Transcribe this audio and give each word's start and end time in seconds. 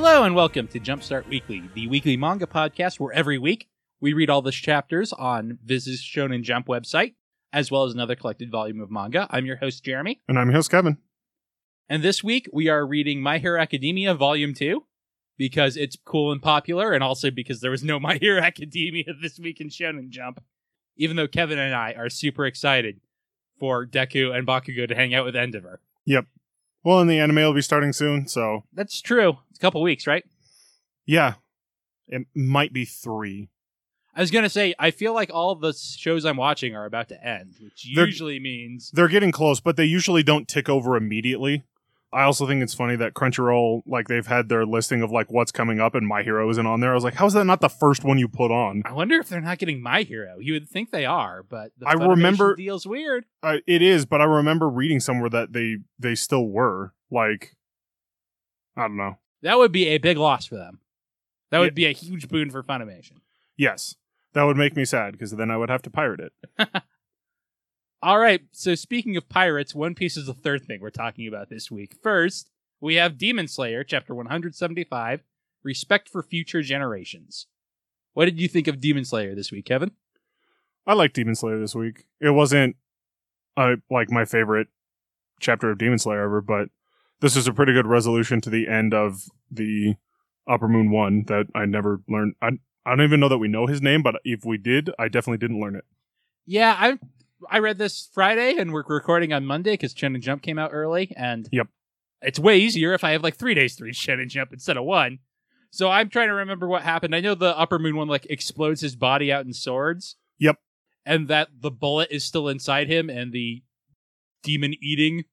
Hello 0.00 0.22
and 0.22 0.36
welcome 0.36 0.68
to 0.68 0.78
Jumpstart 0.78 1.28
Weekly, 1.28 1.68
the 1.74 1.88
weekly 1.88 2.16
manga 2.16 2.46
podcast 2.46 3.00
where 3.00 3.12
every 3.12 3.36
week 3.36 3.66
we 4.00 4.12
read 4.12 4.30
all 4.30 4.42
the 4.42 4.52
chapters 4.52 5.12
on 5.12 5.58
Viz's 5.64 6.00
Shonen 6.00 6.44
Jump 6.44 6.68
website, 6.68 7.14
as 7.52 7.72
well 7.72 7.82
as 7.82 7.94
another 7.94 8.14
collected 8.14 8.48
volume 8.48 8.80
of 8.80 8.92
manga. 8.92 9.26
I'm 9.28 9.44
your 9.44 9.56
host, 9.56 9.82
Jeremy. 9.82 10.20
And 10.28 10.38
I'm 10.38 10.50
your 10.50 10.54
host, 10.54 10.70
Kevin. 10.70 10.98
And 11.88 12.00
this 12.04 12.22
week 12.22 12.48
we 12.52 12.68
are 12.68 12.86
reading 12.86 13.20
My 13.20 13.38
Hero 13.38 13.60
Academia 13.60 14.14
Volume 14.14 14.54
2 14.54 14.84
because 15.36 15.76
it's 15.76 15.96
cool 16.04 16.30
and 16.30 16.40
popular, 16.40 16.92
and 16.92 17.02
also 17.02 17.32
because 17.32 17.60
there 17.60 17.72
was 17.72 17.82
no 17.82 17.98
My 18.00 18.18
Hero 18.18 18.40
Academia 18.40 19.12
this 19.20 19.40
week 19.40 19.60
in 19.60 19.68
Shonen 19.68 20.10
Jump. 20.10 20.40
Even 20.96 21.16
though 21.16 21.26
Kevin 21.26 21.58
and 21.58 21.74
I 21.74 21.94
are 21.94 22.08
super 22.08 22.46
excited 22.46 23.00
for 23.58 23.84
Deku 23.84 24.32
and 24.32 24.46
Bakugo 24.46 24.86
to 24.86 24.94
hang 24.94 25.12
out 25.12 25.24
with 25.24 25.34
Endeavor. 25.34 25.80
Yep. 26.04 26.26
Well, 26.84 27.00
and 27.00 27.10
the 27.10 27.18
anime 27.18 27.36
will 27.36 27.52
be 27.52 27.62
starting 27.62 27.92
soon, 27.92 28.28
so 28.28 28.62
That's 28.72 29.00
true. 29.00 29.38
A 29.58 29.60
couple 29.60 29.82
weeks, 29.82 30.06
right? 30.06 30.24
yeah, 31.06 31.34
it 32.06 32.26
might 32.34 32.72
be 32.72 32.84
three. 32.84 33.48
I 34.14 34.20
was 34.20 34.30
gonna 34.30 34.48
say, 34.50 34.74
I 34.78 34.90
feel 34.90 35.14
like 35.14 35.30
all 35.32 35.54
the 35.54 35.72
shows 35.72 36.24
I'm 36.24 36.36
watching 36.36 36.74
are 36.74 36.84
about 36.84 37.08
to 37.08 37.24
end, 37.26 37.54
which 37.60 37.86
They're- 37.94 38.06
usually 38.06 38.38
means 38.40 38.90
They're 38.92 39.08
getting 39.08 39.32
close, 39.32 39.60
but 39.60 39.76
they 39.76 39.84
usually 39.84 40.22
don't 40.22 40.46
tick 40.48 40.68
over 40.68 40.96
immediately. 40.96 41.64
I 42.12 42.22
also 42.22 42.46
think 42.46 42.62
it's 42.62 42.72
funny 42.72 42.96
that 42.96 43.12
Crunchyroll, 43.12 43.82
like, 43.86 44.08
they've 44.08 44.26
had 44.26 44.48
their 44.48 44.64
listing 44.64 45.02
of 45.02 45.10
like 45.10 45.30
what's 45.30 45.52
coming 45.52 45.78
up, 45.78 45.94
and 45.94 46.06
My 46.08 46.22
Hero 46.22 46.48
isn't 46.48 46.66
on 46.66 46.80
there. 46.80 46.90
I 46.92 46.94
was 46.94 47.04
like, 47.04 47.14
how 47.14 47.26
is 47.26 47.34
that 47.34 47.44
not 47.44 47.60
the 47.60 47.68
first 47.68 48.02
one 48.02 48.18
you 48.18 48.28
put 48.28 48.50
on? 48.50 48.82
I 48.86 48.92
wonder 48.92 49.16
if 49.18 49.28
they're 49.28 49.40
not 49.42 49.58
getting 49.58 49.82
My 49.82 50.02
Hero. 50.02 50.38
You 50.40 50.54
would 50.54 50.68
think 50.68 50.90
they 50.90 51.04
are, 51.04 51.42
but 51.42 51.72
the 51.78 51.86
I 51.88 51.94
Funimation 51.94 52.08
remember- 52.10 52.56
deal's 52.56 52.86
weird. 52.86 53.24
Uh, 53.42 53.58
it 53.66 53.82
is, 53.82 54.06
but 54.06 54.20
I 54.20 54.24
remember 54.24 54.68
reading 54.70 55.00
somewhere 55.00 55.28
that 55.30 55.52
they 55.52 55.78
they 55.98 56.14
still 56.14 56.46
were 56.48 56.92
like, 57.10 57.54
I 58.76 58.82
don't 58.82 58.96
know. 58.96 59.18
That 59.42 59.58
would 59.58 59.72
be 59.72 59.86
a 59.88 59.98
big 59.98 60.16
loss 60.16 60.46
for 60.46 60.56
them. 60.56 60.80
That 61.50 61.58
would 61.60 61.72
Yeah. 61.72 61.74
be 61.74 61.86
a 61.86 61.92
huge 61.92 62.28
boon 62.28 62.50
for 62.50 62.62
Funimation. 62.62 63.20
Yes, 63.56 63.94
that 64.34 64.42
would 64.44 64.56
make 64.56 64.76
me 64.76 64.84
sad 64.84 65.12
because 65.12 65.30
then 65.32 65.50
I 65.50 65.56
would 65.56 65.70
have 65.70 65.82
to 65.82 65.90
pirate 65.90 66.20
it. 66.20 66.68
All 68.02 68.18
right. 68.18 68.42
So 68.52 68.74
speaking 68.74 69.16
of 69.16 69.28
pirates, 69.28 69.74
One 69.74 69.94
Piece 69.94 70.16
is 70.16 70.26
the 70.26 70.34
third 70.34 70.64
thing 70.64 70.80
we're 70.80 70.90
talking 70.90 71.26
about 71.26 71.48
this 71.48 71.70
week. 71.70 71.94
First, 72.02 72.50
we 72.80 72.94
have 72.94 73.18
Demon 73.18 73.48
Slayer, 73.48 73.82
chapter 73.82 74.14
175, 74.14 75.22
Respect 75.64 76.08
for 76.08 76.22
Future 76.22 76.62
Generations. 76.62 77.46
What 78.14 78.26
did 78.26 78.40
you 78.40 78.46
think 78.48 78.68
of 78.68 78.80
Demon 78.80 79.04
Slayer 79.04 79.34
this 79.34 79.50
week, 79.50 79.64
Kevin? 79.64 79.92
I 80.86 80.94
liked 80.94 81.14
Demon 81.14 81.34
Slayer 81.34 81.58
this 81.58 81.74
week. 81.74 82.04
It 82.20 82.30
wasn't 82.30 82.76
uh, 83.56 83.76
like 83.90 84.10
my 84.10 84.24
favorite 84.24 84.68
chapter 85.40 85.70
of 85.70 85.78
Demon 85.78 85.98
Slayer 85.98 86.22
ever, 86.22 86.40
but 86.40 86.68
this 87.20 87.36
is 87.36 87.46
a 87.46 87.52
pretty 87.52 87.72
good 87.72 87.86
resolution 87.86 88.40
to 88.42 88.50
the 88.50 88.68
end 88.68 88.94
of 88.94 89.22
the 89.50 89.94
Upper 90.48 90.68
Moon 90.68 90.90
one 90.90 91.24
that 91.26 91.46
I 91.54 91.64
never 91.66 92.00
learned. 92.08 92.34
I 92.42 92.50
I 92.86 92.90
don't 92.96 93.02
even 93.04 93.20
know 93.20 93.28
that 93.28 93.38
we 93.38 93.48
know 93.48 93.66
his 93.66 93.82
name, 93.82 94.02
but 94.02 94.16
if 94.24 94.44
we 94.44 94.56
did, 94.56 94.90
I 94.98 95.08
definitely 95.08 95.38
didn't 95.38 95.60
learn 95.60 95.76
it. 95.76 95.84
Yeah, 96.46 96.74
I 96.78 96.98
I 97.50 97.58
read 97.58 97.78
this 97.78 98.08
Friday, 98.14 98.56
and 98.58 98.72
we're 98.72 98.84
recording 98.86 99.32
on 99.32 99.44
Monday 99.46 99.74
because 99.74 99.94
Shonen 99.94 100.20
Jump 100.20 100.42
came 100.42 100.58
out 100.58 100.70
early, 100.72 101.12
and 101.16 101.48
Yep. 101.52 101.68
it's 102.22 102.38
way 102.38 102.58
easier 102.58 102.94
if 102.94 103.04
I 103.04 103.10
have 103.12 103.22
like 103.22 103.36
three 103.36 103.54
days 103.54 103.76
to 103.76 103.84
read 103.84 103.96
and 104.08 104.30
Jump 104.30 104.52
instead 104.52 104.76
of 104.76 104.84
one. 104.84 105.18
So 105.70 105.90
I'm 105.90 106.08
trying 106.08 106.28
to 106.28 106.34
remember 106.34 106.66
what 106.66 106.82
happened. 106.82 107.14
I 107.14 107.20
know 107.20 107.34
the 107.34 107.56
Upper 107.58 107.78
Moon 107.78 107.94
one 107.96 108.08
like 108.08 108.26
explodes 108.30 108.80
his 108.80 108.96
body 108.96 109.30
out 109.30 109.44
in 109.44 109.52
swords. 109.52 110.16
Yep. 110.38 110.56
and 111.04 111.28
that 111.28 111.48
the 111.60 111.70
bullet 111.70 112.08
is 112.10 112.24
still 112.24 112.48
inside 112.48 112.86
him, 112.88 113.10
and 113.10 113.32
the 113.32 113.62
demon 114.42 114.74
eating 114.80 115.24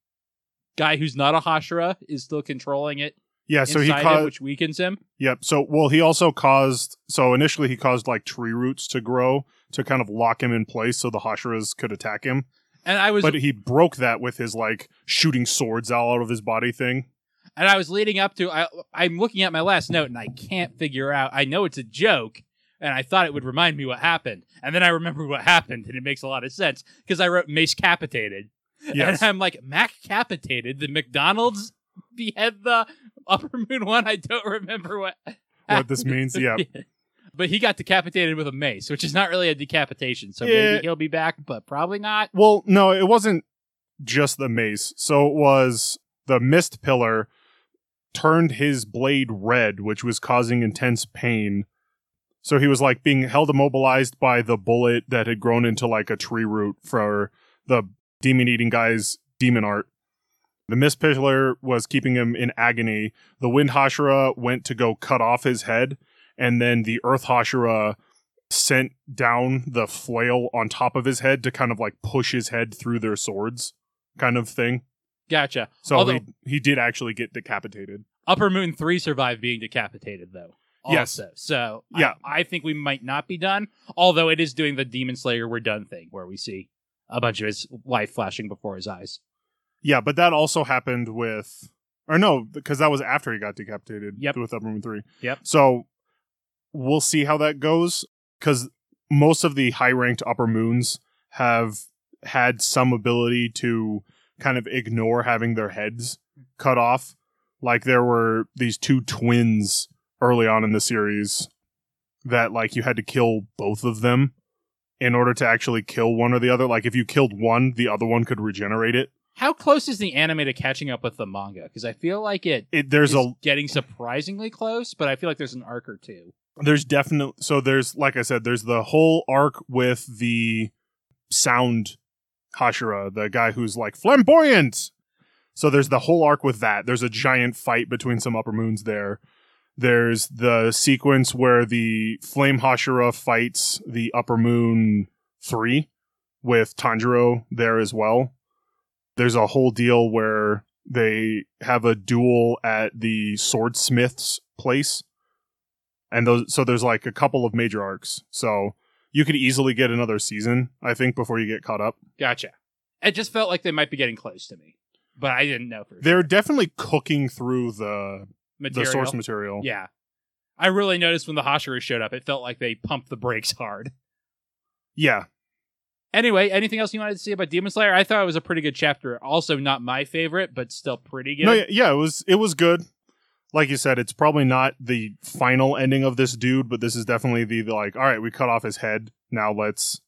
guy 0.78 0.98
who's 0.98 1.16
not 1.16 1.36
a 1.36 1.40
Hashira 1.40 1.96
is 2.08 2.24
still 2.24 2.42
controlling 2.42 3.00
it 3.00 3.16
Yeah, 3.48 3.64
so 3.64 3.80
he 3.80 3.90
caused. 3.92 4.26
which 4.26 4.42
weakens 4.42 4.78
him. 4.80 4.98
Yep. 5.20 5.40
So 5.44 5.66
well, 5.70 5.90
he 5.90 6.02
also 6.02 6.32
caused. 6.32 6.98
So 7.10 7.34
initially, 7.34 7.68
he 7.68 7.78
caused 7.78 8.08
like 8.08 8.26
tree 8.26 8.54
roots 8.54 8.88
to 8.90 9.02
grow 9.02 9.46
to 9.72 9.84
kind 9.84 10.02
of 10.02 10.10
lock 10.10 10.42
him 10.42 10.52
in 10.54 10.66
place, 10.66 10.98
so 10.98 11.10
the 11.10 11.20
Hashiras 11.20 11.76
could 11.76 11.92
attack 11.92 12.24
him. 12.24 12.46
And 12.86 12.98
I 13.00 13.12
was 13.12 13.24
But 13.24 13.36
he 13.36 13.52
broke 13.52 13.96
that 13.98 14.22
with 14.22 14.38
his 14.38 14.54
like 14.56 14.90
shooting 15.06 15.46
swords 15.46 15.92
out 15.92 16.22
of 16.22 16.30
his 16.30 16.42
body 16.42 16.72
thing. 16.72 17.06
and 17.58 17.68
I 17.68 17.78
was 17.78 17.90
leading 17.90 18.20
up 18.20 18.36
to 18.36 18.52
I 18.52 18.68
I'm 18.94 19.18
looking 19.18 19.42
at 19.44 19.52
my 19.54 19.62
last 19.62 19.90
note 19.90 20.08
and 20.10 20.18
I 20.18 20.28
can't 20.28 20.78
figure 20.78 21.12
out 21.12 21.32
I 21.34 21.46
know 21.46 21.66
it's 21.66 21.78
a 21.80 21.84
joke 21.84 22.42
and 22.82 22.94
I 22.94 23.02
thought 23.02 23.26
it 23.26 23.34
would 23.34 23.44
remind 23.46 23.78
me 23.78 23.86
what 23.86 24.00
happened. 24.00 24.44
And 24.62 24.76
then 24.76 24.84
I 24.84 24.90
remember 24.90 25.26
what 25.26 25.42
happened 25.42 25.86
and 25.88 25.96
it 25.96 26.04
makes 26.04 26.22
a 26.24 26.28
lot 26.28 26.44
of 26.44 26.52
sense 26.52 26.84
because 27.06 27.20
I 27.20 27.28
wrote 27.28 27.48
Mace 27.48 27.74
capitated. 27.74 28.50
Yes. 28.94 29.22
And 29.22 29.30
I'm 29.30 29.40
like, 29.40 29.62
Mac 29.64 29.94
capitated, 30.04 30.80
the 30.80 30.88
McDonald's 30.88 31.72
behead 32.14 32.64
the 32.64 32.86
upper 33.28 33.50
moon 33.70 33.86
one. 33.86 34.08
I 34.08 34.16
don't 34.18 34.46
remember 34.46 35.00
what 35.00 35.16
What 35.68 35.88
this 35.88 36.06
means? 36.06 36.36
Yeah. 36.40 36.58
But 37.34 37.50
he 37.50 37.60
got 37.60 37.76
decapitated 37.76 38.36
with 38.38 38.48
a 38.48 38.52
mace, 38.54 38.90
which 38.90 39.04
is 39.04 39.14
not 39.14 39.30
really 39.30 39.50
a 39.50 39.56
decapitation. 39.56 40.32
So 40.32 40.46
Yeah. 40.46 40.74
maybe 40.76 40.82
he'll 40.84 40.96
be 40.96 41.08
back, 41.10 41.36
but 41.46 41.66
probably 41.66 42.00
not. 42.00 42.30
Well, 42.34 42.64
no, 42.66 42.92
it 42.92 43.08
wasn't 43.08 43.44
just 44.04 44.38
the 44.38 44.48
mace. 44.50 44.94
So 44.96 45.28
it 45.28 45.34
was 45.34 45.98
the 46.28 46.40
mist 46.40 46.82
pillar 46.82 47.28
turned 48.14 48.54
his 48.54 48.86
blade 48.86 49.28
red, 49.32 49.82
which 49.82 50.04
was 50.04 50.20
causing 50.20 50.64
intense 50.64 51.06
pain. 51.06 51.66
So 52.42 52.60
he 52.60 52.68
was 52.68 52.82
like 52.82 53.04
being 53.04 53.24
held 53.24 53.50
immobilized 53.50 54.18
by 54.20 54.42
the 54.42 54.56
bullet 54.58 55.04
that 55.10 55.28
had 55.28 55.40
grown 55.40 55.66
into 55.66 55.88
like 55.88 56.10
a 56.10 56.16
tree 56.16 56.46
root 56.46 56.78
for 56.84 57.32
the 57.68 57.84
demon 58.26 58.48
eating 58.48 58.72
guy's 58.72 59.20
demon 59.38 59.64
art. 59.64 59.88
The 60.68 60.76
mist 60.76 61.00
pillar 61.00 61.58
was 61.62 61.86
keeping 61.86 62.16
him 62.16 62.36
in 62.36 62.52
agony. 62.58 63.14
The 63.40 63.48
wind 63.50 63.70
Hashira 63.70 64.36
went 64.36 64.66
to 64.66 64.74
go 64.74 64.96
cut 64.96 65.22
off 65.22 65.44
his 65.44 65.62
head, 65.64 65.96
and 66.36 66.60
then 66.60 66.82
the 66.82 67.00
earth 67.04 67.26
Hashira 67.26 67.94
sent 68.50 68.94
down 69.14 69.66
the 69.68 69.86
flail 69.86 70.50
on 70.56 70.70
top 70.70 70.96
of 70.96 71.06
his 71.06 71.20
head 71.20 71.44
to 71.44 71.52
kind 71.52 71.72
of 71.72 71.80
like 71.80 71.94
push 72.02 72.32
his 72.32 72.50
head 72.50 72.74
through 72.74 72.98
their 72.98 73.16
swords, 73.16 73.76
kind 74.18 74.38
of 74.38 74.50
thing. 74.50 74.82
Gotcha. 75.30 75.70
So 75.84 75.96
Although- 75.96 76.14
he, 76.46 76.54
he 76.54 76.60
did 76.60 76.80
actually 76.80 77.14
get 77.14 77.32
decapitated. 77.32 78.06
Upper 78.26 78.50
Moon 78.50 78.74
3 78.74 78.98
survived 78.98 79.40
being 79.40 79.60
decapitated, 79.60 80.34
though. 80.34 80.56
Yes. 80.90 81.20
Also. 81.20 81.30
So 81.36 81.84
I- 81.94 82.00
Yeah. 82.00 82.14
I, 82.24 82.42
think 82.42 82.64
we 82.64 82.74
might 82.74 83.04
not 83.04 83.28
be 83.28 83.38
done, 83.38 83.68
although 83.96 84.30
it 84.30 84.40
is 84.40 84.56
doing 84.56 84.78
the 84.78 84.86
Demon 84.86 85.16
Slayer 85.16 85.48
we're 85.48 85.60
done 85.60 85.86
thing 85.86 86.08
where 86.10 86.26
we 86.26 86.38
see 86.38 86.70
a 87.10 87.22
bunch 87.22 87.42
of 87.42 87.48
his 87.48 87.68
life 87.86 88.12
flashing 88.12 88.48
before 88.48 88.76
his 88.76 88.88
eyes. 88.88 89.20
Yeah, 89.82 90.02
but 90.02 90.16
that 90.16 90.34
also 90.34 90.64
happened 90.64 91.10
with, 91.10 91.70
or 92.08 92.18
no, 92.18 92.44
because 92.44 92.80
that 92.80 92.92
was 92.92 93.02
after 93.02 93.34
he 93.34 93.40
got 93.40 93.56
decapitated. 93.56 94.16
Yep. 94.18 94.38
With 94.38 94.54
Upper 94.54 94.66
Moon 94.66 94.82
Three. 94.82 95.02
Yep. 95.22 95.40
So 95.44 95.88
we'll 96.74 97.02
see 97.02 97.26
how 97.26 97.38
that 97.38 97.60
goes 97.60 98.06
because 98.40 98.70
most 99.12 99.44
of 99.44 99.56
the 99.56 99.72
high 99.72 99.92
ranked 99.92 100.24
Upper 100.26 100.48
Moons 100.48 101.00
have 101.32 101.80
had 102.24 102.62
some 102.62 102.92
ability 102.92 103.50
to 103.50 104.04
kind 104.40 104.58
of 104.58 104.68
ignore 104.68 105.24
having 105.24 105.56
their 105.56 105.70
heads 105.70 106.18
cut 106.58 106.78
off. 106.78 107.16
Like 107.62 107.84
there 107.84 108.04
were 108.04 108.46
these 108.56 108.78
two 108.78 109.02
twins 109.02 109.88
early 110.22 110.48
on 110.48 110.64
in 110.64 110.72
the 110.72 110.82
series 110.82 111.48
that 112.24 112.52
like 112.52 112.76
you 112.76 112.84
had 112.84 112.96
to 112.96 113.04
kill 113.04 113.42
both 113.58 113.84
of 113.84 114.02
them 114.02 114.34
in 115.00 115.16
order 115.16 115.34
to 115.34 115.48
actually 115.48 115.84
kill 115.84 116.16
one 116.16 116.34
or 116.34 116.40
the 116.40 116.50
other. 116.50 116.66
Like 116.66 116.86
if 116.86 116.96
you 116.96 117.06
killed 117.06 117.38
one, 117.38 117.74
the 117.74 117.88
other 117.88 118.06
one 118.06 118.24
could 118.24 118.40
regenerate 118.40 118.96
it. 118.96 119.12
How 119.36 119.52
close 119.52 119.90
is 119.90 119.98
the 119.98 120.14
anime 120.14 120.40
to 120.40 120.54
catching 120.54 120.90
up 120.90 121.04
with 121.04 121.18
the 121.18 121.26
manga? 121.26 121.64
Because 121.64 121.84
I 121.84 121.92
feel 121.92 122.22
like 122.22 122.46
it 122.46 122.68
It 122.72 122.90
there's 122.90 123.14
a 123.14 123.34
getting 123.42 123.68
surprisingly 123.68 124.50
close, 124.50 124.94
but 124.94 125.08
I 125.10 125.16
feel 125.18 125.30
like 125.30 125.38
there's 125.38 125.54
an 125.54 125.64
arc 125.64 125.90
or 125.90 125.98
two. 125.98 126.34
there's 126.62 126.86
definitely 126.86 127.34
so 127.42 127.60
there's 127.60 127.96
like 127.96 128.16
I 128.16 128.22
said, 128.22 128.44
there's 128.46 128.64
the 128.64 128.84
whole 128.84 129.26
arc 129.28 129.56
with 129.68 130.20
the 130.20 130.70
sound 131.30 131.98
Hashira, 132.58 133.14
the 133.14 133.30
guy 133.30 133.52
who's 133.52 133.76
like 133.76 133.98
flamboyant. 133.98 134.92
So 135.54 135.70
there's 135.70 135.90
the 135.90 136.00
whole 136.00 136.24
arc 136.24 136.44
with 136.44 136.60
that. 136.60 136.86
There's 136.86 137.04
a 137.04 137.10
giant 137.10 137.56
fight 137.56 137.90
between 137.90 138.20
some 138.20 138.36
upper 138.36 138.52
moons 138.52 138.84
there. 138.84 139.20
There's 139.78 140.28
the 140.28 140.72
sequence 140.72 141.36
where 141.36 141.66
the 141.66 142.18
flame 142.22 142.60
Hashira 142.60 143.14
fights 143.14 143.82
the 143.86 144.12
upper 144.14 144.38
moon 144.38 145.08
three 145.42 145.90
with 146.42 146.76
Tanjiro 146.76 147.46
there 147.52 147.80
as 147.80 147.94
well. 147.94 148.34
There's 149.18 149.36
a 149.36 149.48
whole 149.48 149.72
deal 149.72 150.10
where 150.10 150.64
they 150.90 151.46
have 151.62 151.84
a 151.84 151.96
duel 151.96 152.60
at 152.64 153.00
the 153.00 153.36
swordsmith's 153.38 154.40
place 154.58 155.04
and 156.12 156.28
those 156.28 156.54
so 156.54 156.64
there's 156.64 156.84
like 156.84 157.06
a 157.06 157.12
couple 157.12 157.46
of 157.46 157.56
major 157.56 157.82
arcs 157.84 158.24
so 158.30 158.76
you 159.12 159.26
could 159.26 159.36
easily 159.36 159.74
get 159.74 159.90
another 159.90 160.20
season 160.20 160.70
i 160.84 160.94
think 160.94 161.16
before 161.16 161.40
you 161.40 161.48
get 161.48 161.64
caught 161.64 161.82
up 161.82 161.96
Gotcha. 162.20 162.52
It 163.02 163.12
just 163.12 163.32
felt 163.34 163.50
like 163.50 163.62
they 163.62 163.72
might 163.72 163.92
be 163.92 163.98
getting 163.98 164.16
close 164.16 164.48
to 164.48 164.58
me, 164.58 164.78
but 165.18 165.32
I 165.32 165.46
didn't 165.46 165.70
know 165.70 165.84
for 165.84 165.96
sure. 165.96 166.02
they're 166.02 166.18
sure. 166.18 166.24
definitely 166.24 166.72
cooking 166.78 167.30
through 167.30 167.74
the 167.74 168.28
Material. 168.60 168.86
the 168.86 168.92
source 168.92 169.14
material 169.14 169.62
Yeah. 169.64 169.88
I 170.58 170.68
really 170.68 170.98
noticed 170.98 171.28
when 171.28 171.36
the 171.36 171.42
Hashira 171.42 171.82
showed 171.82 172.02
up, 172.02 172.14
it 172.14 172.26
felt 172.26 172.42
like 172.42 172.60
they 172.60 172.76
pumped 172.76 173.10
the 173.10 173.18
brakes 173.18 173.52
hard. 173.52 173.92
yeah 174.96 175.26
Anyway, 176.14 176.50
anything 176.50 176.80
else 176.80 176.94
you 176.94 177.00
wanted 177.02 177.14
to 177.14 177.20
say 177.20 177.34
about 177.34 177.50
Demon 177.50 177.70
Slayer? 177.70 177.94
I 177.94 178.06
thought 178.06 178.22
it 178.22 178.26
was 178.26 178.38
a 178.38 178.42
pretty 178.42 178.62
good 178.62 178.74
chapter. 178.74 179.22
Also, 179.22 179.58
not 179.58 179.82
my 179.82 180.06
favorite, 180.06 180.54
but 180.54 180.72
still 180.72 180.96
pretty 180.96 181.36
good. 181.36 181.46
no 181.46 181.52
yeah, 181.52 181.66
yeah 181.68 181.92
it 181.92 181.96
was 181.96 182.24
it 182.26 182.36
was 182.36 182.54
good 182.54 182.86
like 183.56 183.70
you 183.70 183.78
said, 183.78 183.98
it's 183.98 184.12
probably 184.12 184.44
not 184.44 184.76
the 184.82 185.16
final 185.24 185.78
ending 185.78 186.04
of 186.04 186.18
this 186.18 186.34
dude, 186.34 186.68
but 186.68 186.82
this 186.82 186.94
is 186.94 187.06
definitely 187.06 187.46
the, 187.46 187.62
the 187.62 187.74
like, 187.74 187.96
all 187.96 188.02
right, 188.02 188.22
we 188.22 188.30
cut 188.30 188.50
off 188.50 188.64
his 188.64 188.78
head. 188.78 189.12
Now 189.32 189.54
let's 189.54 190.02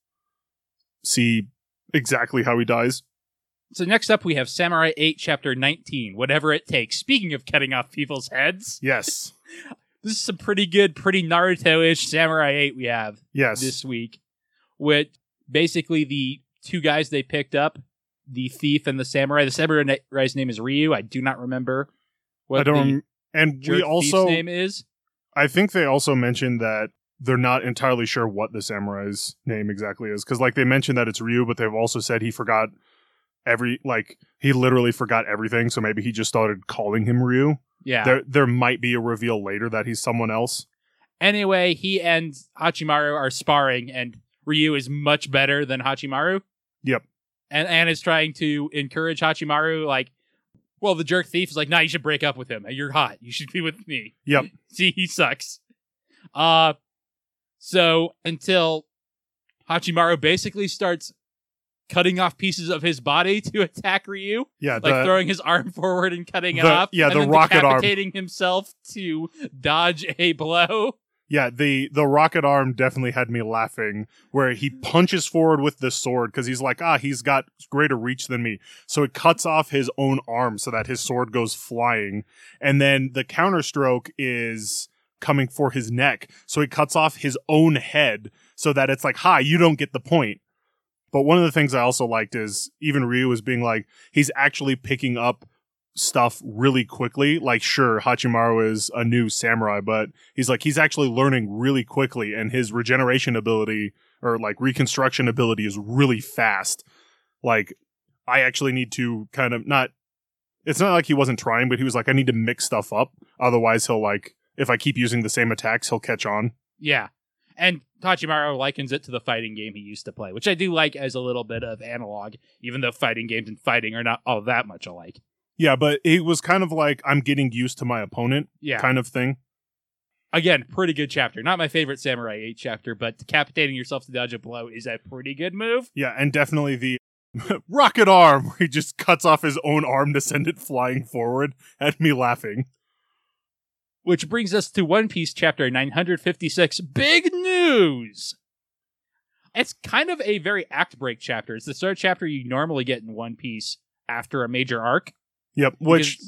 see 1.05 1.47
exactly 1.93 2.43
how 2.43 2.59
he 2.59 2.65
dies. 2.65 3.03
So 3.73 3.83
next 3.83 4.09
up, 4.09 4.23
we 4.23 4.35
have 4.35 4.49
Samurai 4.49 4.91
8, 4.95 5.17
Chapter 5.17 5.53
19, 5.55 6.15
Whatever 6.15 6.53
It 6.53 6.67
Takes. 6.67 6.97
Speaking 6.97 7.33
of 7.33 7.45
cutting 7.45 7.73
off 7.73 7.91
people's 7.91 8.29
heads, 8.29 8.79
Yes. 8.81 9.33
this 10.03 10.13
is 10.13 10.21
some 10.21 10.37
pretty 10.37 10.65
good, 10.65 10.95
pretty 10.95 11.21
Naruto-ish 11.21 12.07
Samurai 12.07 12.51
8 12.51 12.75
we 12.77 12.85
have 12.85 13.19
Yes. 13.33 13.59
this 13.61 13.83
week. 13.83 14.19
With 14.77 15.07
basically 15.49 16.03
the 16.05 16.41
two 16.63 16.81
guys 16.81 17.09
they 17.09 17.23
picked 17.23 17.55
up, 17.55 17.79
the 18.29 18.49
thief 18.49 18.87
and 18.87 18.99
the 18.99 19.05
samurai. 19.05 19.45
The 19.45 19.51
samurai's 19.51 20.35
name 20.35 20.49
is 20.49 20.59
Ryu. 20.59 20.93
I 20.93 21.01
do 21.01 21.21
not 21.21 21.39
remember 21.39 21.89
what 22.47 22.59
I 22.61 22.63
don't. 22.63 22.87
the 22.97 23.01
and 23.33 23.63
we 23.67 23.81
also, 23.81 24.25
name 24.27 24.47
is. 24.47 24.83
I 25.35 25.47
think 25.47 25.71
they 25.71 25.85
also 25.85 26.13
mentioned 26.15 26.59
that 26.61 26.89
they're 27.19 27.37
not 27.37 27.63
entirely 27.63 28.05
sure 28.05 28.27
what 28.27 28.53
the 28.53 28.61
samurai's 28.61 29.35
name 29.45 29.69
exactly 29.69 30.09
is 30.09 30.23
because, 30.23 30.39
like, 30.41 30.55
they 30.55 30.63
mentioned 30.63 30.97
that 30.97 31.07
it's 31.07 31.21
Ryu, 31.21 31.45
but 31.45 31.57
they've 31.57 31.73
also 31.73 31.99
said 31.99 32.21
he 32.21 32.31
forgot 32.31 32.69
every, 33.47 33.79
like, 33.83 34.17
he 34.39 34.53
literally 34.53 34.91
forgot 34.91 35.25
everything. 35.25 35.69
So 35.69 35.81
maybe 35.81 36.01
he 36.01 36.11
just 36.11 36.27
started 36.27 36.67
calling 36.67 37.05
him 37.05 37.21
Ryu. 37.21 37.55
Yeah. 37.83 38.03
There, 38.03 38.21
there 38.27 38.47
might 38.47 38.81
be 38.81 38.93
a 38.93 38.99
reveal 38.99 39.43
later 39.43 39.69
that 39.69 39.85
he's 39.85 40.01
someone 40.01 40.29
else. 40.29 40.67
Anyway, 41.19 41.73
he 41.73 42.01
and 42.01 42.33
Hachimaru 42.59 43.15
are 43.15 43.31
sparring, 43.31 43.91
and 43.91 44.17
Ryu 44.45 44.75
is 44.75 44.89
much 44.89 45.31
better 45.31 45.65
than 45.65 45.81
Hachimaru. 45.81 46.41
Yep. 46.83 47.03
And 47.49 47.67
and 47.67 47.89
is 47.89 48.01
trying 48.01 48.33
to 48.33 48.69
encourage 48.73 49.21
Hachimaru, 49.21 49.85
like, 49.87 50.11
well, 50.79 50.95
the 50.95 51.03
jerk 51.03 51.27
thief 51.27 51.49
is 51.49 51.57
like, 51.57 51.69
nah, 51.69 51.79
you 51.79 51.89
should 51.89 52.03
break 52.03 52.23
up 52.23 52.37
with 52.37 52.49
him. 52.49 52.65
You're 52.69 52.91
hot. 52.91 53.17
You 53.21 53.31
should 53.31 53.51
be 53.51 53.61
with 53.61 53.87
me. 53.87 54.15
Yep. 54.25 54.45
See, 54.69 54.91
he 54.91 55.07
sucks. 55.07 55.59
Uh 56.33 56.73
so 57.57 58.15
until 58.23 58.85
Hachimaru 59.69 60.19
basically 60.19 60.67
starts 60.67 61.13
cutting 61.89 62.19
off 62.19 62.37
pieces 62.37 62.69
of 62.69 62.81
his 62.81 62.99
body 62.99 63.41
to 63.53 63.61
attack 63.61 64.07
Ryu, 64.07 64.45
Yeah. 64.59 64.79
like 64.81 65.05
throwing 65.05 65.27
his 65.27 65.39
arm 65.39 65.71
forward 65.71 66.13
and 66.13 66.25
cutting 66.25 66.57
it 66.57 66.65
off. 66.65 66.89
yeah, 66.91 67.09
and 67.11 67.21
the 67.21 67.27
rocket 67.27 67.63
arm. 67.63 67.81
decapitating 67.81 68.11
himself 68.13 68.73
to 68.93 69.29
dodge 69.59 70.05
a 70.19 70.33
blow. 70.33 70.97
Yeah, 71.29 71.49
the 71.49 71.89
the 71.91 72.07
rocket 72.07 72.45
arm 72.45 72.71
definitely 72.71 73.11
had 73.11 73.29
me 73.29 73.41
laughing. 73.41 74.07
Where 74.31 74.53
he 74.53 74.69
punches 74.69 75.25
forward 75.25 75.59
with 75.59 75.79
the 75.79 75.91
sword 75.91 76.31
because 76.31 76.45
he's 76.45 76.61
like, 76.61 76.81
ah, 76.81 76.97
he's 76.97 77.21
got 77.21 77.45
greater 77.69 77.97
reach 77.97 78.27
than 78.27 78.43
me. 78.43 78.59
So 78.85 79.03
it 79.03 79.13
cuts 79.13 79.45
off 79.45 79.71
his 79.71 79.91
own 79.97 80.19
arm 80.25 80.57
so 80.57 80.71
that 80.71 80.87
his 80.87 81.01
sword 81.01 81.33
goes 81.33 81.53
flying, 81.53 82.23
and 82.61 82.79
then 82.79 83.09
the 83.13 83.25
counterstroke 83.25 84.09
is 84.17 84.87
coming 85.19 85.49
for 85.49 85.71
his 85.71 85.91
neck. 85.91 86.29
So 86.45 86.61
he 86.61 86.67
cuts 86.67 86.95
off 86.95 87.17
his 87.17 87.37
own 87.49 87.75
head 87.75 88.31
so 88.55 88.71
that 88.71 88.89
it's 88.89 89.03
like, 89.03 89.17
hi, 89.17 89.41
you 89.41 89.57
don't 89.57 89.77
get 89.77 89.91
the 89.91 89.99
point. 89.99 90.39
But 91.11 91.21
one 91.21 91.37
of 91.37 91.43
the 91.43 91.51
things 91.51 91.73
I 91.73 91.81
also 91.81 92.05
liked 92.05 92.35
is 92.35 92.69
even 92.81 93.05
Ryu 93.05 93.27
was 93.27 93.41
being 93.41 93.61
like, 93.61 93.87
he's 94.11 94.31
actually 94.35 94.75
picking 94.75 95.17
up 95.17 95.45
stuff 95.95 96.41
really 96.45 96.85
quickly. 96.85 97.39
Like, 97.39 97.61
sure, 97.61 98.01
Hachimaru 98.01 98.69
is 98.71 98.91
a 98.93 99.03
new 99.03 99.29
samurai, 99.29 99.81
but 99.81 100.09
he's 100.35 100.49
like, 100.49 100.63
he's 100.63 100.77
actually 100.77 101.09
learning 101.09 101.57
really 101.57 101.83
quickly, 101.83 102.33
and 102.33 102.51
his 102.51 102.71
regeneration 102.71 103.35
ability 103.35 103.93
or 104.21 104.37
like 104.37 104.59
reconstruction 104.59 105.27
ability 105.27 105.65
is 105.65 105.77
really 105.77 106.19
fast. 106.19 106.83
Like, 107.43 107.73
I 108.27 108.41
actually 108.41 108.73
need 108.73 108.91
to 108.93 109.27
kind 109.31 109.53
of 109.53 109.65
not. 109.67 109.91
It's 110.65 110.81
not 110.81 110.91
like 110.91 111.05
he 111.05 111.13
wasn't 111.13 111.39
trying, 111.39 111.69
but 111.69 111.77
he 111.77 111.85
was 111.85 111.95
like, 111.95 112.09
I 112.09 112.13
need 112.13 112.27
to 112.27 112.33
mix 112.33 112.65
stuff 112.65 112.91
up. 112.91 113.13
Otherwise, 113.39 113.87
he'll 113.87 114.01
like, 114.01 114.35
if 114.57 114.69
I 114.69 114.75
keep 114.75 114.97
using 114.97 115.23
the 115.23 115.29
same 115.29 115.49
attacks, 115.49 115.87
he'll 115.87 116.01
catch 116.01 116.25
on. 116.25 116.51
Yeah. 116.77 117.07
And 117.57 117.81
Hachimaru 118.03 118.57
likens 118.57 118.91
it 118.91 119.03
to 119.03 119.11
the 119.11 119.19
fighting 119.19 119.55
game 119.55 119.73
he 119.73 119.81
used 119.81 120.05
to 120.05 120.11
play, 120.11 120.31
which 120.31 120.47
I 120.47 120.53
do 120.53 120.71
like 120.73 120.95
as 120.95 121.15
a 121.15 121.19
little 121.19 121.43
bit 121.43 121.63
of 121.63 121.81
analog, 121.81 122.35
even 122.61 122.81
though 122.81 122.91
fighting 122.91 123.25
games 123.27 123.49
and 123.49 123.59
fighting 123.59 123.95
are 123.95 124.03
not 124.03 124.21
all 124.25 124.41
that 124.43 124.67
much 124.67 124.85
alike. 124.85 125.19
Yeah, 125.57 125.75
but 125.75 125.99
it 126.03 126.23
was 126.23 126.39
kind 126.39 126.61
of 126.63 126.71
like 126.71 127.01
I'm 127.03 127.19
getting 127.21 127.51
used 127.51 127.79
to 127.79 127.85
my 127.85 128.01
opponent 128.01 128.49
Yeah. 128.61 128.79
kind 128.79 128.99
of 128.99 129.07
thing. 129.07 129.37
Again, 130.33 130.65
pretty 130.69 130.93
good 130.93 131.09
chapter. 131.09 131.41
Not 131.41 131.57
my 131.57 131.67
favorite 131.67 131.99
Samurai 131.99 132.35
8 132.35 132.57
chapter, 132.57 132.93
but 132.93 133.17
decapitating 133.17 133.75
yourself 133.75 134.05
to 134.05 134.11
dodge 134.11 134.33
a 134.33 134.39
blow 134.39 134.67
is 134.67 134.85
a 134.85 134.99
pretty 135.09 135.33
good 135.33 135.53
move. 135.53 135.89
Yeah, 135.95 136.13
and 136.17 136.31
definitely 136.31 136.75
the 136.75 136.97
rocket 137.69 138.07
arm 138.07 138.47
where 138.49 138.57
he 138.59 138.67
just 138.67 138.97
cuts 138.97 139.25
off 139.25 139.41
his 139.41 139.57
own 139.63 139.83
arm 139.85 140.13
to 140.13 140.21
send 140.21 140.47
it 140.47 140.59
flying 140.59 141.05
forward 141.05 141.53
had 141.79 141.99
me 141.99 142.13
laughing. 142.13 142.65
Which 144.07 144.29
brings 144.29 144.53
us 144.53 144.71
to 144.71 144.85
One 144.85 145.09
Piece 145.09 145.33
chapter 145.33 145.69
956 145.69 146.79
Big 146.79 147.25
News! 147.33 148.35
It's 149.53 149.73
kind 149.83 150.09
of 150.09 150.21
a 150.21 150.37
very 150.37 150.65
act 150.71 150.97
break 150.97 151.19
chapter. 151.19 151.57
It's 151.57 151.65
the 151.65 151.73
sort 151.73 151.91
of 151.91 151.97
chapter 151.97 152.25
you 152.25 152.47
normally 152.47 152.85
get 152.85 153.01
in 153.01 153.11
One 153.13 153.35
Piece 153.35 153.75
after 154.07 154.45
a 154.45 154.47
major 154.47 154.81
arc. 154.81 155.11
Yep, 155.55 155.75
which 155.79 156.19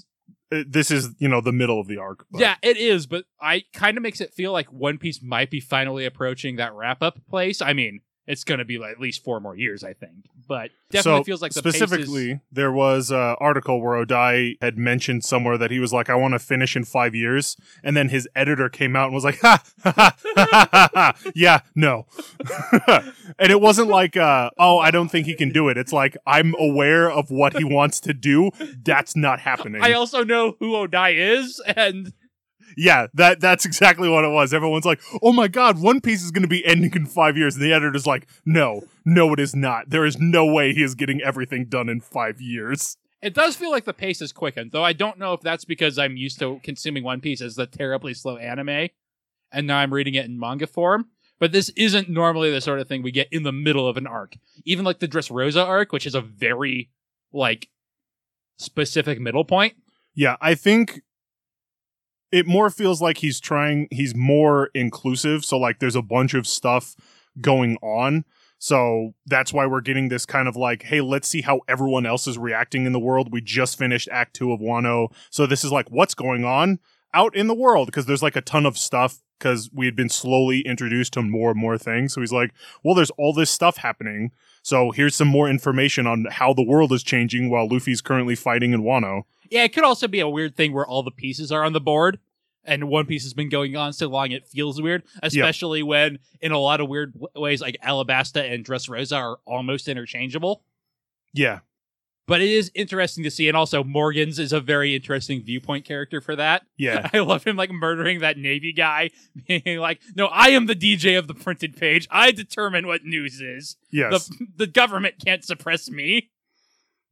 uh, 0.51 0.63
this 0.67 0.91
is, 0.91 1.11
you 1.19 1.29
know, 1.29 1.39
the 1.39 1.53
middle 1.53 1.79
of 1.79 1.87
the 1.87 1.99
arc. 1.99 2.25
but- 2.29 2.41
Yeah, 2.41 2.55
it 2.61 2.75
is, 2.75 3.07
but 3.07 3.23
I 3.39 3.63
kind 3.71 3.95
of 3.95 4.03
makes 4.03 4.19
it 4.19 4.33
feel 4.33 4.51
like 4.51 4.73
One 4.73 4.97
Piece 4.97 5.21
might 5.23 5.49
be 5.49 5.61
finally 5.61 6.03
approaching 6.03 6.57
that 6.57 6.73
wrap 6.73 7.01
up 7.01 7.25
place. 7.29 7.61
I 7.61 7.71
mean, 7.71 8.01
it's 8.27 8.43
going 8.43 8.59
to 8.59 8.65
be 8.65 8.77
like 8.77 8.91
at 8.91 8.99
least 8.99 9.23
four 9.23 9.39
more 9.39 9.55
years, 9.55 9.85
I 9.85 9.93
think, 9.93 10.25
but 10.49 10.71
definitely 10.89 11.19
So, 11.19 11.23
feels 11.23 11.41
like 11.41 11.53
the 11.53 11.61
pace 11.63 11.75
is- 11.75 11.79
specifically 11.79 12.41
there 12.51 12.71
was 12.73 13.11
an 13.11 13.35
article 13.39 13.79
where 13.81 14.03
odai 14.05 14.57
had 14.61 14.77
mentioned 14.77 15.23
somewhere 15.23 15.57
that 15.57 15.71
he 15.71 15.79
was 15.79 15.93
like 15.93 16.09
i 16.09 16.15
want 16.15 16.33
to 16.33 16.39
finish 16.39 16.75
in 16.75 16.83
five 16.83 17.15
years 17.15 17.55
and 17.83 17.95
then 17.95 18.09
his 18.09 18.27
editor 18.35 18.67
came 18.67 18.95
out 18.97 19.05
and 19.05 19.13
was 19.15 19.23
like 19.23 19.39
ha 19.39 19.63
ha 19.83 19.93
ha 19.95 20.17
ha, 20.35 20.69
ha, 20.73 20.89
ha. 20.93 21.13
yeah 21.35 21.61
no. 21.75 22.05
And 23.41 23.51
it 23.51 23.61
wasn't 23.61 23.87
like 23.89 24.17
uh, 24.17 24.49
oh 24.57 24.79
i 24.79 24.91
don't 24.91 25.09
think 25.09 25.25
he 25.27 25.35
can 25.35 25.51
do 25.51 25.69
it. 25.69 25.77
It's 25.77 25.93
like 25.93 26.17
i'm 26.25 26.55
aware 26.59 27.09
of 27.09 27.29
what 27.31 27.55
he 27.57 27.63
wants 27.63 27.99
to 28.01 28.13
do. 28.13 28.49
That's 28.83 29.15
not 29.15 29.39
happening. 29.39 29.81
I 29.81 29.93
also 29.93 30.23
know 30.23 30.55
who 30.59 30.73
Odai 30.73 31.15
is, 31.15 31.61
and 31.65 32.11
yeah 32.79 33.07
that 33.13 33.39
that's 33.39 33.65
exactly 33.65 34.09
what 34.09 34.23
it 34.23 34.29
was 34.29 34.53
everyone's 34.53 34.85
like 34.85 35.01
oh 35.21 35.31
my 35.33 35.47
god 35.47 35.79
one 35.79 35.99
piece 35.99 36.23
is 36.23 36.31
going 36.31 36.43
to 36.43 36.47
be 36.47 36.65
ending 36.65 36.91
in 36.93 37.05
five 37.05 37.37
years 37.37 37.55
and 37.55 37.63
the 37.63 37.73
editor's 37.73 38.07
like 38.07 38.27
no 38.45 38.83
no 39.05 39.33
it 39.33 39.39
is 39.39 39.55
not 39.55 39.89
there 39.89 40.05
is 40.05 40.17
no 40.19 40.45
way 40.45 40.73
he 40.73 40.81
is 40.81 40.95
getting 40.95 41.21
everything 41.21 41.65
done 41.65 41.89
in 41.89 41.99
five 41.99 42.39
years 42.39 42.97
it 43.21 43.33
does 43.33 43.55
feel 43.55 43.71
like 43.71 43.85
the 43.85 43.93
pace 43.93 44.21
is 44.21 44.31
quickened. 44.31 44.71
Though 44.71 44.83
I 44.83 44.93
don't 44.93 45.19
know 45.19 45.33
if 45.33 45.41
that's 45.41 45.65
because 45.65 45.99
I'm 45.99 46.15
used 46.15 46.39
to 46.39 46.59
consuming 46.63 47.03
One 47.03 47.21
Piece 47.21 47.41
as 47.41 47.55
the 47.55 47.65
terribly 47.65 48.13
slow 48.13 48.37
anime, 48.37 48.89
and 49.51 49.67
now 49.67 49.77
I'm 49.77 49.93
reading 49.93 50.15
it 50.15 50.25
in 50.25 50.39
manga 50.39 50.67
form. 50.67 51.07
But 51.39 51.51
this 51.51 51.69
isn't 51.69 52.09
normally 52.09 52.51
the 52.51 52.61
sort 52.61 52.79
of 52.79 52.87
thing 52.87 53.01
we 53.01 53.11
get 53.11 53.29
in 53.31 53.43
the 53.43 53.51
middle 53.51 53.87
of 53.87 53.97
an 53.97 54.07
arc. 54.07 54.35
Even 54.65 54.85
like 54.85 54.99
the 54.99 55.07
Dressrosa 55.07 55.65
arc, 55.65 55.91
which 55.91 56.05
is 56.05 56.15
a 56.15 56.21
very 56.21 56.89
like 57.31 57.69
specific 58.57 59.19
middle 59.19 59.45
point. 59.45 59.75
Yeah, 60.15 60.35
I 60.41 60.55
think 60.55 61.01
it 62.31 62.47
more 62.47 62.69
feels 62.69 63.01
like 63.01 63.17
he's 63.19 63.39
trying 63.39 63.87
he's 63.91 64.15
more 64.15 64.69
inclusive, 64.73 65.45
so 65.45 65.57
like 65.57 65.79
there's 65.79 65.95
a 65.95 66.01
bunch 66.01 66.33
of 66.33 66.47
stuff 66.47 66.95
going 67.41 67.77
on. 67.81 68.25
So 68.59 69.13
that's 69.25 69.53
why 69.53 69.65
we're 69.65 69.81
getting 69.81 70.09
this 70.09 70.25
kind 70.25 70.47
of 70.47 70.57
like, 70.57 70.83
hey, 70.83 70.99
let's 70.99 71.29
see 71.29 71.41
how 71.41 71.61
everyone 71.69 72.05
else 72.05 72.27
is 72.27 72.37
reacting 72.37 72.85
in 72.85 72.91
the 72.91 72.99
world. 72.99 73.31
We 73.31 73.39
just 73.39 73.77
finished 73.77 74.09
Act 74.11 74.35
2 74.35 74.51
of 74.51 74.59
Wano. 74.59 75.13
So 75.29 75.45
this 75.45 75.63
is 75.63 75.71
like 75.71 75.89
what's 75.89 76.13
going 76.13 76.43
on 76.43 76.79
out 77.13 77.35
in 77.35 77.47
the 77.47 77.55
world 77.55 77.87
because 77.87 78.05
there's 78.05 78.21
like 78.21 78.35
a 78.35 78.41
ton 78.41 78.65
of 78.65 78.77
stuff 78.77 79.21
because 79.39 79.69
we 79.73 79.85
had 79.85 79.95
been 79.95 80.09
slowly 80.09 80.59
introduced 80.61 81.13
to 81.13 81.21
more 81.21 81.51
and 81.51 81.59
more 81.59 81.77
things. 81.77 82.13
So 82.13 82.19
he's 82.19 82.33
like, 82.33 82.51
well, 82.83 82.93
there's 82.93 83.11
all 83.11 83.33
this 83.33 83.49
stuff 83.49 83.77
happening. 83.77 84.31
So 84.61 84.91
here's 84.91 85.15
some 85.15 85.29
more 85.29 85.49
information 85.49 86.05
on 86.05 86.27
how 86.29 86.53
the 86.53 86.65
world 86.65 86.91
is 86.91 87.01
changing 87.01 87.49
while 87.49 87.67
Luffy's 87.67 88.01
currently 88.01 88.35
fighting 88.35 88.73
in 88.73 88.83
Wano. 88.83 89.23
Yeah, 89.49 89.63
it 89.63 89.73
could 89.73 89.83
also 89.83 90.07
be 90.07 90.19
a 90.19 90.29
weird 90.29 90.55
thing 90.55 90.73
where 90.73 90.85
all 90.85 91.03
the 91.03 91.11
pieces 91.11 91.51
are 91.51 91.63
on 91.63 91.73
the 91.73 91.81
board 91.81 92.19
and 92.63 92.87
One 92.87 93.05
Piece 93.05 93.23
has 93.23 93.33
been 93.33 93.49
going 93.49 93.75
on 93.75 93.93
so 93.93 94.07
long 94.07 94.31
it 94.31 94.47
feels 94.47 94.81
weird, 94.81 95.03
especially 95.23 95.83
when 95.83 96.19
in 96.41 96.51
a 96.51 96.59
lot 96.59 96.79
of 96.81 96.87
weird 96.87 97.13
ways 97.35 97.61
like 97.61 97.77
Alabasta 97.83 98.53
and 98.53 98.65
Dressrosa 98.65 99.17
are 99.17 99.39
almost 99.45 99.87
interchangeable. 99.87 100.63
Yeah. 101.33 101.59
But 102.27 102.41
it 102.41 102.49
is 102.49 102.71
interesting 102.75 103.23
to 103.23 103.31
see, 103.31 103.47
and 103.47 103.57
also 103.57 103.83
Morgans 103.83 104.37
is 104.37 104.53
a 104.53 104.59
very 104.59 104.93
interesting 104.93 105.43
viewpoint 105.43 105.83
character 105.83 106.21
for 106.21 106.35
that. 106.35 106.61
Yeah. 106.77 107.09
I 107.13 107.19
love 107.19 107.43
him 107.43 107.55
like 107.55 107.71
murdering 107.71 108.19
that 108.19 108.37
Navy 108.37 108.71
guy, 108.71 109.09
being 109.47 109.79
like, 109.79 109.99
"No, 110.15 110.27
I 110.27 110.49
am 110.49 110.67
the 110.67 110.75
DJ 110.75 111.17
of 111.17 111.27
the 111.27 111.33
printed 111.33 111.75
page. 111.75 112.07
I 112.11 112.29
determine 112.31 112.85
what 112.85 113.03
news 113.03 113.41
is. 113.41 113.77
Yes. 113.89 114.27
The 114.27 114.47
the 114.57 114.67
government 114.67 115.15
can't 115.25 115.43
suppress 115.43 115.89
me." 115.89 116.29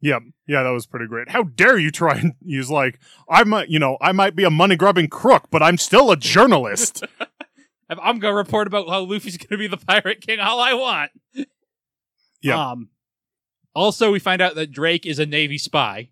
Yep. 0.02 0.22
Yeah, 0.48 0.64
that 0.64 0.70
was 0.70 0.86
pretty 0.86 1.08
great. 1.08 1.30
How 1.30 1.44
dare 1.44 1.78
you 1.78 1.90
try 1.92 2.18
and 2.18 2.34
use 2.42 2.70
like 2.70 3.00
I 3.30 3.44
might, 3.44 3.70
you 3.70 3.80
know, 3.80 3.98
I 4.02 4.12
might 4.12 4.36
be 4.36 4.44
a 4.44 4.50
money 4.50 4.76
grubbing 4.76 5.08
crook, 5.10 5.48
but 5.50 5.64
I'm 5.64 5.78
still 5.78 6.12
a 6.12 6.18
journalist. 6.18 7.04
I'm 7.90 8.20
gonna 8.20 8.36
report 8.36 8.68
about 8.68 8.90
how 8.90 9.02
Luffy's 9.02 9.38
gonna 9.38 9.58
be 9.58 9.68
the 9.68 9.78
pirate 9.88 10.22
king 10.22 10.40
all 10.40 10.60
I 10.60 10.74
want. 10.74 11.12
Yeah. 12.42 12.72
Um. 12.72 12.90
Also, 13.74 14.12
we 14.12 14.20
find 14.20 14.42
out 14.42 14.56
that 14.56 14.72
Drake 14.72 15.06
is 15.06 15.20
a 15.20 15.26
Navy 15.26 15.58
spy. 15.58 16.10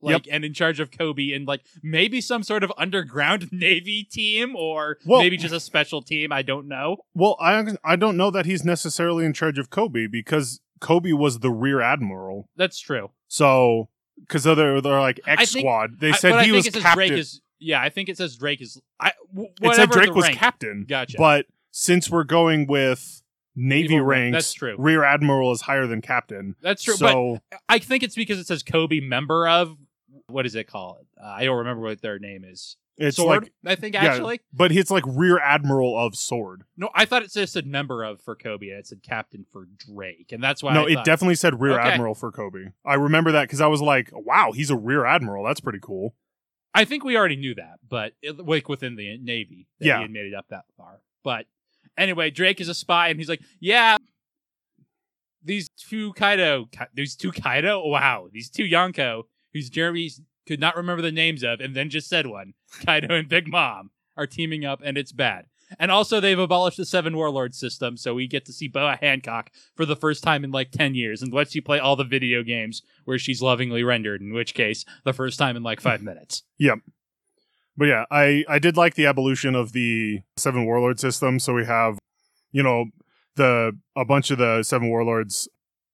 Like 0.00 0.28
and 0.30 0.44
in 0.44 0.52
charge 0.52 0.80
of 0.80 0.90
Koby 0.90 1.34
and 1.34 1.46
like 1.48 1.62
maybe 1.82 2.20
some 2.20 2.42
sort 2.42 2.62
of 2.62 2.70
underground 2.76 3.48
navy 3.50 4.04
team 4.04 4.54
or 4.54 4.98
Well- 5.06 5.22
maybe 5.22 5.38
just 5.38 5.54
a 5.54 5.60
special 5.60 6.02
team. 6.02 6.30
I 6.30 6.42
don't 6.42 6.68
know. 6.68 6.98
Well, 7.14 7.38
I 7.40 7.64
I 7.82 7.96
don't 7.96 8.18
know 8.18 8.30
that 8.30 8.44
he's 8.44 8.64
necessarily 8.66 9.24
in 9.24 9.32
charge 9.32 9.58
of 9.58 9.70
Koby 9.70 10.10
because 10.10 10.60
Koby 10.84 11.16
was 11.16 11.38
the 11.40 11.50
rear 11.50 11.80
admiral. 11.80 12.48
That's 12.56 12.78
true. 12.78 13.10
So 13.28 13.88
because 14.20 14.44
they're 14.44 14.80
they're 14.80 15.00
like 15.00 15.20
X 15.26 15.52
think- 15.52 15.62
squad, 15.64 15.98
they 16.00 16.10
I- 16.10 16.16
said 16.16 16.30
but 16.30 16.38
I 16.40 16.42
he 16.44 16.50
think 16.50 16.56
was 16.56 16.66
it 16.66 16.72
says 16.74 16.82
captain. 16.82 17.08
Drake 17.08 17.18
is 17.18 17.40
yeah. 17.58 17.80
I 17.80 17.88
think 17.88 18.08
it 18.08 18.16
says 18.16 18.36
Drake 18.36 18.60
is. 18.60 18.80
I 19.00 19.12
w- 19.32 19.50
it 19.60 19.66
whatever 19.66 19.74
said 19.74 19.90
Drake 19.90 20.08
the 20.08 20.14
was 20.14 20.24
rank. 20.26 20.36
captain. 20.38 20.84
Gotcha. 20.88 21.16
But 21.18 21.46
since 21.70 22.10
we're 22.10 22.24
going 22.24 22.66
with 22.66 23.22
Navy 23.56 23.88
Naval 23.94 24.06
rank, 24.06 24.20
ranks, 24.34 24.34
that's 24.46 24.52
true. 24.52 24.76
Rear 24.78 25.04
admiral 25.04 25.52
is 25.52 25.62
higher 25.62 25.86
than 25.86 26.02
captain. 26.02 26.56
That's 26.60 26.82
true. 26.82 26.96
but 27.00 27.40
I 27.68 27.78
think 27.78 28.02
it's 28.02 28.14
because 28.16 28.38
it 28.38 28.46
says 28.46 28.62
Koby 28.62 29.02
member 29.02 29.48
of. 29.48 29.76
What 30.26 30.46
is 30.46 30.54
it 30.54 30.66
called? 30.66 31.04
Uh, 31.22 31.26
I 31.28 31.44
don't 31.44 31.58
remember 31.58 31.82
what 31.82 32.00
their 32.00 32.18
name 32.18 32.44
is. 32.44 32.76
It's 32.96 33.16
Sword, 33.16 33.42
like, 33.42 33.52
I 33.66 33.74
think 33.74 33.94
yeah, 33.94 34.04
actually. 34.04 34.40
but 34.52 34.70
it's 34.70 34.90
like 34.90 35.02
rear 35.06 35.38
admiral 35.40 35.98
of 35.98 36.14
sword. 36.14 36.62
No, 36.76 36.90
I 36.94 37.04
thought 37.04 37.22
it 37.24 37.32
just 37.32 37.52
said 37.52 37.66
member 37.66 38.04
of 38.04 38.20
for 38.20 38.36
Koby. 38.36 38.66
It 38.70 38.86
said 38.86 39.02
captain 39.02 39.44
for 39.52 39.66
Drake, 39.78 40.30
and 40.30 40.40
that's 40.42 40.62
why. 40.62 40.74
no, 40.74 40.82
I 40.86 40.90
it 40.90 40.94
thought- 40.94 41.04
definitely 41.04 41.34
said 41.34 41.60
rear 41.60 41.72
Okay. 41.80 41.88
admiral 41.90 42.14
for 42.14 42.30
Koby. 42.30 42.72
I 42.86 42.94
remember 42.94 43.32
that 43.32 43.42
because 43.48 43.60
I 43.60 43.66
was 43.66 43.82
like, 43.82 44.10
wow, 44.12 44.52
he's 44.52 44.70
a 44.70 44.76
rear 44.76 45.04
admiral. 45.04 45.44
That's 45.44 45.60
pretty 45.60 45.80
cool. 45.82 46.14
I 46.72 46.84
think 46.84 47.02
we 47.04 47.16
already 47.16 47.36
knew 47.36 47.54
that, 47.56 47.78
but 47.88 48.12
it, 48.22 48.38
like 48.38 48.68
within 48.68 48.94
the 48.96 49.18
Navy, 49.18 49.66
that 49.80 49.86
Yeah. 49.86 49.96
he 49.96 50.02
had 50.02 50.10
made 50.12 50.26
it 50.26 50.34
up 50.34 50.46
that 50.50 50.64
far. 50.76 51.00
But 51.24 51.46
anyway, 51.98 52.30
Drake 52.30 52.60
is 52.60 52.68
a 52.68 52.74
spy, 52.74 53.08
and 53.08 53.18
he's 53.18 53.28
like, 53.28 53.40
"Yeah, 53.60 53.96
these 55.42 55.68
two 55.70 56.12
Kaido, 56.14 56.68
these 56.94 57.16
two 57.16 57.32
Kaido, 57.32 57.86
wow, 57.86 58.28
these 58.32 58.50
two 58.50 58.64
Yonko, 58.64 59.24
whose 59.52 59.68
Jeremy 59.68 60.10
could 60.46 60.60
not 60.60 60.76
remember 60.76 61.02
the 61.02 61.12
names 61.12 61.42
of, 61.42 61.60
and 61.60 61.74
then 61.74 61.90
just 61.90 62.08
said 62.08 62.26
one, 62.26 62.54
Kaido 62.84 63.14
and 63.14 63.28
Big 63.28 63.48
Mom, 63.48 63.90
are 64.16 64.26
teaming 64.26 64.64
up, 64.64 64.80
and 64.84 64.96
it's 64.96 65.12
bad." 65.12 65.46
And 65.78 65.90
also, 65.90 66.20
they've 66.20 66.38
abolished 66.38 66.76
the 66.76 66.84
Seven 66.84 67.16
Warlord 67.16 67.54
system, 67.54 67.96
so 67.96 68.14
we 68.14 68.26
get 68.26 68.44
to 68.46 68.52
see 68.52 68.68
Boa 68.68 68.98
Hancock 69.00 69.50
for 69.74 69.84
the 69.86 69.96
first 69.96 70.22
time 70.22 70.44
in 70.44 70.50
like 70.50 70.70
10 70.70 70.94
years 70.94 71.22
and 71.22 71.32
lets 71.32 71.54
you 71.54 71.62
play 71.62 71.78
all 71.78 71.96
the 71.96 72.04
video 72.04 72.42
games 72.42 72.82
where 73.04 73.18
she's 73.18 73.42
lovingly 73.42 73.82
rendered, 73.82 74.20
in 74.20 74.32
which 74.32 74.54
case, 74.54 74.84
the 75.04 75.12
first 75.12 75.38
time 75.38 75.56
in 75.56 75.62
like 75.62 75.80
five 75.80 76.02
minutes. 76.02 76.42
Yep. 76.58 76.80
But 77.76 77.86
yeah, 77.86 78.04
I 78.10 78.44
I 78.48 78.58
did 78.58 78.76
like 78.76 78.94
the 78.94 79.06
evolution 79.06 79.54
of 79.54 79.72
the 79.72 80.20
seven 80.36 80.64
warlord 80.64 81.00
system. 81.00 81.40
So 81.40 81.54
we 81.54 81.64
have, 81.64 81.98
you 82.52 82.62
know, 82.62 82.86
the 83.34 83.76
a 83.96 84.04
bunch 84.04 84.30
of 84.30 84.38
the 84.38 84.62
seven 84.62 84.88
warlords. 84.88 85.48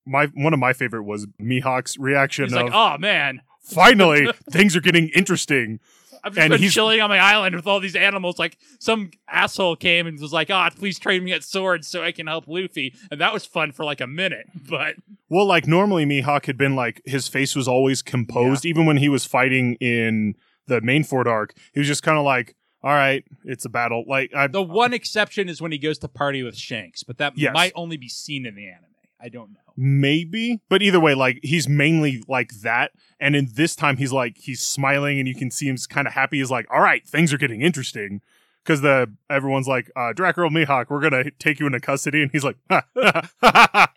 My 0.06 0.26
one 0.34 0.52
of 0.52 0.58
my 0.58 0.74
favorite 0.74 1.04
was 1.04 1.26
Mihawk's 1.40 1.96
reaction 1.98 2.44
He's 2.44 2.52
of 2.52 2.64
like, 2.64 2.72
oh 2.74 2.98
man, 2.98 3.40
finally 3.62 4.28
things 4.50 4.74
are 4.76 4.80
getting 4.80 5.08
interesting. 5.10 5.80
I've 6.22 6.34
just 6.34 6.42
And 6.44 6.50
been 6.50 6.60
he's- 6.60 6.74
chilling 6.74 7.00
on 7.00 7.08
my 7.08 7.18
island 7.18 7.56
with 7.56 7.66
all 7.66 7.80
these 7.80 7.96
animals. 7.96 8.38
Like 8.38 8.58
some 8.78 9.10
asshole 9.26 9.76
came 9.76 10.06
and 10.06 10.20
was 10.20 10.34
like, 10.34 10.50
"Ah, 10.50 10.68
please 10.68 10.98
trade 10.98 11.22
me 11.22 11.32
at 11.32 11.42
swords 11.42 11.88
so 11.88 12.02
I 12.02 12.12
can 12.12 12.26
help 12.26 12.44
Luffy," 12.46 12.94
and 13.10 13.18
that 13.22 13.32
was 13.32 13.46
fun 13.46 13.72
for 13.72 13.84
like 13.86 14.02
a 14.02 14.06
minute. 14.06 14.46
But 14.68 14.96
Well, 15.30 15.46
like 15.46 15.66
normally 15.66 16.04
Mihawk 16.04 16.44
had 16.44 16.58
been 16.58 16.76
like 16.76 17.00
his 17.06 17.26
face 17.26 17.56
was 17.56 17.66
always 17.66 18.02
composed, 18.02 18.66
even 18.66 18.84
when 18.84 18.98
he 18.98 19.08
was 19.08 19.24
fighting 19.24 19.74
in 19.76 20.34
the 20.66 20.80
Marineford 20.82 21.26
arc. 21.26 21.54
He 21.72 21.80
was 21.80 21.86
just 21.88 22.02
kind 22.02 22.18
of 22.18 22.24
like, 22.24 22.54
all 22.82 22.92
right, 22.92 23.24
it's 23.44 23.64
a 23.64 23.70
battle. 23.70 24.04
Like 24.06 24.34
I, 24.34 24.46
the 24.46 24.60
one 24.62 24.92
exception 24.92 25.48
is 25.48 25.62
when 25.62 25.72
he 25.72 25.78
goes 25.78 25.98
to 26.00 26.08
party 26.08 26.42
with 26.42 26.54
Shanks, 26.56 27.02
but 27.02 27.16
that 27.16 27.32
Yes. 27.38 27.54
might 27.54 27.72
only 27.74 27.96
be 27.96 28.10
seen 28.10 28.44
in 28.44 28.56
the 28.56 28.68
anime. 28.68 28.84
I 29.22 29.28
don't 29.28 29.50
know. 29.50 29.58
Maybe, 29.76 30.60
but 30.68 30.82
either 30.82 31.00
way, 31.00 31.14
like 31.14 31.40
he's 31.42 31.68
mainly 31.68 32.22
like 32.28 32.52
that. 32.62 32.92
And 33.18 33.36
in 33.36 33.50
this 33.54 33.76
time, 33.76 33.96
he's 33.96 34.12
like 34.12 34.38
he's 34.38 34.60
smiling, 34.60 35.18
and 35.18 35.28
you 35.28 35.34
can 35.34 35.50
see 35.50 35.66
him's 35.66 35.86
kind 35.86 36.06
of 36.06 36.14
happy. 36.14 36.38
He's 36.38 36.50
like, 36.50 36.66
"All 36.70 36.80
right, 36.80 37.06
things 37.06 37.32
are 37.32 37.38
getting 37.38 37.60
interesting," 37.62 38.20
because 38.64 38.80
the 38.80 39.12
everyone's 39.28 39.68
like, 39.68 39.90
uh, 39.96 40.12
"Dracule 40.14 40.50
Mihawk, 40.50 40.90
we're 40.90 41.00
gonna 41.00 41.30
take 41.38 41.60
you 41.60 41.66
into 41.66 41.80
custody," 41.80 42.22
and 42.22 42.30
he's 42.30 42.44
like, 42.44 42.56
ha, 42.70 42.82
ha, 42.94 43.30
ha. 43.42 43.92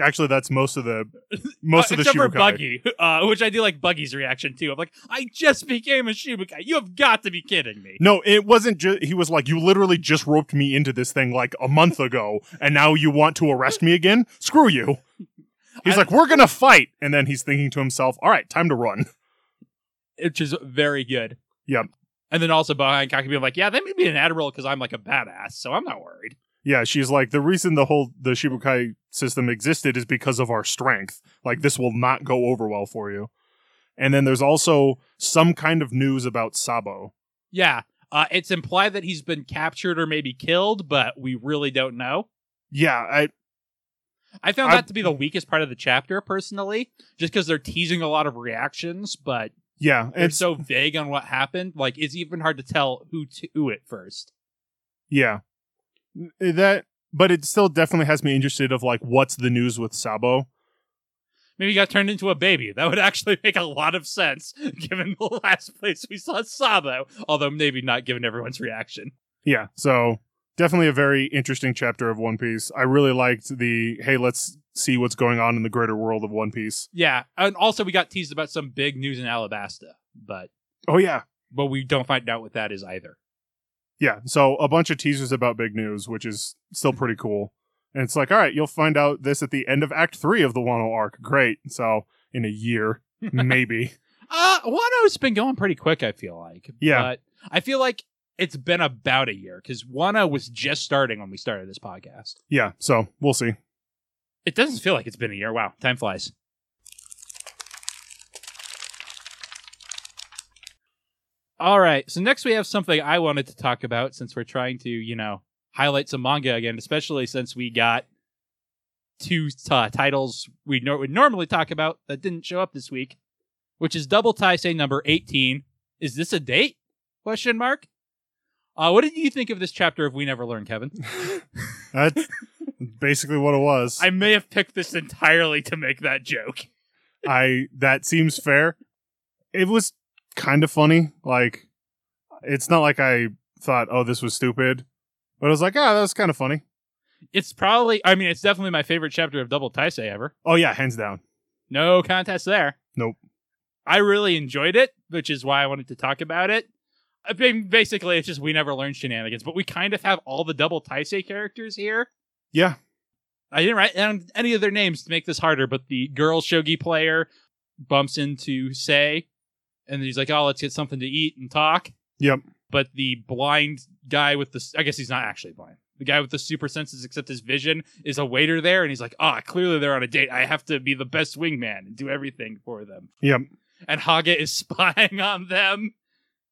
"Actually, 0.00 0.28
that's 0.28 0.50
most 0.50 0.76
of 0.76 0.84
the 0.84 1.04
most 1.62 1.90
Uh, 1.90 1.94
of 1.94 1.98
the 1.98 2.00
except 2.02 2.16
for 2.16 2.28
Buggy, 2.28 2.82
uh, 2.98 3.24
which 3.26 3.42
I 3.42 3.50
do 3.50 3.60
like 3.62 3.80
Buggy's 3.80 4.14
reaction 4.14 4.54
too. 4.56 4.72
I'm 4.72 4.78
like, 4.78 4.92
I 5.08 5.26
just 5.32 5.66
became 5.66 6.08
a 6.08 6.12
Shichibukai. 6.12 6.58
You 6.64 6.74
have 6.76 6.94
got 6.96 7.22
to 7.22 7.30
be 7.30 7.42
kidding 7.42 7.82
me. 7.82 7.96
No, 8.00 8.22
it 8.24 8.44
wasn't 8.44 8.78
just. 8.78 9.02
He 9.04 9.14
was 9.14 9.30
like, 9.30 9.48
"You 9.48 9.58
literally 9.60 9.98
just 9.98 10.26
roped 10.26 10.52
me 10.54 10.74
into 10.74 10.92
this 10.92 11.12
thing 11.12 11.32
like 11.32 11.54
a 11.60 11.68
month 11.68 12.00
ago, 12.00 12.40
and 12.60 12.74
now 12.74 12.94
you 12.94 13.10
want 13.10 13.36
to 13.36 13.50
arrest 13.50 13.82
me 13.82 13.92
again? 13.94 14.26
Screw 14.40 14.68
you." 14.68 14.96
He's 15.84 15.94
I- 15.94 15.98
like, 15.98 16.10
"We're 16.10 16.26
gonna 16.28 16.48
fight," 16.48 16.88
and 17.00 17.12
then 17.12 17.26
he's 17.26 17.42
thinking 17.42 17.70
to 17.70 17.80
himself, 17.80 18.16
"All 18.22 18.30
right, 18.30 18.48
time 18.48 18.68
to 18.68 18.74
run." 18.74 19.06
which 20.22 20.40
is 20.40 20.54
very 20.62 21.02
good. 21.04 21.36
Yep. 21.66 21.86
And 22.30 22.40
then 22.42 22.50
also 22.52 22.72
behind 22.74 23.10
Cocky 23.10 23.26
being 23.28 23.42
like, 23.42 23.56
yeah, 23.56 23.68
they 23.68 23.80
made 23.80 23.96
me 23.96 24.06
an 24.06 24.16
admiral 24.16 24.50
because 24.50 24.64
I'm 24.64 24.78
like 24.78 24.92
a 24.92 24.98
badass, 24.98 25.52
so 25.52 25.72
I'm 25.72 25.82
not 25.84 26.00
worried. 26.00 26.36
Yeah, 26.64 26.84
she's 26.84 27.10
like, 27.10 27.30
the 27.30 27.40
reason 27.42 27.74
the 27.74 27.84
whole 27.84 28.10
the 28.18 28.30
Shichibukai 28.30 28.94
system 29.10 29.48
existed 29.48 29.96
is 29.96 30.04
because 30.06 30.38
of 30.38 30.50
our 30.50 30.64
strength. 30.64 31.20
Like 31.44 31.60
this 31.60 31.78
will 31.78 31.92
not 31.92 32.24
go 32.24 32.46
over 32.46 32.66
well 32.68 32.86
for 32.86 33.10
you. 33.10 33.28
And 33.98 34.12
then 34.14 34.24
there's 34.24 34.42
also 34.42 34.98
some 35.18 35.52
kind 35.54 35.82
of 35.82 35.92
news 35.92 36.24
about 36.24 36.56
Sabo. 36.56 37.12
Yeah. 37.52 37.82
Uh, 38.10 38.26
it's 38.30 38.50
implied 38.50 38.92
that 38.94 39.04
he's 39.04 39.22
been 39.22 39.44
captured 39.44 39.98
or 39.98 40.06
maybe 40.06 40.32
killed, 40.32 40.88
but 40.88 41.20
we 41.20 41.34
really 41.34 41.70
don't 41.70 41.96
know. 41.96 42.28
Yeah, 42.70 42.96
I 42.98 43.28
I 44.42 44.52
found 44.52 44.72
I- 44.72 44.76
that 44.76 44.86
to 44.88 44.92
be 44.94 45.02
the 45.02 45.12
weakest 45.12 45.48
part 45.48 45.62
of 45.62 45.68
the 45.68 45.74
chapter, 45.76 46.20
personally, 46.20 46.90
just 47.18 47.32
because 47.32 47.46
they're 47.46 47.58
teasing 47.58 48.02
a 48.02 48.08
lot 48.08 48.26
of 48.26 48.36
reactions, 48.36 49.14
but 49.16 49.52
yeah, 49.78 50.10
they're 50.14 50.24
it's 50.26 50.36
so 50.36 50.54
vague 50.54 50.96
on 50.96 51.08
what 51.08 51.24
happened. 51.24 51.74
Like, 51.76 51.98
it's 51.98 52.16
even 52.16 52.40
hard 52.40 52.56
to 52.56 52.62
tell 52.64 53.06
who 53.10 53.26
to 53.26 53.68
it 53.68 53.82
first. 53.86 54.32
yeah. 55.10 55.40
Eh, 56.40 56.52
that 56.52 56.84
but 57.12 57.30
it 57.30 57.44
still 57.44 57.68
definitely 57.68 58.06
has 58.06 58.24
me 58.24 58.34
interested 58.34 58.72
of 58.72 58.82
like 58.82 59.00
what's 59.00 59.36
the 59.36 59.50
news 59.50 59.78
with 59.78 59.92
Sabo. 59.92 60.48
Maybe 61.58 61.70
he 61.70 61.74
got 61.76 61.88
turned 61.88 62.10
into 62.10 62.30
a 62.30 62.34
baby. 62.34 62.72
That 62.74 62.90
would 62.90 62.98
actually 62.98 63.38
make 63.44 63.54
a 63.54 63.62
lot 63.62 63.94
of 63.94 64.08
sense, 64.08 64.52
given 64.80 65.14
the 65.18 65.40
last 65.44 65.78
place 65.78 66.04
we 66.10 66.16
saw 66.16 66.42
Sabo, 66.42 67.06
although 67.28 67.50
maybe 67.50 67.80
not 67.80 68.04
given 68.04 68.24
everyone's 68.24 68.60
reaction. 68.60 69.12
Yeah, 69.44 69.68
so 69.76 70.16
definitely 70.56 70.88
a 70.88 70.92
very 70.92 71.26
interesting 71.26 71.72
chapter 71.72 72.10
of 72.10 72.18
One 72.18 72.38
Piece. 72.38 72.72
I 72.76 72.82
really 72.82 73.12
liked 73.12 73.56
the 73.56 73.98
hey, 74.02 74.16
let's 74.16 74.58
see 74.74 74.96
what's 74.96 75.14
going 75.14 75.38
on 75.38 75.56
in 75.56 75.62
the 75.62 75.70
greater 75.70 75.94
world 75.94 76.24
of 76.24 76.32
One 76.32 76.50
Piece. 76.50 76.88
Yeah, 76.92 77.24
and 77.36 77.54
also 77.54 77.84
we 77.84 77.92
got 77.92 78.10
teased 78.10 78.32
about 78.32 78.50
some 78.50 78.70
big 78.70 78.96
news 78.96 79.20
in 79.20 79.26
Alabasta, 79.26 79.92
but 80.14 80.50
Oh 80.88 80.98
yeah, 80.98 81.22
but 81.52 81.66
we 81.66 81.84
don't 81.84 82.06
find 82.06 82.28
out 82.28 82.40
what 82.40 82.54
that 82.54 82.72
is 82.72 82.82
either. 82.82 83.16
Yeah, 84.00 84.20
so 84.24 84.56
a 84.56 84.68
bunch 84.68 84.90
of 84.90 84.98
teasers 84.98 85.32
about 85.32 85.56
big 85.56 85.74
news, 85.74 86.08
which 86.08 86.26
is 86.26 86.56
still 86.72 86.92
pretty 86.92 87.14
cool. 87.16 87.52
And 87.94 88.02
it's 88.02 88.16
like, 88.16 88.32
all 88.32 88.38
right, 88.38 88.52
you'll 88.52 88.66
find 88.66 88.96
out 88.96 89.22
this 89.22 89.42
at 89.42 89.50
the 89.50 89.66
end 89.68 89.82
of 89.84 89.92
Act 89.92 90.16
Three 90.16 90.42
of 90.42 90.52
the 90.52 90.60
Wano 90.60 90.92
arc. 90.92 91.20
Great. 91.22 91.58
So 91.68 92.06
in 92.32 92.44
a 92.44 92.48
year, 92.48 93.02
maybe. 93.20 93.92
Uh 94.30 94.60
Wano's 94.64 95.16
been 95.16 95.34
going 95.34 95.54
pretty 95.56 95.74
quick. 95.76 96.02
I 96.02 96.12
feel 96.12 96.38
like. 96.38 96.70
Yeah. 96.80 97.02
but 97.02 97.20
I 97.50 97.60
feel 97.60 97.78
like 97.78 98.04
it's 98.36 98.56
been 98.56 98.80
about 98.80 99.28
a 99.28 99.34
year 99.34 99.60
because 99.62 99.84
Wano 99.84 100.28
was 100.28 100.48
just 100.48 100.82
starting 100.82 101.20
when 101.20 101.30
we 101.30 101.36
started 101.36 101.68
this 101.68 101.78
podcast. 101.78 102.34
Yeah, 102.48 102.72
so 102.80 103.06
we'll 103.20 103.34
see. 103.34 103.52
It 104.44 104.56
doesn't 104.56 104.80
feel 104.80 104.94
like 104.94 105.06
it's 105.06 105.14
been 105.16 105.30
a 105.30 105.34
year. 105.36 105.52
Wow, 105.52 105.74
time 105.80 105.96
flies. 105.96 106.32
All 111.64 111.80
right, 111.80 112.04
so 112.10 112.20
next 112.20 112.44
we 112.44 112.52
have 112.52 112.66
something 112.66 113.00
I 113.00 113.18
wanted 113.20 113.46
to 113.46 113.56
talk 113.56 113.84
about 113.84 114.14
since 114.14 114.36
we're 114.36 114.44
trying 114.44 114.76
to, 114.80 114.90
you 114.90 115.16
know, 115.16 115.40
highlight 115.70 116.10
some 116.10 116.20
manga 116.20 116.54
again, 116.54 116.76
especially 116.76 117.24
since 117.24 117.56
we 117.56 117.70
got 117.70 118.04
two 119.18 119.48
uh, 119.70 119.88
titles 119.88 120.46
we 120.66 120.80
nor- 120.80 120.98
would 120.98 121.10
normally 121.10 121.46
talk 121.46 121.70
about 121.70 122.00
that 122.06 122.20
didn't 122.20 122.44
show 122.44 122.60
up 122.60 122.74
this 122.74 122.90
week, 122.90 123.16
which 123.78 123.96
is 123.96 124.06
Double 124.06 124.34
Taisei 124.34 124.76
number 124.76 125.00
18. 125.06 125.62
Is 126.00 126.16
this 126.16 126.34
a 126.34 126.38
date? 126.38 126.76
Question 127.22 127.56
mark. 127.56 127.86
Uh, 128.76 128.90
what 128.90 129.00
did 129.00 129.16
you 129.16 129.30
think 129.30 129.48
of 129.48 129.58
this 129.58 129.72
chapter 129.72 130.04
of 130.04 130.12
We 130.12 130.26
Never 130.26 130.44
Learn, 130.44 130.66
Kevin? 130.66 130.90
That's 131.94 132.28
basically 132.98 133.38
what 133.38 133.54
it 133.54 133.62
was. 133.62 134.00
I 134.02 134.10
may 134.10 134.32
have 134.32 134.50
picked 134.50 134.74
this 134.74 134.92
entirely 134.92 135.62
to 135.62 135.78
make 135.78 136.00
that 136.00 136.24
joke. 136.24 136.66
I 137.26 137.68
that 137.74 138.04
seems 138.04 138.36
fair. 138.36 138.76
It 139.54 139.68
was 139.68 139.94
kind 140.36 140.64
of 140.64 140.70
funny. 140.70 141.12
Like 141.24 141.66
it's 142.42 142.70
not 142.70 142.80
like 142.80 143.00
I 143.00 143.28
thought, 143.60 143.88
oh, 143.90 144.04
this 144.04 144.22
was 144.22 144.34
stupid. 144.34 144.84
But 145.40 145.48
I 145.48 145.50
was 145.50 145.62
like, 145.62 145.76
ah, 145.76 145.94
that 145.94 146.00
was 146.00 146.14
kind 146.14 146.30
of 146.30 146.36
funny. 146.36 146.62
It's 147.32 147.52
probably, 147.52 148.00
I 148.04 148.14
mean, 148.14 148.28
it's 148.28 148.40
definitely 148.40 148.70
my 148.70 148.82
favorite 148.82 149.12
chapter 149.12 149.40
of 149.40 149.48
Double 149.48 149.70
Taisei 149.70 150.10
ever. 150.10 150.34
Oh 150.44 150.54
yeah, 150.54 150.74
hands 150.74 150.96
down. 150.96 151.20
No 151.70 152.02
contest 152.02 152.44
there. 152.44 152.76
Nope. 152.96 153.16
I 153.86 153.98
really 153.98 154.36
enjoyed 154.36 154.76
it, 154.76 154.94
which 155.10 155.30
is 155.30 155.44
why 155.44 155.62
I 155.62 155.66
wanted 155.66 155.88
to 155.88 155.96
talk 155.96 156.20
about 156.20 156.50
it. 156.50 156.68
I 157.26 157.32
mean, 157.32 157.68
basically, 157.68 158.18
it's 158.18 158.26
just 158.26 158.40
we 158.40 158.52
never 158.52 158.74
learned 158.74 158.96
shenanigans, 158.96 159.42
but 159.42 159.54
we 159.54 159.64
kind 159.64 159.94
of 159.94 160.02
have 160.02 160.20
all 160.24 160.44
the 160.44 160.54
Double 160.54 160.82
Taisei 160.82 161.26
characters 161.26 161.76
here. 161.76 162.08
Yeah. 162.52 162.74
I 163.50 163.60
didn't 163.60 163.76
write 163.76 163.94
down 163.94 164.26
any 164.34 164.52
of 164.54 164.60
their 164.60 164.70
names 164.70 165.04
to 165.04 165.10
make 165.10 165.26
this 165.26 165.38
harder, 165.38 165.66
but 165.66 165.88
the 165.88 166.08
girl 166.08 166.40
shogi 166.40 166.78
player, 166.78 167.28
bumps 167.78 168.18
into 168.18 168.72
Say, 168.74 169.28
and 169.88 170.02
he's 170.02 170.16
like, 170.18 170.30
"Oh, 170.30 170.46
let's 170.46 170.60
get 170.60 170.72
something 170.72 171.00
to 171.00 171.06
eat 171.06 171.36
and 171.38 171.50
talk." 171.50 171.90
Yep. 172.18 172.40
But 172.70 172.88
the 172.94 173.16
blind 173.26 173.80
guy 174.08 174.36
with 174.36 174.52
the 174.52 174.64
I 174.76 174.82
guess 174.82 174.96
he's 174.96 175.10
not 175.10 175.24
actually 175.24 175.52
blind. 175.52 175.76
The 175.98 176.04
guy 176.04 176.20
with 176.20 176.30
the 176.30 176.38
super 176.40 176.66
senses 176.66 177.04
except 177.04 177.28
his 177.28 177.40
vision 177.40 177.84
is 178.04 178.18
a 178.18 178.24
waiter 178.24 178.60
there, 178.60 178.82
and 178.82 178.90
he's 178.90 179.00
like, 179.00 179.14
"Ah, 179.20 179.40
clearly 179.40 179.78
they're 179.78 179.94
on 179.94 180.02
a 180.02 180.08
date. 180.08 180.28
I 180.30 180.44
have 180.44 180.64
to 180.66 180.80
be 180.80 180.94
the 180.94 181.04
best 181.04 181.38
wingman 181.38 181.78
and 181.86 181.96
do 181.96 182.08
everything 182.08 182.58
for 182.64 182.84
them." 182.84 183.10
Yep. 183.20 183.42
And 183.86 184.00
Haga 184.00 184.40
is 184.40 184.52
spying 184.56 185.20
on 185.20 185.46
them 185.48 185.94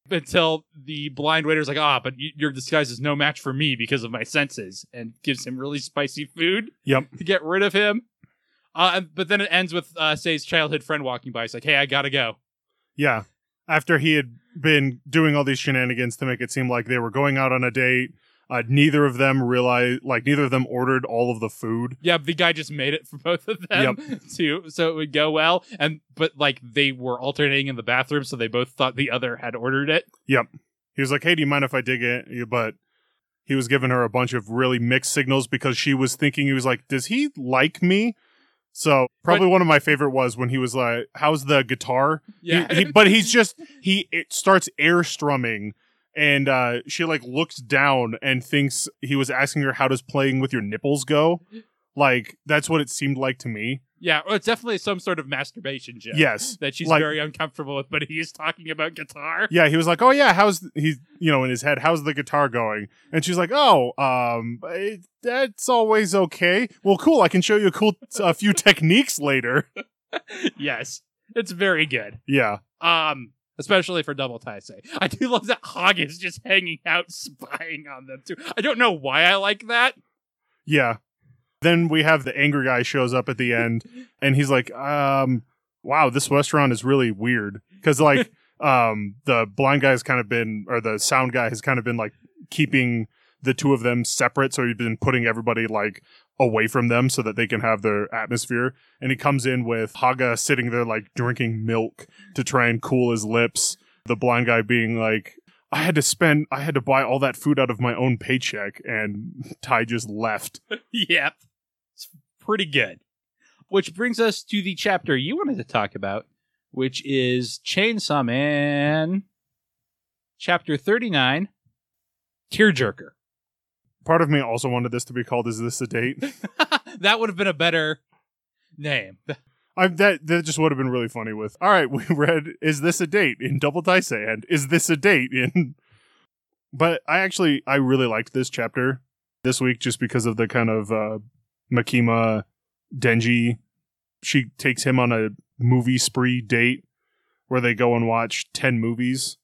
until 0.09 0.65
the 0.75 1.09
blind 1.09 1.45
waiter's 1.45 1.67
like, 1.67 1.77
"Ah, 1.77 1.99
but 1.99 2.13
your 2.17 2.51
disguise 2.51 2.91
is 2.91 2.99
no 2.99 3.15
match 3.15 3.39
for 3.41 3.53
me 3.53 3.75
because 3.75 4.03
of 4.03 4.11
my 4.11 4.23
senses," 4.23 4.85
and 4.93 5.13
gives 5.23 5.45
him 5.45 5.57
really 5.57 5.79
spicy 5.79 6.25
food 6.25 6.71
Yep. 6.85 7.11
to 7.17 7.23
get 7.23 7.43
rid 7.43 7.63
of 7.63 7.73
him. 7.73 8.03
Uh, 8.75 9.01
but 9.01 9.27
then 9.27 9.39
it 9.41 9.47
ends 9.51 9.73
with 9.73 9.91
uh, 9.97 10.15
Say's 10.15 10.43
childhood 10.45 10.83
friend 10.83 11.03
walking 11.03 11.31
by. 11.31 11.43
He's 11.43 11.53
like, 11.53 11.63
"Hey, 11.63 11.75
I 11.75 11.85
gotta 11.85 12.09
go." 12.09 12.37
Yeah. 12.95 13.23
After 13.67 13.97
he 13.97 14.13
had 14.13 14.37
been 14.59 15.01
doing 15.09 15.35
all 15.35 15.43
these 15.43 15.59
shenanigans 15.59 16.17
to 16.17 16.25
make 16.25 16.41
it 16.41 16.51
seem 16.51 16.69
like 16.69 16.85
they 16.85 16.99
were 16.99 17.09
going 17.09 17.37
out 17.37 17.51
on 17.51 17.63
a 17.63 17.71
date, 17.71 18.11
uh, 18.49 18.61
neither 18.67 19.05
of 19.05 19.17
them 19.17 19.41
realized, 19.41 20.03
like, 20.03 20.25
neither 20.25 20.43
of 20.43 20.51
them 20.51 20.67
ordered 20.67 21.05
all 21.05 21.31
of 21.31 21.39
the 21.39 21.49
food. 21.49 21.97
Yeah, 22.01 22.17
the 22.17 22.33
guy 22.33 22.53
just 22.53 22.71
made 22.71 22.93
it 22.93 23.07
for 23.07 23.17
both 23.17 23.47
of 23.47 23.67
them 23.67 24.19
too, 24.35 24.65
so 24.67 24.89
it 24.89 24.95
would 24.95 25.13
go 25.13 25.31
well. 25.31 25.63
And 25.79 26.01
but 26.13 26.33
like 26.37 26.59
they 26.61 26.91
were 26.91 27.19
alternating 27.19 27.67
in 27.67 27.77
the 27.77 27.83
bathroom, 27.83 28.25
so 28.25 28.35
they 28.35 28.47
both 28.47 28.69
thought 28.69 28.95
the 28.95 29.09
other 29.09 29.37
had 29.37 29.55
ordered 29.55 29.89
it. 29.89 30.05
Yep. 30.27 30.47
He 30.93 31.01
was 31.01 31.11
like, 31.11 31.23
hey, 31.23 31.35
do 31.35 31.39
you 31.39 31.47
mind 31.47 31.65
if 31.65 31.73
I 31.73 31.81
dig 31.81 32.03
it? 32.03 32.49
But 32.49 32.75
he 33.43 33.55
was 33.55 33.67
giving 33.67 33.89
her 33.89 34.03
a 34.03 34.09
bunch 34.09 34.33
of 34.33 34.49
really 34.49 34.77
mixed 34.77 35.13
signals 35.13 35.47
because 35.47 35.77
she 35.77 35.93
was 35.93 36.15
thinking, 36.15 36.45
he 36.45 36.53
was 36.53 36.65
like, 36.65 36.87
does 36.87 37.07
he 37.07 37.29
like 37.35 37.81
me? 37.81 38.15
So 38.75 39.07
probably 39.23 39.47
one 39.47 39.61
of 39.61 39.67
my 39.67 39.79
favorite 39.79 40.09
was 40.09 40.35
when 40.35 40.49
he 40.49 40.57
was 40.57 40.73
like, 40.75 41.05
how's 41.15 41.45
the 41.45 41.63
guitar? 41.63 42.21
He- 42.41 42.49
Yeah, 42.51 42.73
he- 42.73 42.85
but 42.91 43.07
he's 43.07 43.31
just 43.31 43.55
he 43.81 44.07
it 44.11 44.33
starts 44.33 44.67
air 44.79 45.03
strumming 45.03 45.73
and 46.15 46.47
uh 46.49 46.79
she 46.87 47.05
like 47.05 47.23
looks 47.23 47.57
down 47.57 48.15
and 48.21 48.43
thinks 48.43 48.87
he 49.01 49.15
was 49.15 49.29
asking 49.29 49.61
her 49.63 49.73
how 49.73 49.87
does 49.87 50.01
playing 50.01 50.39
with 50.39 50.51
your 50.53 50.61
nipples 50.61 51.03
go 51.05 51.41
like 51.95 52.37
that's 52.45 52.69
what 52.69 52.81
it 52.81 52.89
seemed 52.89 53.17
like 53.17 53.37
to 53.39 53.47
me 53.47 53.81
yeah. 54.05 54.19
Well, 54.25 54.35
it's 54.35 54.45
definitely 54.45 54.79
some 54.79 54.99
sort 54.99 55.17
of 55.17 55.27
masturbation 55.29 55.97
joke. 55.97 56.15
yes 56.17 56.57
that 56.57 56.75
she's 56.75 56.89
like- 56.89 56.99
very 56.99 57.19
uncomfortable 57.19 57.77
with, 57.77 57.89
but 57.89 58.03
he's 58.03 58.33
talking 58.33 58.69
about 58.69 58.95
guitar. 58.95 59.47
yeah 59.49 59.69
he 59.69 59.77
was 59.77 59.87
like 59.87 60.01
oh 60.01 60.11
yeah 60.11 60.33
how's 60.33 60.67
he 60.75 60.95
you 61.19 61.31
know 61.31 61.43
in 61.45 61.49
his 61.49 61.61
head 61.61 61.79
how's 61.79 62.03
the 62.03 62.13
guitar 62.13 62.49
going 62.49 62.87
and 63.13 63.23
she's 63.23 63.37
like 63.37 63.51
oh 63.53 63.93
um 63.97 64.59
it, 64.71 65.05
that's 65.21 65.69
always 65.69 66.13
okay 66.13 66.67
well 66.83 66.97
cool 66.97 67.21
i 67.21 67.29
can 67.29 67.41
show 67.41 67.55
you 67.55 67.67
a 67.67 67.71
cool 67.71 67.93
a 68.19 68.33
few 68.33 68.51
techniques 68.53 69.19
later 69.19 69.69
yes, 70.57 71.01
it's 71.35 71.51
very 71.51 71.85
good. 71.85 72.19
yeah 72.27 72.57
Um, 72.81 73.31
especially 73.57 74.03
for 74.03 74.13
Double 74.13 74.39
Taisei. 74.39 74.79
I 74.99 75.07
do 75.07 75.29
love 75.29 75.47
that 75.47 75.59
Hog 75.63 75.99
is 75.99 76.17
just 76.17 76.39
hanging 76.45 76.79
out, 76.85 77.05
spying 77.11 77.85
on 77.87 78.05
them 78.07 78.21
too. 78.25 78.35
I 78.57 78.61
don't 78.61 78.77
know 78.77 78.91
why 78.91 79.23
I 79.23 79.35
like 79.35 79.67
that. 79.67 79.95
Yeah. 80.65 80.97
Then 81.63 81.87
we 81.87 82.03
have 82.03 82.23
the 82.23 82.37
angry 82.37 82.65
guy 82.65 82.83
shows 82.83 83.13
up 83.13 83.29
at 83.29 83.37
the 83.37 83.53
end 83.53 83.83
and 84.21 84.35
he's 84.35 84.49
like, 84.49 84.71
um, 84.73 85.43
wow, 85.81 86.09
this 86.09 86.29
restaurant 86.29 86.71
is 86.71 86.83
really 86.83 87.11
weird. 87.11 87.61
Cause 87.83 87.99
like, 87.99 88.31
um, 88.59 89.15
the 89.25 89.45
blind 89.49 89.81
guy 89.81 89.91
has 89.91 90.03
kind 90.03 90.19
of 90.19 90.29
been, 90.29 90.65
or 90.67 90.79
the 90.79 90.99
sound 90.99 91.33
guy 91.33 91.49
has 91.49 91.61
kind 91.61 91.79
of 91.79 91.85
been 91.85 91.97
like 91.97 92.13
keeping 92.49 93.07
the 93.41 93.53
two 93.53 93.73
of 93.73 93.81
them 93.81 94.05
separate. 94.05 94.53
So 94.53 94.65
he's 94.65 94.77
been 94.77 94.97
putting 94.97 95.25
everybody 95.25 95.67
like 95.67 96.01
away 96.39 96.67
from 96.67 96.87
them 96.87 97.09
so 97.09 97.21
that 97.21 97.35
they 97.35 97.47
can 97.47 97.61
have 97.61 97.81
their 97.81 98.13
atmosphere. 98.13 98.73
And 99.01 99.11
he 99.11 99.17
comes 99.17 99.45
in 99.45 99.65
with 99.65 99.93
Haga 99.95 100.37
sitting 100.37 100.69
there 100.69 100.85
like 100.85 101.11
drinking 101.15 101.65
milk 101.65 102.07
to 102.35 102.43
try 102.43 102.67
and 102.67 102.81
cool 102.81 103.11
his 103.11 103.25
lips. 103.25 103.77
The 104.05 104.15
blind 104.15 104.47
guy 104.47 104.61
being 104.61 104.97
like, 104.97 105.35
I 105.71 105.77
had 105.77 105.95
to 105.95 106.01
spend, 106.01 106.45
I 106.51 106.61
had 106.61 106.75
to 106.75 106.81
buy 106.81 107.03
all 107.03 107.19
that 107.19 107.35
food 107.35 107.59
out 107.59 107.69
of 107.69 107.81
my 107.81 107.95
own 107.95 108.17
paycheck. 108.17 108.81
And 108.85 109.55
Ty 109.61 109.85
just 109.85 110.09
left. 110.09 110.61
yep. 110.91 111.33
It's 111.93 112.09
pretty 112.39 112.65
good. 112.65 112.99
Which 113.67 113.93
brings 113.93 114.19
us 114.19 114.43
to 114.43 114.61
the 114.61 114.75
chapter 114.75 115.17
you 115.17 115.37
wanted 115.37 115.57
to 115.57 115.63
talk 115.63 115.95
about, 115.95 116.27
which 116.71 117.03
is 117.05 117.59
Chainsaw 117.65 118.23
Man, 118.23 119.23
chapter 120.37 120.77
39, 120.77 121.49
Tearjerker. 122.51 123.09
Part 124.05 124.21
of 124.21 124.29
me 124.29 124.41
also 124.41 124.69
wanted 124.69 124.91
this 124.91 125.05
to 125.05 125.13
be 125.13 125.23
called 125.23 125.47
"Is 125.47 125.59
This 125.59 125.79
a 125.81 125.87
Date?" 125.87 126.23
that 126.99 127.19
would 127.19 127.29
have 127.29 127.37
been 127.37 127.47
a 127.47 127.53
better 127.53 128.01
name. 128.77 129.17
I 129.77 129.87
that 129.87 130.27
that 130.27 130.43
just 130.43 130.59
would 130.59 130.71
have 130.71 130.77
been 130.77 130.89
really 130.89 131.07
funny. 131.07 131.33
With 131.33 131.55
all 131.61 131.69
right, 131.69 131.89
we 131.91 132.03
read 132.09 132.49
"Is 132.61 132.81
This 132.81 132.99
a 132.99 133.07
Date?" 133.07 133.37
in 133.39 133.59
Double 133.59 133.81
Dice 133.81 134.11
and 134.11 134.45
"Is 134.49 134.67
This 134.67 134.89
a 134.89 134.97
Date?" 134.97 135.31
in. 135.31 135.75
But 136.75 137.03
I 137.07 137.19
actually 137.19 137.61
I 137.67 137.75
really 137.75 138.07
liked 138.07 138.33
this 138.33 138.49
chapter 138.49 138.99
this 139.43 139.61
week 139.61 139.77
just 139.77 139.99
because 139.99 140.25
of 140.25 140.37
the 140.37 140.47
kind 140.47 140.71
of 140.71 140.91
uh, 140.91 141.19
Makima 141.73 142.43
Denji. 142.97 143.57
She 144.21 144.51
takes 144.57 144.83
him 144.83 144.99
on 144.99 145.11
a 145.11 145.29
movie 145.59 145.97
spree 145.97 146.41
date 146.41 146.85
where 147.47 147.61
they 147.61 147.73
go 147.73 147.95
and 147.95 148.07
watch 148.07 148.51
ten 148.53 148.79
movies, 148.79 149.37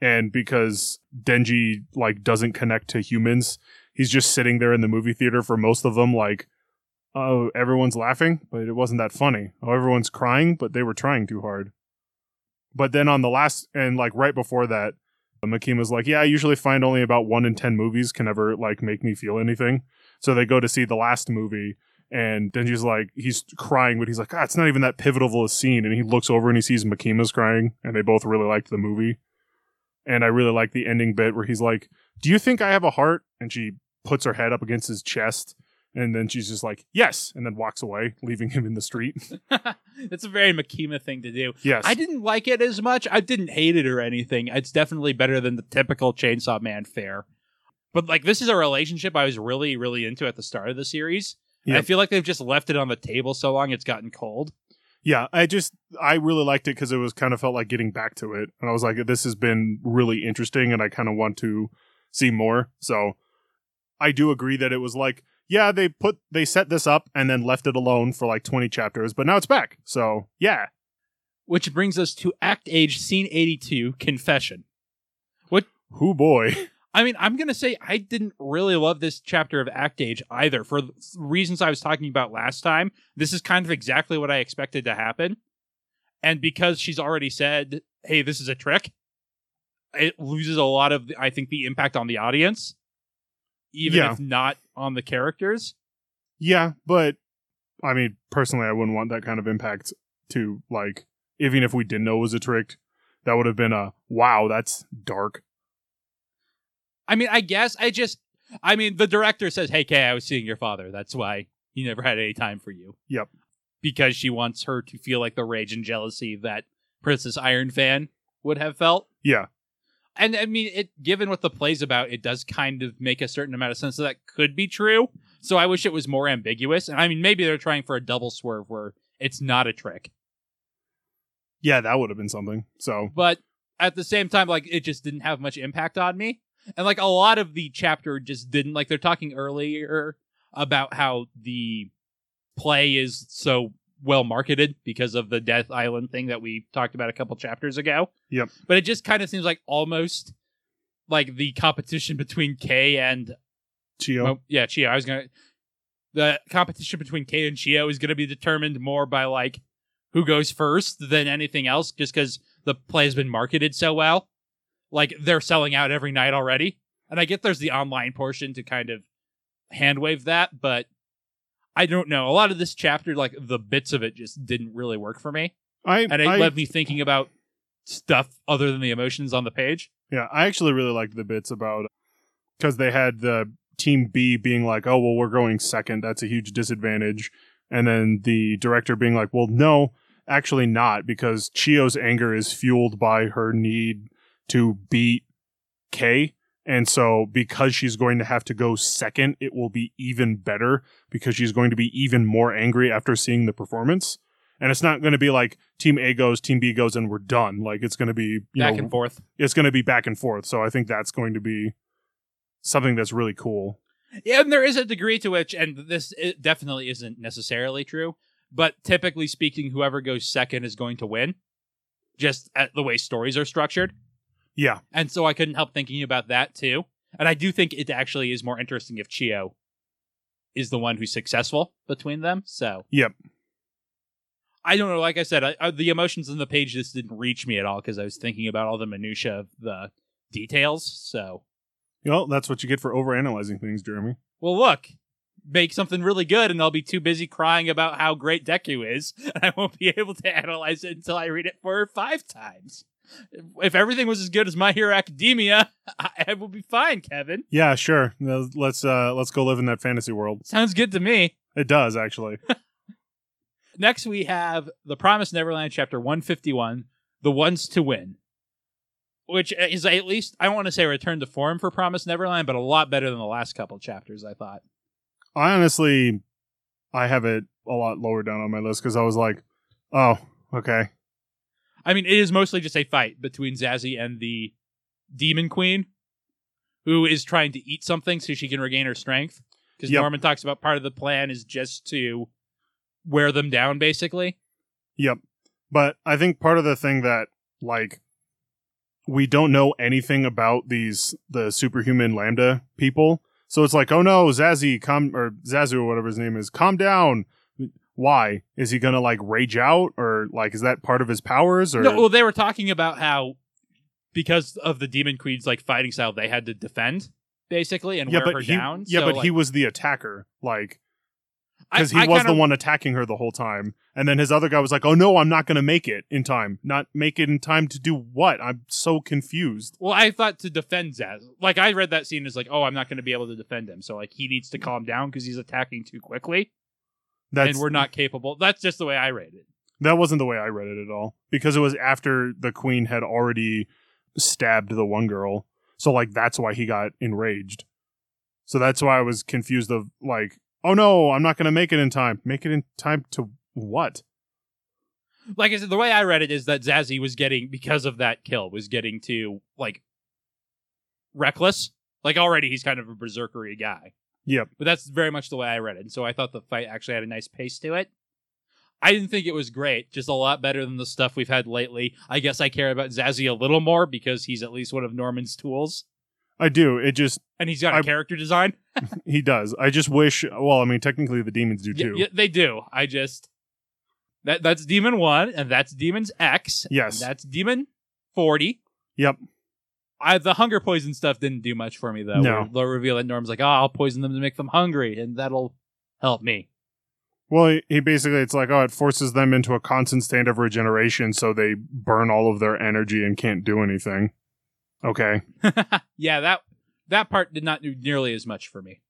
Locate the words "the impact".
91.50-91.96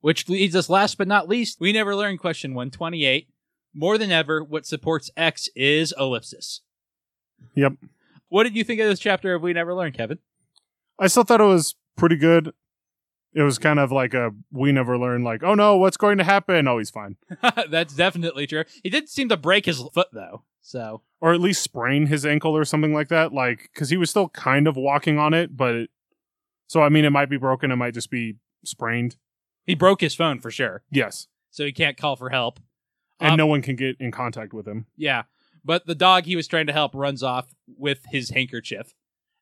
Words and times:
Which 0.00 0.28
leads 0.28 0.56
us 0.56 0.68
last 0.68 0.98
but 0.98 1.08
not 1.08 1.28
least, 1.28 1.60
we 1.60 1.72
never 1.72 1.94
learned 1.94 2.18
question 2.18 2.54
128. 2.54 3.28
More 3.74 3.96
than 3.96 4.10
ever, 4.10 4.44
what 4.44 4.66
supports 4.66 5.10
X 5.16 5.48
is 5.54 5.94
ellipsis. 5.98 6.60
Yep. 7.54 7.74
What 8.28 8.44
did 8.44 8.56
you 8.56 8.64
think 8.64 8.80
of 8.80 8.88
this 8.88 8.98
chapter 8.98 9.34
of 9.34 9.42
We 9.42 9.52
Never 9.52 9.74
Learned, 9.74 9.94
Kevin? 9.94 10.18
I 11.02 11.08
still 11.08 11.24
thought 11.24 11.40
it 11.40 11.44
was 11.44 11.74
pretty 11.96 12.16
good. 12.16 12.52
It 13.34 13.42
was 13.42 13.58
kind 13.58 13.78
of 13.78 13.90
like 13.90 14.14
a 14.14 14.30
we 14.50 14.72
never 14.72 14.98
learned 14.98 15.24
like, 15.24 15.42
oh 15.42 15.54
no, 15.54 15.76
what's 15.76 15.96
going 15.96 16.18
to 16.18 16.24
happen? 16.24 16.68
Oh, 16.68 16.78
he's 16.78 16.90
fine. 16.90 17.16
That's 17.70 17.94
definitely 17.94 18.46
true. 18.46 18.64
He 18.82 18.90
did 18.90 19.08
seem 19.08 19.28
to 19.30 19.36
break 19.36 19.66
his 19.66 19.82
foot 19.94 20.08
though. 20.12 20.42
So 20.60 21.02
Or 21.20 21.32
at 21.32 21.40
least 21.40 21.62
sprain 21.62 22.06
his 22.06 22.24
ankle 22.24 22.56
or 22.56 22.64
something 22.64 22.92
like 22.94 23.08
that. 23.08 23.32
Like, 23.32 23.70
because 23.72 23.90
he 23.90 23.96
was 23.96 24.10
still 24.10 24.28
kind 24.28 24.68
of 24.68 24.76
walking 24.76 25.18
on 25.18 25.34
it, 25.34 25.56
but 25.56 25.88
so 26.68 26.82
I 26.82 26.88
mean, 26.88 27.04
it 27.04 27.10
might 27.10 27.30
be 27.30 27.36
broken. 27.38 27.70
It 27.72 27.76
might 27.76 27.94
just 27.94 28.10
be 28.10 28.36
sprained. 28.64 29.16
he 29.66 29.74
broke 29.74 30.00
his 30.02 30.14
phone 30.14 30.38
for 30.38 30.50
sure. 30.50 30.82
Yes, 30.90 31.26
So 31.50 31.64
he 31.64 31.72
can't 31.72 31.96
call 31.96 32.16
for 32.16 32.30
help. 32.30 32.60
and 33.18 33.32
Um, 33.32 33.36
no 33.38 33.46
one 33.46 33.62
can 33.62 33.76
get 33.76 33.96
in 33.98 34.10
contact 34.12 34.52
with 34.52 34.68
him. 34.68 34.86
Yeah. 34.96 35.22
But 35.64 35.86
the 35.86 35.94
dog 35.94 36.26
he 36.26 36.36
was 36.36 36.46
trying 36.46 36.66
to 36.66 36.72
help 36.72 36.94
runs 36.94 37.22
off 37.22 37.46
with 37.66 38.04
his 38.10 38.30
handkerchief. 38.30 38.94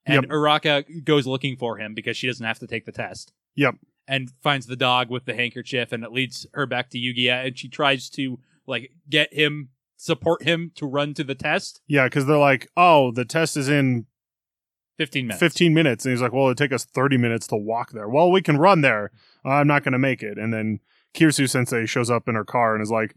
And 0.07 0.23
Yep. 0.23 0.31
Uruka 0.31 1.05
goes 1.05 1.27
looking 1.27 1.57
for 1.57 1.79
him 1.79 1.95
because 1.95 2.17
she 2.17 2.27
doesn't 2.27 2.45
have 2.45 2.59
to 2.61 2.67
take 2.67 2.87
the 2.87 2.93
test. 2.93 3.33
Yep. 3.57 3.77
And 4.09 4.31
finds 4.43 4.67
the 4.67 4.77
dog 4.77 5.11
with 5.11 5.25
the 5.25 5.35
handkerchief 5.35 5.93
and 5.93 6.03
it 6.03 6.13
leads 6.13 6.47
her 6.55 6.67
back 6.67 6.91
to 6.91 6.99
Yuiga 6.99 7.47
and 7.47 7.59
she 7.59 7.69
tries 7.69 8.11
to 8.11 8.39
like 8.67 8.93
get 9.09 9.33
him 9.33 9.69
support 9.97 10.43
him 10.43 10.73
to 10.77 10.87
run 10.87 11.15
to 11.15 11.23
the 11.23 11.35
test. 11.35 11.83
Yeah, 11.87 12.05
because 12.05 12.27
they're 12.27 12.39
like, 12.39 12.69
oh, 12.77 13.13
the 13.13 13.25
test 13.27 13.57
is 13.57 13.69
in 13.69 14.07
15 14.97 15.27
minutes. 15.27 15.41
15 15.41 15.75
minutes. 15.75 16.05
And 16.05 16.13
he's 16.13 16.23
like, 16.23 16.33
well, 16.33 16.47
it'd 16.47 16.59
take 16.59 16.73
us 16.73 16.85
30 16.85 17.19
minutes 17.19 17.47
to 17.49 17.57
walk 17.57 17.93
there. 17.93 18.09
Well, 18.09 18.31
we 18.31 18.43
can 18.43 18.57
run 18.57 18.81
there. 18.81 19.11
I'm 19.45 19.67
not 19.67 19.85
going 19.85 19.93
to 19.93 19.99
make 19.99 20.23
it. 20.23 20.39
And 20.39 20.53
then 20.53 20.81
Kirisu 21.15 21.49
sensei 21.49 21.87
shows 21.87 22.11
up 22.11 22.29
in 22.29 22.35
her 22.35 22.45
car 22.45 22.75
and 22.75 22.83
is 22.83 22.91
like, 22.91 23.15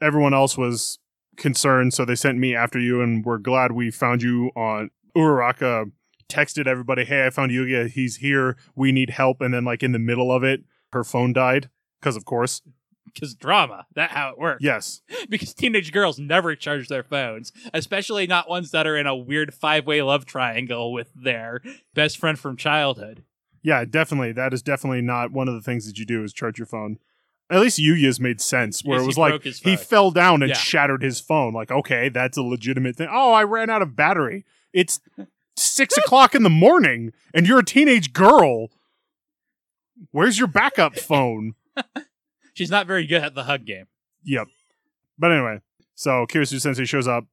everyone 0.00 0.34
else 0.34 0.58
was 0.58 0.98
concerned. 1.36 1.94
So 1.94 2.04
they 2.04 2.14
sent 2.14 2.38
me 2.38 2.54
after 2.54 2.78
you. 2.78 3.00
And 3.00 3.24
we're 3.24 3.38
glad 3.38 3.72
we 3.72 3.90
found 3.90 4.22
you 4.22 4.50
on 4.56 4.90
Uraraka. 5.16 5.90
Texted 6.28 6.66
everybody, 6.66 7.04
hey, 7.04 7.26
I 7.26 7.30
found 7.30 7.50
Yuiga. 7.50 7.88
He's 7.90 8.16
here. 8.16 8.56
We 8.74 8.92
need 8.92 9.10
help. 9.10 9.40
And 9.40 9.52
then, 9.54 9.64
like, 9.64 9.82
in 9.82 9.92
the 9.92 9.98
middle 9.98 10.30
of 10.30 10.44
it, 10.44 10.62
her 10.92 11.02
phone 11.04 11.32
died. 11.32 11.70
Because, 12.00 12.16
of 12.16 12.24
course. 12.24 12.62
Because 13.12 13.34
drama. 13.34 13.86
That 13.94 14.10
how 14.10 14.30
it 14.30 14.38
works. 14.38 14.62
Yes. 14.62 15.00
because 15.30 15.54
teenage 15.54 15.90
girls 15.92 16.18
never 16.18 16.54
charge 16.54 16.88
their 16.88 17.02
phones, 17.02 17.52
especially 17.72 18.26
not 18.26 18.48
ones 18.48 18.70
that 18.72 18.86
are 18.86 18.96
in 18.96 19.06
a 19.06 19.16
weird 19.16 19.54
five 19.54 19.86
way 19.86 20.02
love 20.02 20.26
triangle 20.26 20.92
with 20.92 21.08
their 21.14 21.62
best 21.94 22.18
friend 22.18 22.38
from 22.38 22.56
childhood. 22.56 23.24
Yeah, 23.62 23.84
definitely. 23.86 24.32
That 24.32 24.52
is 24.52 24.62
definitely 24.62 25.00
not 25.00 25.32
one 25.32 25.48
of 25.48 25.54
the 25.54 25.62
things 25.62 25.86
that 25.86 25.98
you 25.98 26.04
do 26.04 26.22
is 26.22 26.32
charge 26.32 26.58
your 26.58 26.66
phone. 26.66 26.98
At 27.50 27.60
least 27.60 27.78
Yuya's 27.78 28.20
made 28.20 28.42
sense, 28.42 28.84
where 28.84 28.98
Yes, 28.98 29.04
it 29.04 29.06
was 29.06 29.18
like 29.18 29.42
he 29.42 29.74
fell 29.76 30.10
down 30.10 30.42
and 30.42 30.50
Yeah. 30.50 30.56
shattered 30.56 31.02
his 31.02 31.18
phone. 31.18 31.54
Like, 31.54 31.70
okay, 31.70 32.10
that's 32.10 32.36
a 32.36 32.42
legitimate 32.42 32.94
thing. 32.96 33.08
Oh, 33.10 33.32
I 33.32 33.42
ran 33.44 33.70
out 33.70 33.80
of 33.80 33.96
battery. 33.96 34.44
It's 34.74 35.00
six 35.58 35.96
o'clock 35.96 36.34
in 36.34 36.42
the 36.42 36.50
morning, 36.50 37.12
and 37.34 37.46
you're 37.46 37.58
a 37.60 37.64
teenage 37.64 38.12
girl. 38.12 38.68
Where's 40.10 40.38
your 40.38 40.48
backup 40.48 40.96
phone? 40.98 41.54
She's 42.54 42.70
not 42.70 42.86
very 42.86 43.06
good 43.06 43.22
at 43.22 43.34
the 43.34 43.44
hug 43.44 43.64
game. 43.64 43.86
Yep. 44.24 44.48
But 45.18 45.32
anyway, 45.32 45.60
so 45.94 46.26
Kirisu 46.26 46.60
Sensei 46.60 46.84
shows 46.84 47.08
up. 47.08 47.24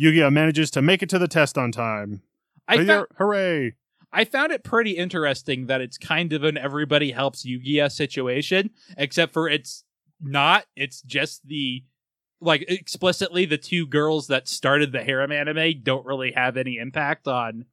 Yuiga 0.00 0.32
manages 0.32 0.70
to 0.72 0.82
make 0.82 1.02
it 1.02 1.08
to 1.10 1.18
the 1.18 1.28
test 1.28 1.56
on 1.56 1.70
time. 1.72 2.22
I 2.66 2.76
Hooray- 2.76 2.86
found, 2.86 3.06
Hooray! 3.18 3.74
I 4.12 4.24
found 4.24 4.52
it 4.52 4.62
pretty 4.64 4.92
interesting 4.92 5.66
that 5.66 5.80
it's 5.80 5.98
kind 5.98 6.32
of 6.32 6.44
an 6.44 6.56
everybody 6.56 7.10
helps 7.12 7.44
Yuiga 7.44 7.90
situation, 7.90 8.70
except 8.96 9.32
for 9.32 9.48
it's 9.48 9.84
not. 10.20 10.66
It's 10.76 11.02
just 11.02 11.46
the 11.46 11.84
like 12.44 12.64
explicitly 12.68 13.44
the 13.46 13.58
two 13.58 13.86
girls 13.86 14.26
that 14.28 14.46
started 14.48 14.92
the 14.92 15.02
harem 15.02 15.32
anime 15.32 15.80
don't 15.82 16.04
really 16.06 16.32
have 16.32 16.56
any 16.56 16.76
impact 16.78 17.26
on 17.26 17.64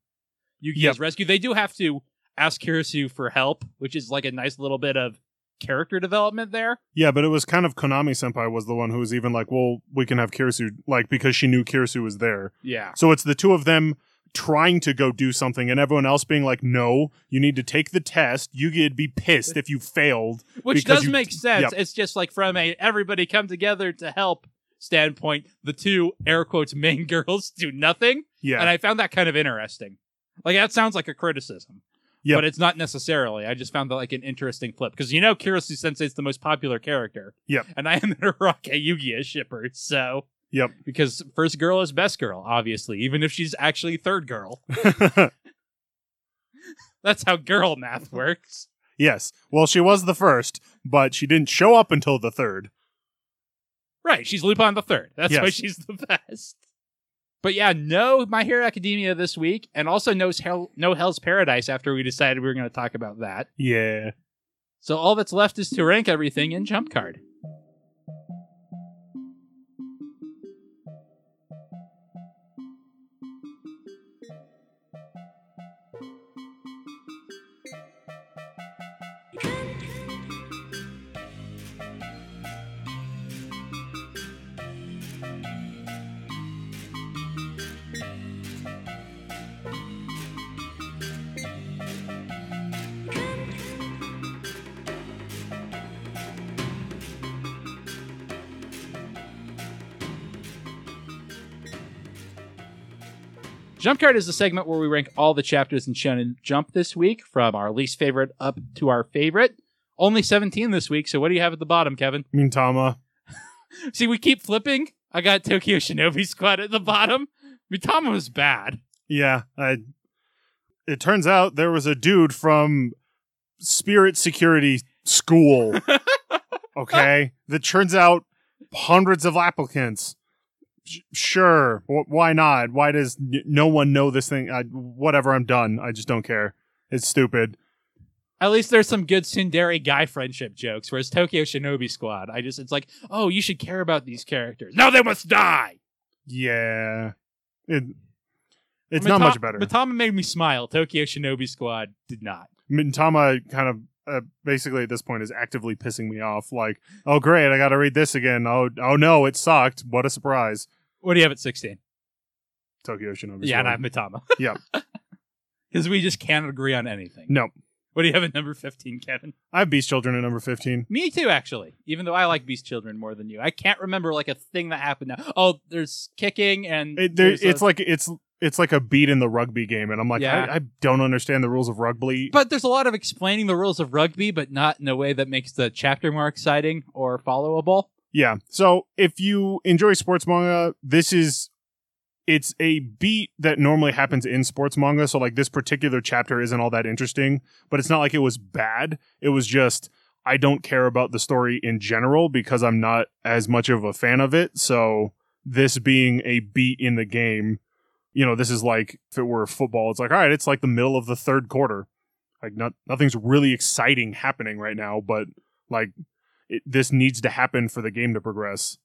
Yuiga's 0.64 0.82
Yep. 0.84 1.00
rescue. 1.00 1.26
They 1.26 1.38
do 1.40 1.54
have 1.54 1.74
to 1.76 2.02
ask 2.38 2.62
Kirisu 2.62 3.12
for 3.12 3.30
help, 3.30 3.66
which 3.80 3.96
is 3.96 4.10
like 4.10 4.26
a 4.26 4.32
nice 4.32 4.58
little 4.60 4.78
bit 4.78 4.96
of 4.98 5.20
character 5.60 6.00
development 6.00 6.52
there. 6.52 6.80
Yeah, 6.96 7.12
but 7.12 7.24
it 7.24 7.28
was 7.28 7.46
kind 7.46 7.66
of 7.66 7.76
Kominami 7.76 8.12
Senpai 8.12 8.52
was 8.52 8.66
the 8.66 8.74
one 8.74 8.90
who 8.90 9.00
was 9.00 9.14
even 9.14 9.32
like, 9.32 9.52
well, 9.52 9.82
we 9.94 10.06
can 10.06 10.18
have 10.18 10.32
Kirisu, 10.32 10.70
like, 10.88 11.08
because 11.10 11.36
she 11.36 11.46
knew 11.48 11.64
Kirisu 11.64 12.02
was 12.02 12.18
there. 12.18 12.52
Yeah. 12.64 12.94
So 12.96 13.12
it's 13.12 13.24
the 13.24 13.36
two 13.36 13.54
of 13.54 13.66
them 13.66 13.96
trying 14.34 14.80
to 14.80 14.94
go 14.94 15.12
do 15.12 15.32
something 15.34 15.70
and 15.70 15.80
everyone 15.80 16.06
else 16.06 16.24
being 16.24 16.44
like, 16.44 16.64
no, 16.64 17.12
you 17.30 17.40
need 17.40 17.56
to 17.58 17.64
take 17.64 17.92
the 17.92 18.00
test. 18.00 18.54
Yugi'd 18.56 18.96
be 18.96 19.08
pissed 19.10 19.58
if 19.58 19.70
you 19.70 19.78
failed. 19.80 20.44
Which 20.64 20.86
does 20.86 21.04
you- 21.04 21.12
make 21.12 21.32
sense. 21.32 21.64
yep. 21.64 21.74
It's 21.76 21.92
just 21.94 22.16
like 22.16 22.32
from 22.32 22.56
a 22.56 22.74
everybody 22.80 23.26
come 23.26 23.48
together 23.48 23.92
to 23.94 24.10
help 24.12 24.48
standpoint, 24.82 25.46
the 25.63 25.74
two 25.74 26.12
air 26.26 26.44
quotes 26.44 26.74
main 26.76 27.06
girls 27.08 27.52
do 27.52 27.72
nothing. 27.72 28.24
Yeah. 28.41 28.60
And 28.60 28.67
I 28.67 28.78
found 28.78 29.00
that 29.00 29.12
kind 29.12 29.30
of 29.30 29.36
interesting. 29.36 29.98
Like 30.44 30.56
that 30.56 30.72
sounds 30.74 30.96
like 30.96 31.08
a 31.08 31.13
criticism. 31.13 31.82
Yep. 32.24 32.38
But 32.38 32.46
it's 32.46 32.58
not 32.60 32.78
necessarily. 32.78 33.46
I 33.46 33.54
just 33.54 33.72
found 33.74 33.89
that 33.91 33.96
like 33.96 34.12
an 34.12 34.24
interesting 34.24 34.74
flip. 34.74 34.91
Because 34.94 35.13
you 35.13 35.22
know 35.22 35.36
Kirisu 35.36 35.78
Sensei 35.78 36.06
is 36.06 36.13
the 36.15 36.22
most 36.22 36.41
popular 36.41 36.80
character. 36.80 37.34
Yep. 37.48 37.67
And 37.78 37.88
I 37.88 37.96
am 37.96 38.12
an 38.12 38.15
Araka 38.22 38.80
Yu-Gi-Oh 38.82 39.22
shipper, 39.22 39.70
so 39.74 40.26
Yep. 40.52 40.72
because 40.86 41.24
first 41.36 41.58
girl 41.60 41.80
is 41.82 41.91
best 41.91 42.20
girl, 42.20 42.44
obviously, 42.46 43.00
even 43.00 43.24
if 43.24 43.32
she's 43.32 43.56
actually 43.60 43.98
third 43.98 44.28
girl. 44.28 44.62
That's 47.04 47.24
how 47.26 47.38
girl 47.38 47.76
math 47.76 48.12
works. 48.12 48.67
yes. 48.98 49.32
Well, 49.52 49.65
she 49.65 49.80
was 49.80 50.06
the 50.06 50.13
first, 50.15 50.62
but 50.86 51.13
she 51.15 51.26
didn't 51.26 51.50
show 51.50 51.76
up 51.76 51.91
until 51.91 52.20
the 52.20 52.32
third. 52.32 52.70
Right, 54.04 54.26
she's 54.26 54.44
Lupin 54.44 54.74
the 54.74 54.82
third. 54.82 55.12
That's 55.16 55.34
why 55.38 55.50
she's 55.50 55.78
the 55.78 55.94
best. 56.30 56.56
But 57.44 57.54
yeah, 57.54 57.74
no 57.76 58.26
My 58.26 58.44
Hero 58.44 58.66
Academia 58.66 59.16
this 59.16 59.38
week, 59.38 59.70
and 59.74 59.88
also 59.88 60.14
no 60.14 60.32
Hell, 60.32 60.72
no 60.76 60.94
Hell's 60.94 61.20
Paradise 61.20 61.70
after 61.70 61.94
we 61.94 62.04
decided 62.04 62.40
we 62.42 62.48
were 62.48 62.54
going 62.54 62.70
to 62.70 62.74
talk 62.74 62.94
about 62.96 63.20
that. 63.20 63.48
Yeah. 63.58 64.12
So 64.80 64.98
all 64.98 65.16
that's 65.16 65.34
left 65.34 65.60
is 65.60 65.70
to 65.72 65.84
rank 65.84 66.08
everything 66.10 66.52
in 66.52 66.66
Jump 66.66 66.92
Card. 66.92 67.20
Jump 103.82 104.00
Card 104.00 104.15
is 104.15 104.28
the 104.28 104.34
segment 104.34 104.67
where 104.67 104.78
we 104.78 104.86
rank 104.88 105.10
all 105.17 105.34
the 105.34 105.41
chapters 105.41 105.88
in 105.88 105.96
Shonen 105.96 106.36
Jump 106.44 106.74
this 106.74 106.96
week, 106.96 107.26
from 107.26 107.56
our 107.56 107.72
least 107.72 107.98
favorite 107.98 108.30
up 108.39 108.60
to 108.76 108.89
our 108.89 109.04
favorite. 109.06 109.60
Only 109.98 110.22
17 110.22 110.70
this 110.70 110.88
week, 110.88 111.08
so 111.08 111.20
what 111.20 111.30
do 111.30 111.34
you 111.34 111.41
have 111.41 111.54
at 111.54 111.58
the 111.58 111.65
bottom, 111.65 111.96
Kevin? 111.96 112.24
Mitama. 112.32 112.98
See, 113.94 114.06
we 114.06 114.20
keep 114.20 114.44
flipping. 114.44 114.89
I 115.12 115.22
got 115.22 115.44
Tokyo 115.44 115.78
Shinobi 115.78 116.28
Squad 116.28 116.60
at 116.60 116.70
the 116.70 116.80
bottom. 116.80 117.28
Mitama 117.74 118.12
was 118.12 118.30
bad. 118.30 118.82
Yeah. 119.08 119.44
I, 119.58 119.78
it 120.86 121.00
turns 121.00 121.26
out 121.26 121.56
there 121.56 121.72
was 121.72 121.88
a 121.88 121.96
dude 121.96 122.36
from 122.36 122.91
Spirit 123.58 124.15
Security 124.15 124.82
School. 125.06 125.80
okay. 126.78 127.32
That 127.48 127.63
turns 127.63 127.96
out 127.96 128.26
hundreds 128.74 129.26
of 129.26 129.36
applicants. 129.36 130.15
Sure. 131.14 131.84
Wh- 131.88 132.10
why 132.10 132.34
not? 132.34 132.72
Why 132.72 132.92
does 132.92 133.18
n- 133.18 133.44
no 133.46 133.68
one 133.68 133.94
know 133.94 134.12
this 134.12 134.30
thing? 134.30 134.50
I, 134.50 134.64
whatever. 134.64 135.34
I'm 135.34 135.46
done. 135.46 135.80
I 135.82 135.92
just 135.92 136.08
don't 136.08 136.24
care. 136.24 136.54
It's 136.90 137.08
stupid. 137.08 137.58
At 138.40 138.52
least 138.52 138.72
there's 138.72 138.88
some 138.88 139.06
good 139.06 139.24
Tsundere 139.24 139.84
guy 139.84 140.08
friendship 140.08 140.56
jokes, 140.56 140.92
whereas 140.92 141.12
Tokyo 141.12 141.44
Shinobi 141.44 141.90
Squad, 141.90 142.30
I 142.32 142.42
just, 142.42 142.58
it's 142.58 142.72
like, 142.72 142.88
oh, 143.12 143.30
you 143.30 143.40
should 143.40 143.60
care 143.60 143.82
about 143.82 144.06
these 144.06 144.24
characters. 144.24 144.74
No, 144.76 144.90
they 144.90 145.04
must 145.04 145.28
die! 145.28 145.78
Yeah. 146.26 147.12
It, 147.68 147.84
it's 148.90 149.06
Mita- 149.06 149.20
not 149.20 149.22
much 149.22 149.40
better. 149.42 149.60
Mitama 149.60 149.94
made 149.94 150.14
me 150.16 150.24
smile. 150.24 150.68
Tokyo 150.68 151.04
Shinobi 151.06 151.48
Squad 151.48 151.94
did 152.08 152.24
not. 152.24 152.48
Mitama 152.70 153.48
kind 153.52 153.70
of 153.70 153.80
uh, 154.08 154.22
basically 154.44 154.84
at 154.84 154.90
this 154.90 155.02
point 155.02 155.24
is 155.24 155.32
actively 155.32 155.76
pissing 155.76 156.10
me 156.10 156.20
off. 156.20 156.52
Like, 156.52 156.82
oh 157.06 157.20
great, 157.20 157.54
I 157.54 157.58
got 157.58 157.70
to 157.70 157.78
read 157.78 157.94
this 157.94 158.16
again. 158.16 158.48
Oh, 158.48 158.70
oh 158.82 158.96
no, 158.96 159.26
it 159.26 159.36
sucked. 159.36 159.84
What 159.88 160.06
a 160.06 160.10
surprise. 160.10 160.68
What 161.02 161.14
do 161.16 161.20
you 161.20 161.24
have 161.24 161.32
at 161.32 161.40
16? 161.40 161.78
Tokyo 162.84 163.12
Shinobi. 163.12 163.42
Yeah, 163.48 163.60
and 163.60 163.68
I 163.68 163.72
have 163.72 163.80
Mitama. 163.80 164.22
Yeah. 164.40 164.56
Because 165.72 165.88
we 165.88 166.02
just 166.02 166.20
can't 166.20 166.50
agree 166.50 166.74
on 166.74 166.86
anything. 166.86 167.28
No, 167.30 167.48
What 167.94 168.02
do 168.02 168.10
you 168.10 168.14
have 168.14 168.24
at 168.24 168.34
number 168.34 168.54
15, 168.54 169.00
Kevin? 169.00 169.32
I 169.54 169.60
have 169.60 169.70
Beast 169.70 169.88
Children 169.88 170.16
at 170.16 170.22
number 170.22 170.42
fifteen. 170.42 170.86
Me 170.90 171.10
too, 171.10 171.30
actually. 171.30 171.76
Even 171.86 172.06
though 172.06 172.14
I 172.14 172.26
like 172.26 172.46
Beast 172.46 172.66
Children 172.66 173.00
more 173.00 173.16
than 173.16 173.30
you, 173.30 173.40
I 173.40 173.52
can't 173.52 173.80
remember 173.80 174.14
like 174.14 174.28
a 174.28 174.36
thing 174.36 174.68
that 174.70 174.82
happened 174.82 175.14
now. 175.18 175.32
Oh, 175.38 175.60
there's 175.70 176.10
kicking 176.18 176.68
and 176.68 177.00
It, 177.00 177.16
there, 177.16 177.30
there's 177.30 177.44
a- 177.44 177.48
it's 177.50 177.62
like 177.62 177.80
it's 177.80 178.10
it's 178.42 178.60
like 178.60 178.72
a 178.74 178.82
beat 178.82 179.08
in 179.08 179.20
the 179.20 179.30
rugby 179.30 179.66
game, 179.66 179.92
and 179.92 180.02
I'm 180.02 180.10
like, 180.10 180.22
Yeah. 180.22 180.46
I, 180.50 180.56
I 180.56 180.60
don't 180.82 181.00
understand 181.00 181.42
the 181.42 181.50
rules 181.50 181.70
of 181.70 181.80
rugby. 181.80 182.30
But 182.34 182.50
there's 182.50 182.64
a 182.66 182.68
lot 182.68 182.86
of 182.88 182.94
explaining 182.94 183.48
the 183.48 183.56
rules 183.56 183.80
of 183.80 183.94
rugby, 183.94 184.32
but 184.32 184.52
not 184.52 184.78
in 184.82 184.90
a 184.90 184.96
way 184.98 185.14
that 185.14 185.30
makes 185.30 185.54
the 185.54 185.70
chapter 185.70 186.12
more 186.12 186.28
exciting 186.28 186.84
or 186.94 187.18
followable. 187.20 187.86
Yeah. 188.13 188.38
So 188.50 188.88
if 188.97 189.19
you 189.19 189.62
enjoy 189.63 189.93
sports 189.93 190.28
manga, 190.28 190.76
this 190.84 191.13
is 191.13 191.50
it's 192.28 192.54
a 192.60 192.80
beat 192.80 193.32
that 193.39 193.60
normally 193.60 193.91
happens 193.93 194.26
in 194.26 194.43
sports 194.43 194.78
manga. 194.78 195.08
So 195.08 195.17
like 195.17 195.36
this 195.36 195.50
particular 195.50 196.02
chapter 196.02 196.41
isn't 196.41 196.60
all 196.60 196.69
that 196.69 196.86
interesting, 196.86 197.41
but 197.69 197.80
it's 197.80 197.89
not 197.89 198.00
like 198.00 198.13
it 198.13 198.19
was 198.19 198.38
bad. 198.38 199.00
It 199.21 199.30
was 199.30 199.47
just 199.47 199.89
I 200.26 200.38
don't 200.38 200.62
care 200.62 200.86
about 200.86 201.12
the 201.12 201.19
story 201.19 201.60
in 201.63 201.80
general 201.80 202.30
because 202.30 202.63
I'm 202.63 202.80
not 202.80 203.08
as 203.26 203.50
much 203.50 203.69
of 203.69 203.84
a 203.84 203.93
fan 203.93 204.19
of 204.19 204.34
it. 204.34 204.58
So 204.58 205.13
this 205.45 205.80
being 205.80 206.21
a 206.24 206.41
beat 206.41 206.80
in 206.80 206.95
the 206.95 207.06
game, 207.06 207.60
you 208.13 208.26
know, 208.26 208.36
this 208.36 208.52
is 208.52 208.63
like 208.63 209.00
if 209.12 209.17
it 209.17 209.24
were 209.24 209.47
football, 209.47 209.89
it's 209.89 210.00
like 210.00 210.12
all 210.12 210.17
right, 210.17 210.32
it's 210.32 210.47
like 210.47 210.62
the 210.62 210.67
middle 210.67 210.97
of 210.97 211.06
the 211.06 211.15
third 211.15 211.50
quarter. 211.50 211.88
Like 212.43 212.56
not 212.56 212.74
nothing's 212.88 213.15
really 213.15 213.54
exciting 213.54 214.13
happening 214.13 214.60
right 214.60 214.76
now, 214.76 215.02
but 215.02 215.28
like 215.69 215.91
it, 216.52 216.62
this 216.66 216.92
needs 216.92 217.22
to 217.22 217.30
happen 217.30 217.70
for 217.70 217.82
the 217.82 217.90
game 217.90 218.14
to 218.14 218.22
progress. 218.22 218.78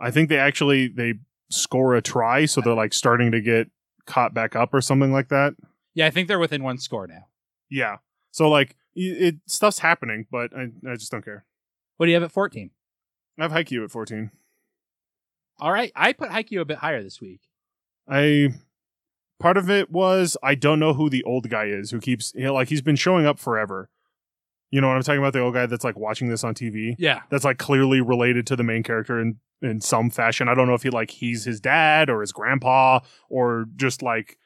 I 0.00 0.10
think 0.10 0.28
they 0.28 0.38
actually 0.38 0.88
they 0.88 1.14
score 1.50 1.94
a 1.94 2.00
try, 2.00 2.46
so 2.46 2.60
they're 2.60 2.74
like 2.74 2.94
starting 2.94 3.32
to 3.32 3.40
get 3.40 3.68
caught 4.06 4.32
back 4.32 4.56
up 4.56 4.72
or 4.72 4.80
something 4.80 5.12
like 5.12 5.28
that. 5.28 5.54
Yeah, 5.94 6.06
I 6.06 6.10
think 6.10 6.28
they're 6.28 6.38
within 6.38 6.62
one 6.62 6.78
score 6.78 7.06
now. 7.06 7.26
Yeah. 7.68 7.96
So 8.30 8.48
like 8.48 8.76
it, 8.94 9.22
it 9.22 9.36
stuff's 9.46 9.80
happening, 9.80 10.26
but 10.30 10.56
I, 10.56 10.68
I 10.88 10.94
just 10.94 11.10
don't 11.10 11.24
care. 11.24 11.44
What 11.96 12.06
do 12.06 12.10
you 12.10 12.16
have 12.16 12.22
at 12.22 12.32
14? 12.32 12.70
I 13.38 13.42
have 13.42 13.52
Haikyuu 13.52 13.84
at 13.84 13.90
14. 13.90 14.30
All 15.60 15.72
right, 15.72 15.90
I 15.96 16.12
put 16.12 16.30
Haikyuu 16.30 16.60
a 16.60 16.64
bit 16.64 16.78
higher 16.78 17.02
this 17.02 17.20
week. 17.20 17.40
I 18.08 18.54
part 19.40 19.56
of 19.56 19.68
it 19.68 19.90
was 19.90 20.36
I 20.40 20.54
don't 20.54 20.78
know 20.78 20.94
who 20.94 21.10
the 21.10 21.24
old 21.24 21.50
guy 21.50 21.64
is 21.64 21.90
who 21.90 22.00
keeps 22.00 22.32
you 22.34 22.44
know, 22.44 22.54
like 22.54 22.68
he's 22.68 22.80
been 22.80 22.96
showing 22.96 23.26
up 23.26 23.40
forever. 23.40 23.90
You 24.70 24.80
know 24.80 24.88
what 24.88 24.96
I'm 24.96 25.02
talking 25.02 25.18
about? 25.20 25.32
The 25.32 25.40
old 25.40 25.54
guy 25.54 25.66
that's 25.66 25.84
like 25.84 25.98
watching 25.98 26.28
this 26.28 26.44
on 26.44 26.54
TV. 26.54 26.94
Yeah, 26.98 27.22
That's 27.30 27.44
like 27.44 27.58
clearly 27.58 28.00
related 28.00 28.46
to 28.48 28.56
the 28.56 28.62
main 28.64 28.82
character 28.82 29.20
in 29.20 29.36
in 29.62 29.80
some 29.80 30.10
fashion. 30.10 30.48
I 30.48 30.54
don't 30.54 30.68
know 30.68 30.74
if 30.74 30.82
he 30.82 30.90
like 30.90 31.10
he's 31.10 31.44
his 31.44 31.60
dad 31.60 32.10
or 32.10 32.20
his 32.20 32.32
grandpa 32.32 33.00
or 33.28 33.66
just 33.76 34.02
like 34.02 34.38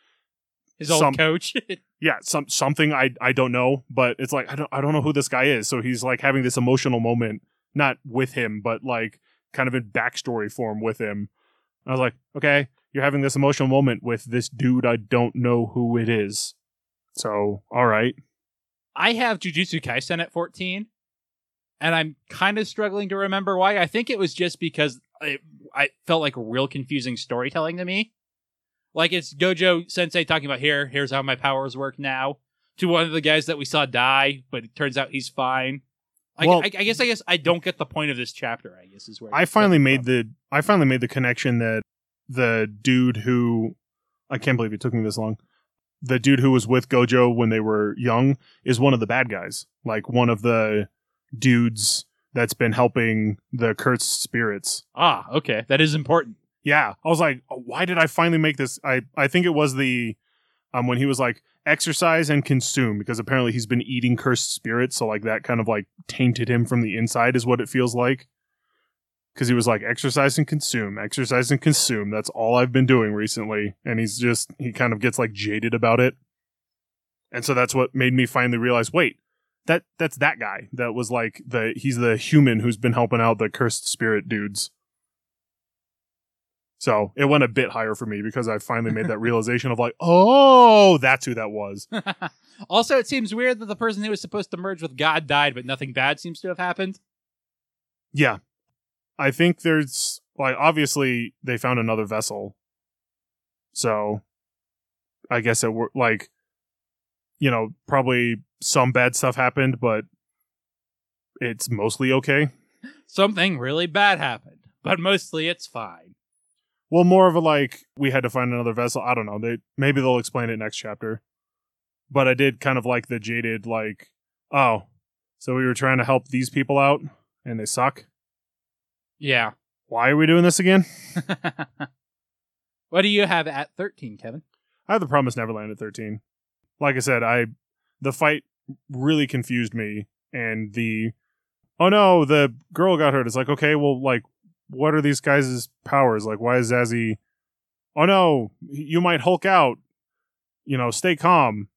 his 0.79 0.91
old 0.91 1.01
Some- 1.01 1.15
coach. 1.15 1.55
yeah 2.01 2.17
some 2.23 2.49
something 2.49 2.93
I 2.93 3.11
I 3.21 3.33
don't 3.33 3.53
know. 3.53 3.85
But 3.91 4.17
it's 4.19 4.33
like 4.33 4.51
I 4.51 4.55
don't 4.55 4.69
I 4.73 4.81
don't 4.81 4.93
know 4.93 5.03
who 5.03 5.13
this 5.13 5.29
guy 5.29 5.45
is. 5.45 5.67
So 5.69 5.83
he's 5.83 6.03
like 6.05 6.21
having 6.21 6.43
this 6.45 6.57
emotional 6.57 7.01
moment, 7.01 7.43
not 7.75 7.99
with 8.05 8.33
him, 8.35 8.61
but 8.63 8.85
like 8.85 9.21
kind 9.53 9.69
of 9.69 9.75
in 9.75 9.85
backstory 9.85 10.51
form 10.53 10.81
with 10.81 10.99
him. 10.99 11.29
I 11.87 11.91
was 11.91 12.01
like, 12.01 12.15
okay, 12.37 12.69
you're 12.93 13.05
having 13.05 13.23
this 13.23 13.35
emotional 13.37 13.69
moment 13.69 14.03
with 14.05 14.25
this 14.25 14.49
dude. 14.49 14.87
I 14.87 14.97
don't 14.97 15.35
know 15.35 15.73
who 15.75 15.99
it 15.99 16.09
is. 16.09 16.55
So 17.17 17.63
all 17.71 17.87
right, 17.87 18.15
I 18.95 19.15
have 19.15 19.39
Jujutsu 19.39 19.81
Kaisen 19.83 20.21
at 20.21 20.33
14, 20.33 20.87
and 21.81 21.95
I'm 21.95 22.17
kind 22.29 22.59
of 22.59 22.69
struggling 22.69 23.09
to 23.09 23.17
remember 23.17 23.57
why. 23.57 23.79
I 23.79 23.87
think 23.87 24.11
it 24.11 24.19
was 24.19 24.35
just 24.35 24.61
because 24.61 25.01
it, 25.21 25.41
I 25.75 25.91
felt 26.07 26.21
like 26.21 26.35
real 26.37 26.69
confusing 26.69 27.17
storytelling 27.17 27.77
to 27.79 27.85
me. 27.85 28.13
Like 28.95 29.13
it's 29.13 29.33
Gojo 29.33 29.91
Sensei 29.91 30.25
talking 30.25 30.47
about 30.47 30.61
here, 30.61 30.87
here's 30.87 31.11
how 31.11 31.23
my 31.23 31.35
powers 31.37 31.77
work 31.77 31.99
now, 31.99 32.37
to 32.79 32.89
one 32.89 33.05
of 33.05 33.13
the 33.13 33.23
guys 33.23 33.47
that 33.47 33.57
we 33.57 33.65
saw 33.65 33.87
die, 33.87 34.43
but 34.51 34.65
it 34.65 34.75
turns 34.75 34.99
out 34.99 35.11
he's 35.11 35.29
fine. 35.31 35.81
I, 36.37 36.47
Well- 36.47 36.61
I, 36.63 36.67
I 36.67 36.85
guess 36.85 37.01
I 37.01 37.07
guess 37.07 37.23
I 37.27 37.37
don't 37.39 37.63
get 37.65 37.79
the 37.79 37.87
point 37.87 38.11
of 38.11 38.17
this 38.19 38.33
chapter. 38.33 38.79
I 38.83 38.87
guess 38.87 39.09
is 39.09 39.21
where 39.21 39.35
I 39.35 39.45
finally 39.47 39.79
made 39.79 40.05
from. 40.05 40.13
the 40.13 40.29
I 40.51 40.61
finally 40.61 40.87
made 40.87 41.01
the 41.01 41.09
connection 41.09 41.59
that 41.59 41.83
the 42.29 42.71
dude 42.83 43.19
who 43.19 43.77
I 44.31 44.39
can't 44.39 44.57
believe 44.57 44.73
it 44.73 44.81
took 44.81 44.93
me 44.95 45.03
this 45.03 45.17
long. 45.19 45.37
The 46.03 46.19
dude 46.19 46.41
who 46.41 46.51
was 46.51 46.67
with 46.67 46.89
Gojo 46.89 47.33
when 47.35 47.49
they 47.51 47.61
were 47.61 47.95
young 47.97 48.37
is 48.65 48.81
one 48.81 48.93
of 48.93 49.01
the 49.01 49.07
bad 49.07 49.29
guys. 49.29 49.67
Like 49.85 50.09
one 50.09 50.29
of 50.29 50.43
the 50.43 50.89
dudes 51.39 52.05
that's 52.35 52.55
been 52.55 52.73
helping 52.73 53.39
the 53.53 53.75
cursed 53.75 54.23
spirits. 54.23 54.85
ah 54.95 55.27
okay 55.33 55.65
that 55.69 55.81
is 55.81 55.95
important. 55.95 56.37
Yeah. 56.65 56.95
I 57.05 57.09
was 57.09 57.21
like, 57.21 57.43
why 57.49 57.85
did 57.85 57.99
I 57.99 58.07
finally 58.07 58.39
make 58.39 58.57
this? 58.57 58.79
I, 58.85 59.03
I 59.17 59.27
think 59.29 59.47
it 59.47 59.51
was 59.55 59.75
the 59.75 60.17
um 60.75 60.87
when 60.87 60.99
he 60.99 61.07
was 61.07 61.21
like 61.21 61.43
exorcise 61.67 62.31
and 62.31 62.45
consume 62.45 62.99
because 62.99 63.19
apparently 63.19 63.53
he's 63.53 63.67
been 63.67 63.83
eating 63.83 64.17
cursed 64.17 64.53
spirits, 64.53 64.97
so 64.97 65.07
like 65.07 65.23
that 65.23 65.43
kind 65.45 65.61
of 65.61 65.69
like 65.69 65.87
tainted 66.09 66.49
him 66.49 66.65
from 66.65 66.81
the 66.83 66.97
inside 66.97 67.37
is 67.37 67.47
what 67.47 67.61
it 67.61 67.69
feels 67.69 67.95
like. 67.95 68.29
Cause 69.35 69.49
he 69.49 69.55
was 69.55 69.67
like 69.67 69.83
exorcise 69.83 70.37
and 70.37 70.47
consume, 70.47 70.99
exorcise 70.99 71.51
and 71.51 71.61
consume. 71.61 72.11
That's 72.11 72.29
all 72.31 72.55
I've 72.55 72.71
been 72.71 72.85
doing 72.85 73.15
recently. 73.15 73.75
And 73.83 73.99
he's 73.99 74.19
just 74.19 74.51
he 74.59 74.73
kind 74.73 74.93
of 74.93 75.01
gets 75.01 75.19
like 75.19 75.33
jaded 75.33 75.73
about 75.73 76.01
it. 76.01 76.17
And 77.33 77.43
so 77.43 77.55
that's 77.55 77.75
what 77.75 77.95
made 77.95 78.13
me 78.13 78.27
finally 78.27 78.59
realize, 78.59 78.93
wait, 78.93 79.17
that 79.67 79.85
that's 79.99 80.17
that 80.19 80.39
guy 80.39 80.69
that 80.73 80.93
was 80.93 81.11
like 81.11 81.43
the 81.47 81.73
he's 81.77 81.97
the 81.97 82.17
human 82.17 82.61
who's 82.61 82.77
been 82.77 82.93
helping 82.93 83.21
out 83.21 83.39
the 83.39 83.49
cursed 83.49 83.89
spirit 83.89 84.29
dudes. 84.29 84.71
So 86.83 87.13
it 87.15 87.27
went 87.27 87.45
a 87.45 87.49
bit 87.49 87.71
higher 87.71 87.95
for 87.95 88.07
me 88.07 88.23
because 88.23 88.49
I 88.49 88.59
finally 88.59 88.93
made 88.93 89.07
that 89.07 89.19
realization 89.21 89.71
of 89.71 89.79
like, 89.79 89.95
oh, 90.01 90.99
that's 90.99 91.25
who 91.25 91.35
that 91.35 91.53
was. 91.53 91.87
also, 92.69 92.99
it 92.99 93.07
seems 93.07 93.33
weird 93.33 93.61
that 93.61 93.67
the 93.67 93.77
person 93.77 94.03
who 94.03 94.11
was 94.11 94.21
supposed 94.21 94.51
to 94.51 94.57
merge 94.57 94.83
with 94.83 94.97
God 94.97 95.29
died, 95.29 95.55
but 95.55 95.65
nothing 95.65 95.93
bad 95.93 96.19
seems 96.19 96.41
to 96.41 96.49
have 96.49 96.59
happened. 96.59 96.99
Yeah. 98.13 98.39
I 99.19 99.31
think 99.31 99.61
there's 99.61 100.21
like 100.39 100.57
obviously 100.59 101.35
they 101.43 101.57
found 101.57 101.79
another 101.79 102.05
vessel. 102.05 102.57
So 103.73 104.23
I 105.31 105.41
guess 105.41 105.65
it 105.65 105.73
were 105.73 105.91
like 105.95 106.31
you 107.43 107.51
know, 107.51 107.71
probably 107.89 108.37
some 108.61 108.93
bad 108.93 109.17
stuff 109.17 109.35
happened, 109.35 109.81
but 109.81 110.05
it's 111.41 111.69
mostly 111.69 112.13
okay. 112.13 112.51
Something 113.09 113.59
really 113.59 113.87
bad 113.87 114.21
happened, 114.21 114.61
but 114.85 115.01
mostly 115.01 115.49
it's 115.49 115.67
fine. 115.67 116.15
Well, 116.89 117.03
more 117.03 117.27
of 117.27 117.35
a 117.35 117.41
like 117.41 117.81
we 117.99 118.13
had 118.13 118.23
to 118.23 118.31
find 118.31 118.53
another 118.53 118.73
vessel. 118.73 119.03
I 119.03 119.15
don't 119.15 119.27
know. 119.27 119.41
They 119.41 119.59
maybe 119.77 120.01
they'll 120.01 120.19
explain 120.19 120.51
it 120.51 120.59
next 120.59 120.77
chapter. 120.77 121.21
But 122.09 122.29
I 122.29 122.35
did 122.35 122.61
kind 122.61 122.79
of 122.79 122.87
like 122.87 123.09
the 123.09 123.19
jaded 123.19 123.67
like, 123.67 124.11
oh, 124.53 124.85
so 125.41 125.57
we 125.57 125.67
were 125.67 125.75
trying 125.75 125.99
to 125.99 126.05
help 126.05 126.29
these 126.29 126.49
people 126.49 126.79
out 126.79 127.01
and 127.45 127.59
they 127.59 127.65
suck. 127.65 128.05
Yeah. 129.23 129.53
Why 129.87 130.11
are 130.11 130.17
we 130.17 130.27
doing 130.27 130.43
this 130.43 130.59
again? 130.59 130.85
what 132.91 133.03
do 133.03 133.09
you 133.09 133.25
have 133.25 133.47
at 133.47 133.71
13, 133.77 134.17
Kevin? 134.17 134.43
I 134.89 134.95
have 134.95 135.01
the 135.01 135.07
Promise 135.07 135.37
Neverland 135.37 135.71
at 135.71 135.79
13. 135.79 136.21
Like 136.81 136.97
I 136.97 136.99
said, 136.99 137.23
I 137.23 137.47
the 138.01 138.13
fight 138.13 138.43
really 138.91 139.29
confused 139.29 139.75
me 139.75 140.09
and 140.33 140.75
the 140.75 141.13
oh 141.79 141.89
no, 141.89 142.25
the 142.25 142.53
girl 142.73 142.97
got 142.97 143.15
hurt. 143.15 143.29
It's 143.29 143.37
like, 143.37 143.49
okay, 143.49 143.77
well 143.77 144.03
like 144.03 144.25
what 144.71 144.93
are 144.93 145.01
these 145.01 145.21
guys' 145.21 145.69
powers? 145.85 146.27
Like 146.27 146.41
why 146.41 146.57
is 146.57 146.73
Zazie 146.73 147.19
Oh 147.95 148.07
no, 148.07 148.51
you 148.69 149.01
might 149.01 149.21
Hulk 149.21 149.47
out. 149.47 149.79
You 150.65 150.79
know, 150.79 150.91
stay 150.91 151.15
calm. 151.15 151.69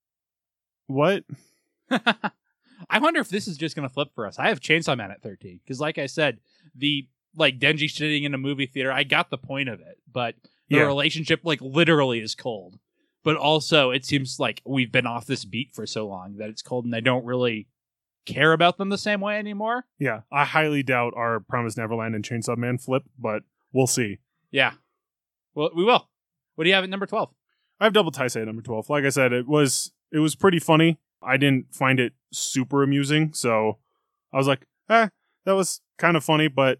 What? 0.87 1.25
I 2.89 2.99
wonder 2.99 3.19
if 3.19 3.29
this 3.29 3.47
is 3.47 3.57
just 3.57 3.75
going 3.75 3.87
to 3.87 3.93
flip 3.93 4.09
for 4.15 4.25
us. 4.25 4.39
I 4.39 4.49
have 4.49 4.59
Chainsaw 4.59 4.97
Man 4.97 5.11
at 5.11 5.21
13 5.21 5.59
because, 5.63 5.79
like 5.79 5.97
I 5.97 6.05
said, 6.05 6.39
the 6.75 7.07
like 7.35 7.59
Denji 7.59 7.89
sitting 7.89 8.23
in 8.23 8.33
a 8.33 8.37
movie 8.37 8.65
theater, 8.65 8.91
I 8.91 9.03
got 9.03 9.29
the 9.29 9.37
point 9.37 9.69
of 9.69 9.79
it, 9.79 9.99
but 10.11 10.35
the 10.69 10.77
Yeah. 10.77 10.83
relationship 10.85 11.41
like 11.43 11.61
literally 11.61 12.19
is 12.19 12.35
cold. 12.35 12.79
But 13.23 13.37
also, 13.37 13.89
it 13.91 14.05
seems 14.05 14.39
like 14.39 14.61
we've 14.65 14.91
been 14.91 15.07
off 15.07 15.25
this 15.25 15.45
beat 15.45 15.73
for 15.73 15.85
so 15.87 16.07
long 16.07 16.37
that 16.37 16.49
it's 16.49 16.61
cold, 16.61 16.85
and 16.85 16.95
I 16.95 16.99
don't 16.99 17.25
really 17.25 17.67
care 18.25 18.53
about 18.53 18.77
them 18.77 18.89
the 18.89 18.97
same 18.97 19.19
way 19.21 19.37
anymore. 19.37 19.85
Yeah, 19.99 20.21
I 20.31 20.45
highly 20.45 20.83
doubt 20.83 21.13
our 21.15 21.39
Promise 21.39 21.75
Neverland 21.77 22.13
and 22.15 22.23
Chainsaw 22.23 22.55
Man 22.57 22.77
flip, 22.77 23.03
but 23.17 23.43
we'll 23.73 23.87
see. 23.87 24.19
Yeah. 24.51 24.73
Well, 25.55 25.71
we 25.75 25.83
will. 25.83 26.09
What 26.55 26.63
do 26.65 26.69
you 26.69 26.75
have 26.75 26.83
at 26.83 26.89
number 26.89 27.05
12? 27.05 27.33
I 27.79 27.83
have 27.85 27.93
Double 27.93 28.11
Taisei 28.11 28.41
at 28.41 28.45
number 28.47 28.61
12. 28.61 28.89
Like 28.89 29.03
I 29.05 29.09
said, 29.09 29.33
it 29.33 29.47
was 29.47 29.91
it 30.11 30.19
was 30.19 30.35
pretty 30.35 30.59
funny. 30.59 30.99
I 31.21 31.37
didn't 31.37 31.73
find 31.73 31.99
it 31.99 32.13
super 32.31 32.83
amusing, 32.83 33.33
so 33.33 33.79
I 34.31 34.37
was 34.37 34.47
like, 34.47 34.65
eh, 34.89 35.09
that 35.45 35.53
was 35.53 35.81
kind 35.97 36.15
of 36.15 36.23
funny, 36.23 36.47
but 36.47 36.79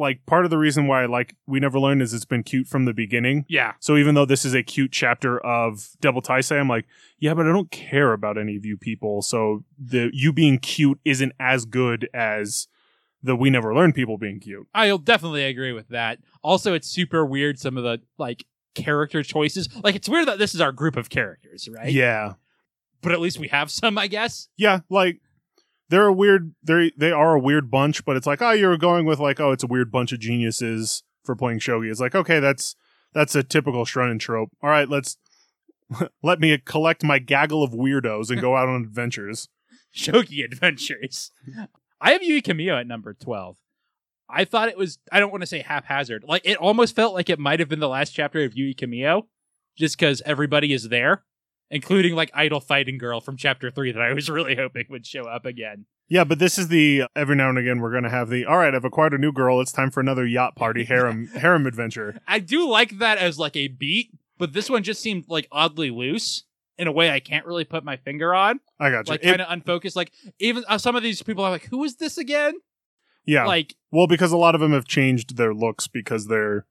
like 0.00 0.24
part 0.24 0.44
of 0.44 0.50
the 0.50 0.56
reason 0.58 0.86
why 0.86 1.02
I 1.02 1.06
like 1.06 1.36
We 1.46 1.60
Never 1.60 1.78
Learn 1.78 2.00
is 2.00 2.14
it's 2.14 2.24
been 2.24 2.42
cute 2.42 2.66
from 2.66 2.86
the 2.86 2.94
beginning. 2.94 3.44
Yeah. 3.48 3.74
So 3.80 3.96
even 3.96 4.14
though 4.14 4.24
this 4.24 4.44
is 4.46 4.54
a 4.54 4.62
cute 4.62 4.90
chapter 4.92 5.38
of 5.38 5.90
Double 6.00 6.22
Taisei, 6.22 6.58
I'm 6.58 6.68
like, 6.68 6.86
yeah, 7.18 7.34
but 7.34 7.46
I 7.46 7.52
don't 7.52 7.70
care 7.70 8.12
about 8.14 8.38
any 8.38 8.56
of 8.56 8.64
you 8.64 8.78
people. 8.78 9.20
So 9.20 9.64
the 9.78 10.10
you 10.12 10.32
being 10.32 10.58
cute 10.58 10.98
isn't 11.04 11.32
as 11.38 11.66
good 11.66 12.08
as 12.14 12.66
the 13.22 13.36
We 13.36 13.50
Never 13.50 13.74
Learn 13.74 13.92
people 13.92 14.16
being 14.16 14.40
cute. 14.40 14.66
I'll 14.74 14.96
definitely 14.96 15.44
agree 15.44 15.72
with 15.72 15.88
that. 15.88 16.18
Also, 16.42 16.72
it's 16.72 16.88
super 16.88 17.24
weird 17.24 17.58
some 17.58 17.76
of 17.76 17.84
the 17.84 18.00
like 18.16 18.46
character 18.74 19.22
choices. 19.22 19.68
Like 19.84 19.94
it's 19.94 20.08
weird 20.08 20.28
that 20.28 20.38
this 20.38 20.54
is 20.54 20.62
our 20.62 20.72
group 20.72 20.96
of 20.96 21.10
characters, 21.10 21.68
right? 21.70 21.92
Yeah. 21.92 22.34
But 23.02 23.12
at 23.12 23.20
least 23.20 23.38
we 23.38 23.48
have 23.48 23.70
some, 23.70 23.98
I 23.98 24.06
guess. 24.06 24.48
yeah, 24.56 24.80
like 24.88 25.20
they're 25.90 26.06
a 26.06 26.12
weird 26.12 26.54
they 26.62 26.92
they 26.96 27.12
are 27.12 27.34
a 27.34 27.40
weird 27.40 27.70
bunch, 27.70 28.04
but 28.04 28.16
it's 28.16 28.26
like, 28.26 28.40
oh, 28.40 28.52
you're 28.52 28.76
going 28.78 29.04
with 29.04 29.18
like, 29.20 29.38
oh, 29.40 29.52
it's 29.52 29.64
a 29.64 29.68
weird 29.68 29.92
bunch 29.92 30.12
of 30.12 30.20
geniuses 30.20 31.02
for 31.24 31.36
playing 31.36 31.58
shogi. 31.58 31.90
It's 31.90 32.00
like, 32.00 32.14
okay, 32.14 32.40
that's 32.40 32.74
That's 33.12 33.34
a 33.34 33.42
typical 33.42 33.84
Shrunning 33.84 34.20
trope. 34.20 34.50
All 34.62 34.70
right, 34.70 34.88
let's 34.88 35.18
let 36.22 36.40
me 36.40 36.56
collect 36.58 37.02
my 37.04 37.18
gaggle 37.18 37.62
of 37.62 37.72
weirdos 37.72 38.30
and 38.30 38.40
go 38.40 38.56
out 38.56 38.68
on 38.68 38.82
adventures. 38.82 39.48
Shogi 39.96 40.44
Adventures. 40.44 41.32
I 42.00 42.12
have 42.12 42.22
Yui 42.22 42.42
Camille 42.42 42.76
at 42.76 42.86
number 42.86 43.12
12. 43.12 43.56
I 44.28 44.44
thought 44.44 44.68
it 44.68 44.78
was, 44.78 45.00
I 45.10 45.18
don't 45.18 45.32
want 45.32 45.40
to 45.42 45.48
say 45.48 45.62
haphazard. 45.62 46.22
Like, 46.22 46.42
it 46.44 46.56
almost 46.58 46.94
felt 46.94 47.12
like 47.12 47.28
it 47.28 47.40
might 47.40 47.58
have 47.58 47.68
been 47.68 47.80
the 47.80 47.88
last 47.88 48.10
chapter 48.10 48.44
of 48.44 48.54
Yui 48.54 48.74
Camille, 48.74 49.26
just 49.76 49.98
because 49.98 50.22
everybody 50.24 50.72
is 50.72 50.90
there, 50.90 51.24
including 51.70 52.14
like 52.14 52.30
Idol 52.34 52.60
Fighting 52.60 52.98
Girl 52.98 53.20
from 53.20 53.36
chapter 53.36 53.70
3 53.70 53.92
that 53.92 54.02
I 54.02 54.12
was 54.12 54.28
really 54.30 54.56
hoping 54.56 54.86
would 54.90 55.06
show 55.06 55.24
up 55.24 55.44
again. 55.44 55.86
Yeah, 56.08 56.24
but 56.24 56.40
this 56.40 56.58
is 56.58 56.68
the 56.68 57.04
every 57.14 57.36
now 57.36 57.48
and 57.48 57.58
again 57.58 57.80
we're 57.80 57.92
gonna 57.92 58.10
have 58.10 58.28
the 58.30 58.44
all 58.44 58.58
right. 58.58 58.74
I've 58.74 58.84
acquired 58.84 59.14
a 59.14 59.18
new 59.18 59.32
girl. 59.32 59.60
It's 59.60 59.70
time 59.70 59.90
for 59.90 60.00
another 60.00 60.26
yacht 60.26 60.56
party 60.56 60.84
harem 60.84 61.28
harem 61.36 61.66
adventure. 61.66 62.20
I 62.26 62.40
do 62.40 62.68
like 62.68 62.98
that 62.98 63.18
as 63.18 63.38
like 63.38 63.56
a 63.56 63.68
beat, 63.68 64.10
but 64.36 64.52
this 64.52 64.68
one 64.68 64.82
just 64.82 65.00
seemed 65.00 65.26
like 65.28 65.46
oddly 65.52 65.90
loose 65.90 66.44
in 66.78 66.88
a 66.88 66.92
way 66.92 67.10
I 67.10 67.20
can't 67.20 67.46
really 67.46 67.64
put 67.64 67.84
my 67.84 67.96
finger 67.96 68.34
on. 68.34 68.58
I 68.80 68.90
got 68.90 69.06
you. 69.06 69.12
Like 69.12 69.22
kind 69.22 69.40
of 69.40 69.46
unfocused. 69.50 69.94
Like 69.94 70.12
even 70.40 70.64
uh, 70.66 70.78
some 70.78 70.96
of 70.96 71.04
these 71.04 71.22
people 71.22 71.44
are 71.44 71.50
like, 71.50 71.66
"Who 71.66 71.84
is 71.84 71.96
this 71.96 72.18
again?" 72.18 72.54
yeah, 73.24 73.46
Like 73.46 73.76
well, 73.92 74.08
because 74.08 74.32
a 74.32 74.36
lot 74.36 74.56
of 74.56 74.60
them 74.60 74.72
have 74.72 74.86
changed 74.86 75.36
their 75.36 75.54
looks 75.54 75.86
because 75.86 76.26
they're 76.26 76.66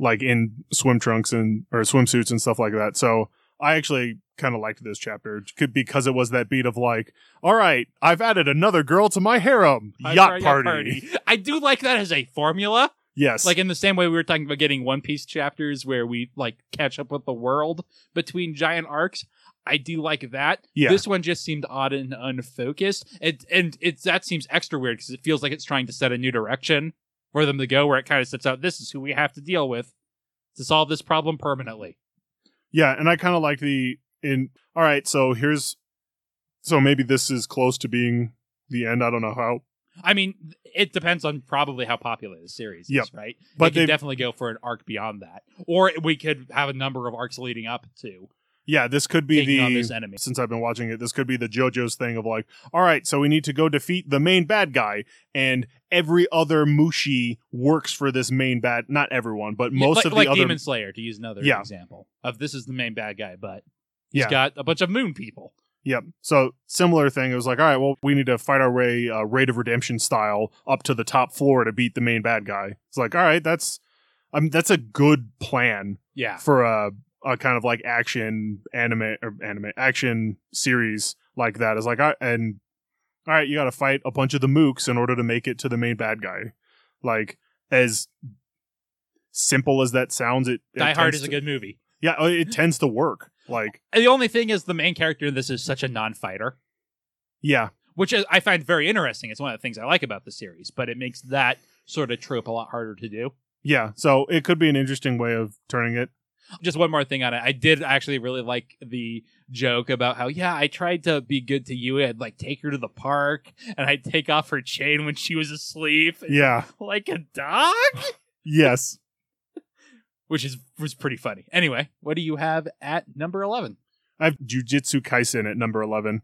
like 0.00 0.22
in 0.22 0.64
swim 0.72 0.98
trunks 0.98 1.32
and 1.32 1.66
or 1.70 1.80
swimsuits 1.82 2.30
and 2.30 2.40
stuff 2.40 2.58
like 2.58 2.72
that. 2.72 2.96
So 2.96 3.28
I 3.60 3.74
actually 3.74 4.18
kind 4.38 4.54
of 4.54 4.60
liked 4.60 4.82
this 4.82 4.98
chapter 4.98 5.44
because 5.72 6.06
it 6.06 6.14
was 6.14 6.30
that 6.30 6.48
beat 6.48 6.66
of 6.66 6.76
like, 6.76 7.12
all 7.42 7.54
right, 7.54 7.88
I've 8.00 8.20
added 8.20 8.48
another 8.48 8.82
girl 8.82 9.08
to 9.10 9.20
my 9.20 9.38
harem 9.38 9.94
yacht 10.00 10.40
sorry, 10.40 10.42
party. 10.42 11.08
I 11.26 11.36
do 11.36 11.60
like 11.60 11.80
that 11.80 11.98
as 11.98 12.10
a 12.12 12.24
formula. 12.24 12.90
Yes, 13.16 13.44
Like 13.44 13.58
in 13.58 13.68
the 13.68 13.74
same 13.74 13.96
way 13.96 14.06
we 14.06 14.14
were 14.14 14.22
talking 14.22 14.46
about 14.46 14.58
getting 14.58 14.84
One 14.84 15.00
Piece 15.00 15.26
chapters 15.26 15.84
where 15.84 16.06
we 16.06 16.30
like 16.36 16.58
catch 16.72 16.98
up 16.98 17.10
with 17.10 17.24
the 17.26 17.32
world 17.32 17.84
between 18.14 18.54
giant 18.54 18.86
arcs. 18.88 19.26
I 19.66 19.76
do 19.76 20.00
like 20.00 20.30
that. 20.30 20.66
Yeah. 20.74 20.88
This 20.90 21.06
one 21.06 21.22
just 21.22 21.44
seemed 21.44 21.66
odd 21.68 21.92
and 21.92 22.14
unfocused. 22.16 23.04
It 23.20 23.44
and 23.50 23.76
it's 23.80 24.04
that 24.04 24.24
seems 24.24 24.46
extra 24.48 24.78
weird 24.78 24.98
because 24.98 25.10
it 25.10 25.22
feels 25.22 25.42
like 25.42 25.52
it's 25.52 25.64
trying 25.64 25.86
to 25.86 25.92
set 25.92 26.12
a 26.12 26.18
new 26.18 26.30
direction 26.30 26.94
for 27.32 27.44
them 27.44 27.58
to 27.58 27.66
go 27.66 27.86
where 27.86 27.98
it 27.98 28.06
kind 28.06 28.20
of 28.20 28.28
sets 28.28 28.46
out 28.46 28.62
this 28.62 28.80
is 28.80 28.90
who 28.90 29.00
we 29.00 29.12
have 29.12 29.32
to 29.34 29.40
deal 29.40 29.68
with 29.68 29.92
to 30.56 30.64
solve 30.64 30.88
this 30.88 31.02
problem 31.02 31.36
permanently. 31.36 31.98
Yeah, 32.72 32.94
and 32.98 33.08
I 33.08 33.16
kind 33.16 33.34
of 33.34 33.42
like 33.42 33.60
the 33.60 33.98
in. 34.22 34.50
All 34.76 34.82
right, 34.82 35.06
so 35.06 35.32
here's, 35.34 35.76
so 36.62 36.80
maybe 36.80 37.02
this 37.02 37.30
is 37.30 37.46
close 37.46 37.76
to 37.78 37.88
being 37.88 38.32
the 38.68 38.86
end. 38.86 39.02
I 39.02 39.10
don't 39.10 39.22
know 39.22 39.34
how, 39.34 39.60
I 40.04 40.14
mean, 40.14 40.34
it 40.64 40.92
depends 40.92 41.24
on 41.24 41.42
probably 41.46 41.84
how 41.84 41.96
popular 41.96 42.36
the 42.40 42.48
series 42.48 42.88
Yep. 42.88 43.02
is, 43.04 43.12
right? 43.14 43.36
But 43.58 43.74
they 43.74 43.80
could 43.80 43.86
definitely 43.88 44.16
go 44.16 44.30
for 44.32 44.48
an 44.48 44.58
arc 44.62 44.86
beyond 44.86 45.22
that, 45.22 45.42
or 45.66 45.90
we 46.02 46.16
could 46.16 46.46
have 46.50 46.68
a 46.68 46.72
number 46.72 47.08
of 47.08 47.14
arcs 47.14 47.38
leading 47.38 47.66
up 47.66 47.86
to 48.02 48.28
yeah, 48.66 48.86
this 48.88 49.06
could 49.06 49.26
be 49.26 49.44
the. 49.44 49.58
enemy. 49.94 50.16
Since 50.18 50.38
I've 50.38 50.48
been 50.48 50.60
watching 50.60 50.90
it, 50.90 51.00
this 51.00 51.12
could 51.12 51.26
be 51.26 51.36
the 51.36 51.48
JoJo's 51.48 51.94
thing 51.96 52.16
of 52.16 52.24
like, 52.26 52.46
all 52.72 52.82
right, 52.82 53.06
so 53.06 53.20
we 53.20 53.28
need 53.28 53.44
to 53.44 53.52
go 53.52 53.68
defeat 53.68 54.08
the 54.10 54.20
main 54.20 54.44
bad 54.44 54.72
guy, 54.72 55.04
and 55.34 55.66
every 55.90 56.26
other 56.30 56.64
Mushi 56.66 57.38
works 57.52 57.92
for 57.92 58.12
this 58.12 58.30
main 58.30 58.60
bad. 58.60 58.84
Not 58.88 59.10
everyone, 59.12 59.54
but 59.54 59.72
most 59.72 59.96
like, 59.96 60.04
of 60.06 60.10
the 60.12 60.16
like 60.16 60.28
other. 60.28 60.36
Demon 60.36 60.58
Slayer, 60.58 60.92
to 60.92 61.00
use 61.00 61.18
another 61.18 61.42
Yeah. 61.42 61.60
example 61.60 62.06
of 62.22 62.38
this 62.38 62.54
is 62.54 62.66
the 62.66 62.72
main 62.72 62.94
bad 62.94 63.16
guy, 63.18 63.36
but 63.40 63.64
he's 64.10 64.20
Yeah. 64.22 64.30
got 64.30 64.52
a 64.56 64.62
bunch 64.64 64.80
of 64.80 64.90
moon 64.90 65.14
people. 65.14 65.52
Yep. 65.82 66.04
So 66.20 66.54
similar 66.66 67.08
thing. 67.08 67.32
It 67.32 67.34
was 67.36 67.46
like, 67.46 67.58
all 67.58 67.64
right, 67.64 67.78
well, 67.78 67.94
we 68.02 68.14
need 68.14 68.26
to 68.26 68.36
fight 68.36 68.60
our 68.60 68.70
way, 68.70 69.08
uh, 69.08 69.22
Raid 69.22 69.48
of 69.48 69.56
Redemption 69.56 69.98
style, 69.98 70.52
up 70.66 70.82
to 70.84 70.94
the 70.94 71.04
top 71.04 71.32
floor 71.32 71.64
to 71.64 71.72
beat 71.72 71.94
the 71.94 72.02
main 72.02 72.20
bad 72.20 72.44
guy. 72.44 72.76
It's 72.88 72.98
like, 72.98 73.14
all 73.14 73.22
right, 73.22 73.42
that's, 73.42 73.80
I 74.32 74.40
mean, 74.40 74.50
that's 74.50 74.70
a 74.70 74.76
good 74.76 75.30
plan 75.40 75.96
Yeah, 76.14 76.36
for 76.36 76.62
a, 76.62 76.90
a 77.24 77.36
kind 77.36 77.56
of 77.56 77.64
like 77.64 77.82
action 77.84 78.62
anime 78.72 79.16
or 79.22 79.34
anime 79.44 79.72
action 79.76 80.36
series 80.52 81.16
like 81.36 81.58
that. 81.58 81.76
Is 81.76 81.86
like, 81.86 82.00
I 82.00 82.14
and 82.20 82.60
all 83.26 83.34
right, 83.34 83.46
you 83.48 83.56
got 83.56 83.64
to 83.64 83.72
fight 83.72 84.00
a 84.04 84.10
bunch 84.10 84.34
of 84.34 84.40
the 84.40 84.46
mooks 84.46 84.88
in 84.88 84.96
order 84.96 85.14
to 85.14 85.22
make 85.22 85.46
it 85.46 85.58
to 85.60 85.68
the 85.68 85.76
main 85.76 85.96
bad 85.96 86.22
guy. 86.22 86.52
Like 87.02 87.38
as 87.70 88.08
simple 89.32 89.82
as 89.82 89.92
that 89.92 90.12
sounds, 90.12 90.48
it, 90.48 90.60
it 90.74 90.78
Die 90.80 90.92
Hard 90.94 91.14
is 91.14 91.22
a 91.22 91.24
to- 91.26 91.30
good 91.30 91.44
movie. 91.44 91.78
Yeah, 92.02 92.12
uh, 92.12 92.24
it 92.26 92.50
tends 92.50 92.78
to 92.78 92.86
work. 92.86 93.30
Like, 93.46 93.82
the 93.92 94.06
only 94.06 94.26
thing 94.28 94.48
is, 94.48 94.64
the 94.64 94.72
main 94.72 94.94
character 94.94 95.26
in 95.26 95.34
this 95.34 95.50
is 95.50 95.62
such 95.62 95.82
a 95.82 95.88
non-fighter, 95.88 96.56
yeah, 97.42 97.68
which 97.94 98.12
is, 98.14 98.24
I 98.30 98.40
find 98.40 98.64
very 98.64 98.88
interesting. 98.88 99.30
It's 99.30 99.38
one 99.40 99.52
of 99.52 99.58
the 99.58 99.62
things 99.62 99.76
I 99.76 99.84
like 99.84 100.02
about 100.02 100.24
the 100.24 100.32
series, 100.32 100.70
but 100.70 100.88
it 100.88 100.96
makes 100.96 101.20
that 101.22 101.58
sort 101.84 102.10
of 102.10 102.18
trope 102.18 102.46
a 102.48 102.52
lot 102.52 102.70
harder 102.70 102.94
to 102.94 103.08
do. 103.08 103.32
yeah. 103.62 103.90
So 103.96 104.24
it 104.26 104.44
could 104.44 104.58
be 104.58 104.70
an 104.70 104.76
interesting 104.76 105.18
way 105.18 105.34
of 105.34 105.56
turning 105.68 105.94
it. 105.96 106.08
Just 106.62 106.76
one 106.76 106.90
more 106.90 107.04
thing 107.04 107.22
on 107.22 107.34
it. 107.34 107.40
I 107.42 107.52
did 107.52 107.82
actually 107.82 108.18
really 108.18 108.42
like 108.42 108.76
the 108.80 109.24
joke 109.50 109.90
about 109.90 110.16
how, 110.16 110.28
yeah, 110.28 110.54
I 110.54 110.66
tried 110.66 111.04
to 111.04 111.20
be 111.20 111.40
good 111.40 111.66
to 111.66 111.74
you. 111.74 112.02
I'd 112.02 112.20
like 112.20 112.36
take 112.36 112.62
her 112.62 112.70
to 112.70 112.78
the 112.78 112.88
park 112.88 113.52
and 113.76 113.88
I'd 113.88 114.04
take 114.04 114.28
off 114.28 114.50
her 114.50 114.60
chain 114.60 115.04
when 115.04 115.14
she 115.14 115.34
was 115.34 115.50
asleep. 115.50 116.16
Yeah. 116.28 116.64
Like 116.80 117.08
a 117.08 117.18
dog? 117.18 117.74
Yes. 118.44 118.98
Which 120.28 120.44
is 120.44 120.56
was 120.78 120.94
pretty 120.94 121.16
funny. 121.16 121.46
Anyway, 121.52 121.88
what 122.00 122.14
do 122.16 122.22
you 122.22 122.36
have 122.36 122.66
at 122.80 123.04
number 123.14 123.42
11? 123.42 123.76
I 124.18 124.24
have 124.26 124.38
Jujutsu 124.38 125.00
Kaisen 125.00 125.48
at 125.48 125.56
number 125.56 125.82
11. 125.82 126.22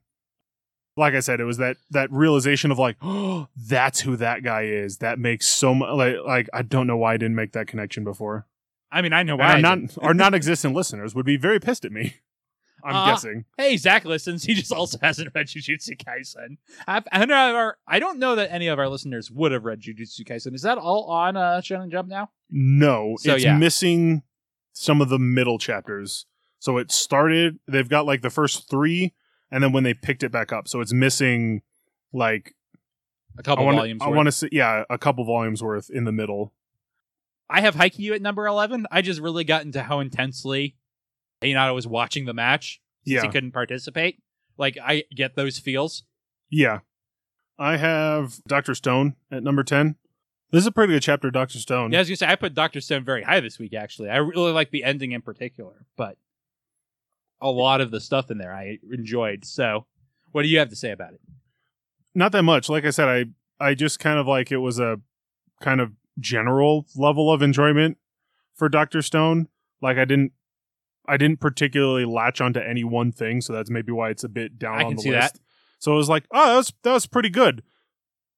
Like 0.97 1.15
I 1.15 1.21
said, 1.21 1.41
it 1.41 1.45
was 1.45 1.59
that 1.59 1.77
that 1.91 2.11
realization 2.11 2.71
of 2.71 2.79
like, 2.79 2.97
oh, 3.03 3.49
that's 3.57 4.01
who 4.01 4.17
that 4.17 4.43
guy 4.43 4.63
is. 4.63 4.99
That 4.99 5.19
makes 5.19 5.47
so 5.47 5.75
much 5.75 5.91
like 5.93 6.17
like 6.27 6.49
I 6.53 6.63
don't 6.63 6.87
know 6.87 6.97
why 6.97 7.15
I 7.15 7.17
didn't 7.17 7.37
make 7.37 7.53
that 7.53 7.69
connection 7.69 8.03
before. 8.03 8.47
I 8.91 9.03
mean, 9.03 9.13
I 9.13 9.23
know 9.23 9.37
why. 9.37 9.47
I 9.47 9.53
I'm 9.55 9.63
not 9.63 9.79
our 10.01 10.15
non-existent 10.23 10.75
listeners 10.75 11.15
would 11.15 11.27
be 11.27 11.37
very 11.37 11.59
pissed 11.61 11.85
at 11.85 11.93
me. 11.93 12.15
I'm 12.85 12.95
Uh, 12.95 13.07
guessing. 13.11 13.45
Hey, 13.57 13.77
Zach 13.79 14.05
listens. 14.05 14.45
He 14.45 14.55
just 14.55 14.71
also 14.73 14.99
hasn't 15.03 15.31
read 15.35 15.47
Jujutsu 15.49 15.97
Kaisen. 15.97 16.59
I've, 16.87 17.05
I, 17.11 17.19
don't 17.19 17.29
know, 17.29 17.57
our, 17.57 17.79
I 17.89 17.99
don't 17.99 18.19
know 18.19 18.37
that 18.37 18.53
any 18.53 18.69
of 18.69 18.79
our 18.79 18.89
listeners 18.89 19.29
would 19.31 19.51
have 19.51 19.65
read 19.65 19.81
Jujutsu 19.81 20.21
Kaisen. 20.25 20.55
Is 20.55 20.63
that 20.63 20.79
all 20.79 21.05
on 21.11 21.37
uh, 21.37 21.61
Shonen 21.65 21.91
Jump 21.91 22.09
now? 22.09 22.31
No, 22.49 23.17
So, 23.19 23.35
it's 23.35 23.45
yeah. 23.45 23.57
missing 23.57 24.23
some 24.73 25.01
of 25.01 25.09
the 25.09 25.19
middle 25.19 25.59
chapters. 25.59 26.27
So 26.61 26.79
it 26.79 26.93
started. 26.93 27.59
They've 27.67 27.89
got 27.89 28.07
like 28.07 28.23
the 28.23 28.31
first 28.31 28.71
three, 28.71 29.15
and 29.51 29.65
then 29.65 29.73
when 29.73 29.83
they 29.83 29.95
picked 29.95 30.23
it 30.23 30.31
back 30.31 30.53
up, 30.53 30.69
so 30.69 30.81
it's 30.81 30.93
missing 30.93 31.63
like 32.13 32.55
A 33.39 33.43
couple 33.43 33.65
I 33.65 33.67
want 33.67 33.77
volumes. 33.79 34.03
I 34.03 34.09
want 34.09 34.27
to 34.27 34.33
say 34.33 34.49
yeah, 34.53 34.85
a 34.89 34.97
couple 34.99 35.25
volumes 35.25 35.63
worth 35.63 35.91
in 35.91 36.05
the 36.05 36.13
middle. 36.13 36.53
I 37.49 37.61
have 37.61 37.75
Haikyuu 37.75 38.15
at 38.15 38.23
number 38.23 38.47
11. 38.47 38.87
I 38.91 39.03
just 39.03 39.21
really 39.21 39.45
got 39.45 39.63
into 39.65 39.83
how 39.83 40.01
intensely 40.01 40.77
Hinata 41.43 41.75
was 41.75 41.87
watching 41.87 42.25
the 42.25 42.35
match 42.35 42.81
Yeah. 43.05 43.23
he 43.23 43.29
couldn't 43.29 43.53
participate. 43.53 44.21
Like, 44.59 44.77
I 44.83 45.05
get 45.15 45.37
those 45.37 45.59
feels. 45.59 46.05
Yeah. 46.51 46.81
I 47.59 47.77
have 47.77 48.43
Doctor 48.47 48.75
Stone 48.75 49.17
at 49.31 49.43
number 49.43 49.63
ten. 49.63 49.97
This 50.51 50.61
is 50.63 50.67
a 50.67 50.73
pretty 50.73 50.93
good 50.93 51.03
chapter, 51.03 51.31
Doctor 51.31 51.59
Stone. 51.59 51.93
Yeah, 51.93 52.01
as 52.01 52.09
you 52.11 52.17
say, 52.17 52.27
I 52.27 52.37
put 52.37 52.55
Dr. 52.55 52.81
Stone 52.81 53.05
very 53.05 53.23
high 53.23 53.41
this 53.41 53.59
week, 53.59 53.75
actually. 53.75 54.11
I 54.11 54.17
really 54.19 54.53
like 54.53 54.71
the 54.71 54.85
ending 54.85 55.13
in 55.13 55.23
particular, 55.23 55.87
but 55.97 56.17
a 57.41 57.51
lot 57.51 57.81
of 57.81 57.91
the 57.91 58.01
stuff 58.01 58.31
in 58.31 58.39
there 58.39 58.55
I 58.55 58.79
enjoyed. 58.93 59.45
So, 59.45 59.87
what 60.33 60.43
do 60.43 60.49
you 60.49 60.59
have 60.59 60.69
to 60.71 60.77
say 60.77 60.91
about 60.93 61.15
it? 61.15 61.21
Not 62.15 62.33
that 62.33 62.43
much. 62.45 62.69
Like 62.69 62.85
I 62.85 62.91
said, 62.91 63.09
I 63.61 63.65
I 63.71 63.75
just 63.75 63.99
kind 63.99 64.19
of 64.19 64.27
like 64.27 64.53
it 64.53 64.59
was 64.59 64.79
a 64.79 65.01
kind 65.61 65.81
of 65.81 65.93
general 66.19 66.87
level 66.97 67.33
of 67.33 67.43
enjoyment 67.43 67.99
for 68.55 68.69
Doctor 68.69 69.03
Stone. 69.03 69.49
Like 69.83 69.99
I 69.99 70.05
didn't 70.05 70.33
I 71.09 71.17
didn't 71.17 71.41
particularly 71.41 72.05
latch 72.05 72.41
onto 72.41 72.61
any 72.61 72.83
one 72.85 73.13
thing, 73.13 73.41
so 73.41 73.53
that's 73.53 73.71
maybe 73.71 73.93
why 73.93 74.11
it's 74.11 74.25
a 74.25 74.29
bit 74.29 74.59
down 74.59 74.81
I 74.81 74.85
on 74.85 74.97
the 74.97 75.11
list. 75.11 75.35
that. 75.35 75.41
So 75.79 75.93
it 75.93 75.97
was 75.97 76.09
like, 76.09 76.25
oh, 76.33 76.47
that 76.49 76.57
was 76.57 76.73
that 76.83 76.93
was 76.93 77.07
pretty 77.07 77.31
good. 77.31 77.63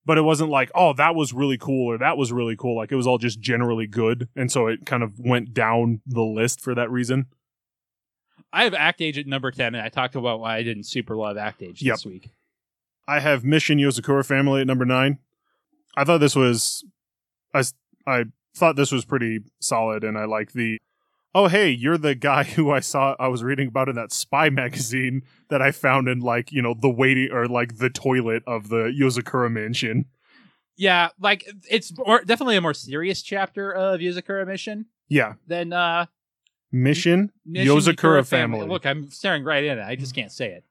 But 0.04 0.16
it 0.18 0.22
wasn't 0.22 0.50
like, 0.50 0.70
oh, 0.74 0.94
that 0.94 1.14
was 1.14 1.32
really 1.34 1.58
cool 1.58 1.86
or 1.92 1.98
that 1.98 2.16
was 2.16 2.32
really 2.32 2.56
cool. 2.56 2.76
Like 2.76 2.90
it 2.92 2.96
was 2.96 3.06
all 3.06 3.18
just 3.18 3.40
generally 3.40 3.86
good. 3.86 4.28
And 4.34 4.50
so 4.50 4.66
it 4.66 4.86
kind 4.86 5.02
of 5.02 5.18
went 5.18 5.52
down 5.52 6.00
the 6.06 6.22
list 6.22 6.60
for 6.62 6.74
that 6.74 6.90
reason. 6.90 7.26
I 8.50 8.64
have 8.64 8.72
Act 8.72 9.02
Age 9.02 9.18
at 9.18 9.26
number 9.26 9.50
10, 9.50 9.74
and 9.74 9.84
I 9.84 9.90
talked 9.90 10.14
about 10.16 10.40
why 10.40 10.56
I 10.56 10.62
didn't 10.62 10.84
super 10.84 11.14
love 11.14 11.36
Act 11.36 11.62
Age 11.62 11.82
Yep. 11.82 11.94
this 11.96 12.06
week. 12.06 12.30
I 13.06 13.20
have 13.20 13.44
Mission 13.44 13.76
Yozakura 13.78 14.24
Family 14.24 14.62
at 14.62 14.66
number 14.66 14.86
nine. 14.86 15.18
I 15.96 16.04
thought 16.04 16.18
this 16.18 16.34
was, 16.36 16.82
I, 17.55 17.62
I 18.07 18.24
thought 18.55 18.76
this 18.76 18.92
was 18.92 19.05
pretty 19.05 19.40
solid, 19.61 20.05
and 20.05 20.18
I 20.18 20.24
like 20.24 20.53
the, 20.53 20.78
oh 21.34 21.49
hey, 21.49 21.70
you're 21.70 21.99
the 21.99 22.14
guy 22.14 22.44
who 22.57 22.70
I 22.70 22.80
saw 22.80 23.16
I 23.18 23.28
was 23.28 23.42
reading 23.42 23.68
about 23.68 23.88
in 23.88 23.94
that 23.96 24.12
spy 24.12 24.51
magazine 24.51 25.22
that 25.49 25.62
I 25.62 25.70
found 25.70 26.09
in 26.09 26.20
like 26.20 26.53
you 26.53 26.62
know 26.62 26.74
the 26.78 26.90
waiting 26.90 27.30
or 27.32 27.46
like 27.46 27.78
the 27.78 27.90
toilet 27.90 28.42
of 28.46 28.68
the 28.68 28.92
Yozakura 28.99 29.51
mansion. 29.51 30.07
Yeah, 30.78 31.09
like 31.20 31.44
it's 31.68 31.92
more, 31.99 32.22
definitely 32.22 32.57
a 32.57 32.61
more 32.61 32.72
serious 32.72 33.20
chapter 33.20 33.72
of 33.72 33.99
yozakura 33.99 34.46
Mission 34.46 34.86
Yeah, 35.09 35.34
then 35.46 35.72
uh 35.72 36.07
Mission, 36.70 37.32
Mission 37.44 37.74
Yozakura 37.76 37.94
Yukura 38.20 38.26
Family. 38.26 38.66
Look, 38.66 38.86
I'm 38.86 39.11
staring 39.11 39.42
right 39.42 39.64
in 39.64 39.78
it. 39.78 39.82
I 39.82 39.96
just 39.96 40.14
can't 40.14 40.30
say 40.30 40.53
it. 40.53 40.64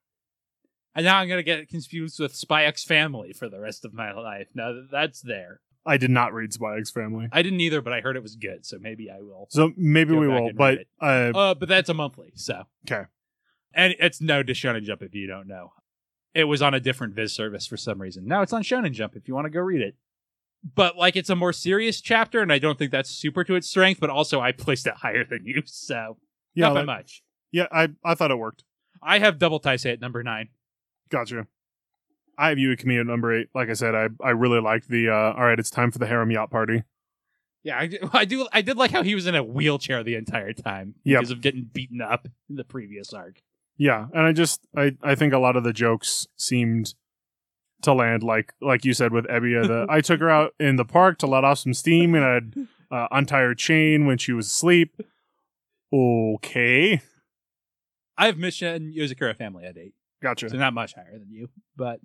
And 0.95 1.05
now 1.05 1.17
I'm 1.17 1.27
gonna 1.27 1.43
get 1.43 1.67
confused 1.67 2.19
with 2.19 2.35
Spy 2.35 2.63
X 2.63 2.85
Family 2.85 3.33
for 3.33 3.49
the 3.49 3.59
rest 3.59 3.83
of 3.83 3.93
my 3.93 4.13
life. 4.13 4.47
Now 4.55 4.71
that 4.71 4.87
that's 4.89 5.21
there. 5.21 5.59
I 5.87 5.97
did 5.97 6.11
not 6.11 6.33
read 6.33 6.51
X 6.61 6.91
Family. 6.91 7.29
I 7.31 7.41
didn't 7.41 7.61
either, 7.61 7.81
but 7.81 7.93
I 7.93 8.01
heard 8.01 8.17
it 8.17 8.23
was 8.23 8.35
good, 8.35 8.65
so 8.65 8.77
maybe 8.79 9.09
I 9.09 9.21
will. 9.21 9.47
So 9.49 9.71
maybe 9.77 10.13
we 10.13 10.27
will. 10.27 10.51
But 10.53 10.79
uh, 11.01 11.31
Uh, 11.33 11.53
but 11.55 11.69
that's 11.69 11.89
a 11.89 11.93
monthly, 11.93 12.31
so 12.35 12.63
'Kay. 12.85 13.03
And 13.73 13.95
it's 13.99 14.19
no 14.21 14.43
to 14.43 14.53
Shonen 14.53 14.83
Jump 14.83 15.01
if 15.01 15.15
you 15.15 15.27
don't 15.27 15.47
know. 15.47 15.73
It 16.33 16.43
was 16.43 16.61
on 16.61 16.73
a 16.73 16.79
different 16.79 17.15
Viz 17.15 17.33
service 17.33 17.65
for 17.65 17.77
some 17.77 18.01
reason. 18.01 18.25
Now 18.25 18.41
it's 18.41 18.53
on 18.53 18.63
Shonen 18.63 18.91
Jump 18.91 19.15
if 19.15 19.27
you 19.27 19.33
want 19.33 19.45
to 19.45 19.49
go 19.49 19.61
read 19.61 19.81
it. 19.81 19.95
But 20.75 20.97
like 20.97 21.15
it's 21.15 21.29
a 21.29 21.35
more 21.35 21.53
serious 21.53 22.01
chapter, 22.01 22.41
and 22.41 22.51
I 22.51 22.59
don't 22.59 22.77
think 22.77 22.91
that's 22.91 23.09
super 23.09 23.43
to 23.45 23.55
its 23.55 23.69
strength. 23.69 23.99
But 23.99 24.09
also, 24.09 24.41
I 24.41 24.51
placed 24.65 24.87
it 24.87 24.95
higher 24.95 25.23
than 25.23 25.45
you, 25.45 25.61
so 25.65 26.17
yeah, 26.53 26.67
not 26.67 26.73
by 26.75 26.83
much. 26.83 27.23
yeah, 27.51 27.67
I 27.71 27.89
I 28.03 28.15
thought 28.15 28.31
it 28.31 28.37
worked. 28.37 28.63
I 29.01 29.19
have 29.19 29.37
Double 29.37 29.59
Taisei 29.59 29.93
at 29.93 30.01
number 30.01 30.23
nine. 30.23 30.49
Gotcha. 31.09 31.47
I 32.37 32.49
have 32.49 32.59
you 32.59 32.71
at 32.71 32.79
at 32.85 33.05
number 33.07 33.33
eight. 33.33 33.47
Like 33.55 33.69
I 33.69 33.73
said, 33.73 33.95
I 33.95 34.09
I 34.23 34.29
really 34.31 34.59
like 34.61 34.87
the. 34.87 35.09
uh 35.09 35.33
All 35.37 35.45
right, 35.45 35.59
it's 35.59 35.69
time 35.69 35.91
for 35.91 35.99
the 35.99 36.07
harem 36.07 36.31
yacht 36.31 36.51
party. 36.51 36.83
Yeah, 37.63 37.79
I, 37.79 37.87
do- 37.87 38.09
I 38.13 38.25
do. 38.25 38.47
I 38.53 38.61
did 38.61 38.77
like 38.77 38.91
how 38.91 39.03
he 39.03 39.15
was 39.15 39.27
in 39.27 39.35
a 39.35 39.43
wheelchair 39.43 40.03
the 40.03 40.15
entire 40.15 40.53
time 40.53 40.95
Yep. 41.03 41.19
because 41.19 41.31
of 41.31 41.41
getting 41.41 41.63
beaten 41.73 42.01
up 42.01 42.27
in 42.49 42.55
the 42.55 42.63
previous 42.63 43.11
arc. 43.13 43.41
Yeah, 43.77 44.07
and 44.13 44.21
I 44.25 44.31
just 44.31 44.61
I 44.75 44.95
I 45.03 45.15
think 45.15 45.33
a 45.33 45.37
lot 45.39 45.55
of 45.55 45.63
the 45.63 45.73
jokes 45.73 46.27
seemed 46.37 46.93
to 47.83 47.93
land 47.93 48.23
like 48.23 48.53
like 48.61 48.85
you 48.85 48.93
said 48.93 49.11
with 49.11 49.25
Ebbia. 49.27 49.67
The 49.67 49.85
I 49.89 50.01
took 50.01 50.19
her 50.19 50.29
out 50.29 50.53
in 50.59 50.77
the 50.77 50.85
park 50.85 51.17
to 51.19 51.27
let 51.27 51.43
off 51.43 51.59
some 51.59 51.73
steam 51.73 52.15
and 52.15 52.23
I'd 52.25 52.67
uh, 52.89 53.07
untie 53.11 53.41
her 53.41 53.53
chain 53.55 54.05
when 54.05 54.17
she 54.17 54.31
was 54.33 54.47
asleep. 54.47 54.99
Okay, 55.93 57.01
I 58.17 58.25
have 58.25 58.37
Mission 58.37 58.93
Yozakura 58.97 59.35
family 59.37 59.63
at 59.65 59.77
eight, 59.77 59.93
gotcha. 60.21 60.49
so 60.49 60.57
not 60.57 60.73
much 60.73 60.93
higher 60.95 61.17
than 61.17 61.31
you. 61.31 61.49
But 61.77 62.01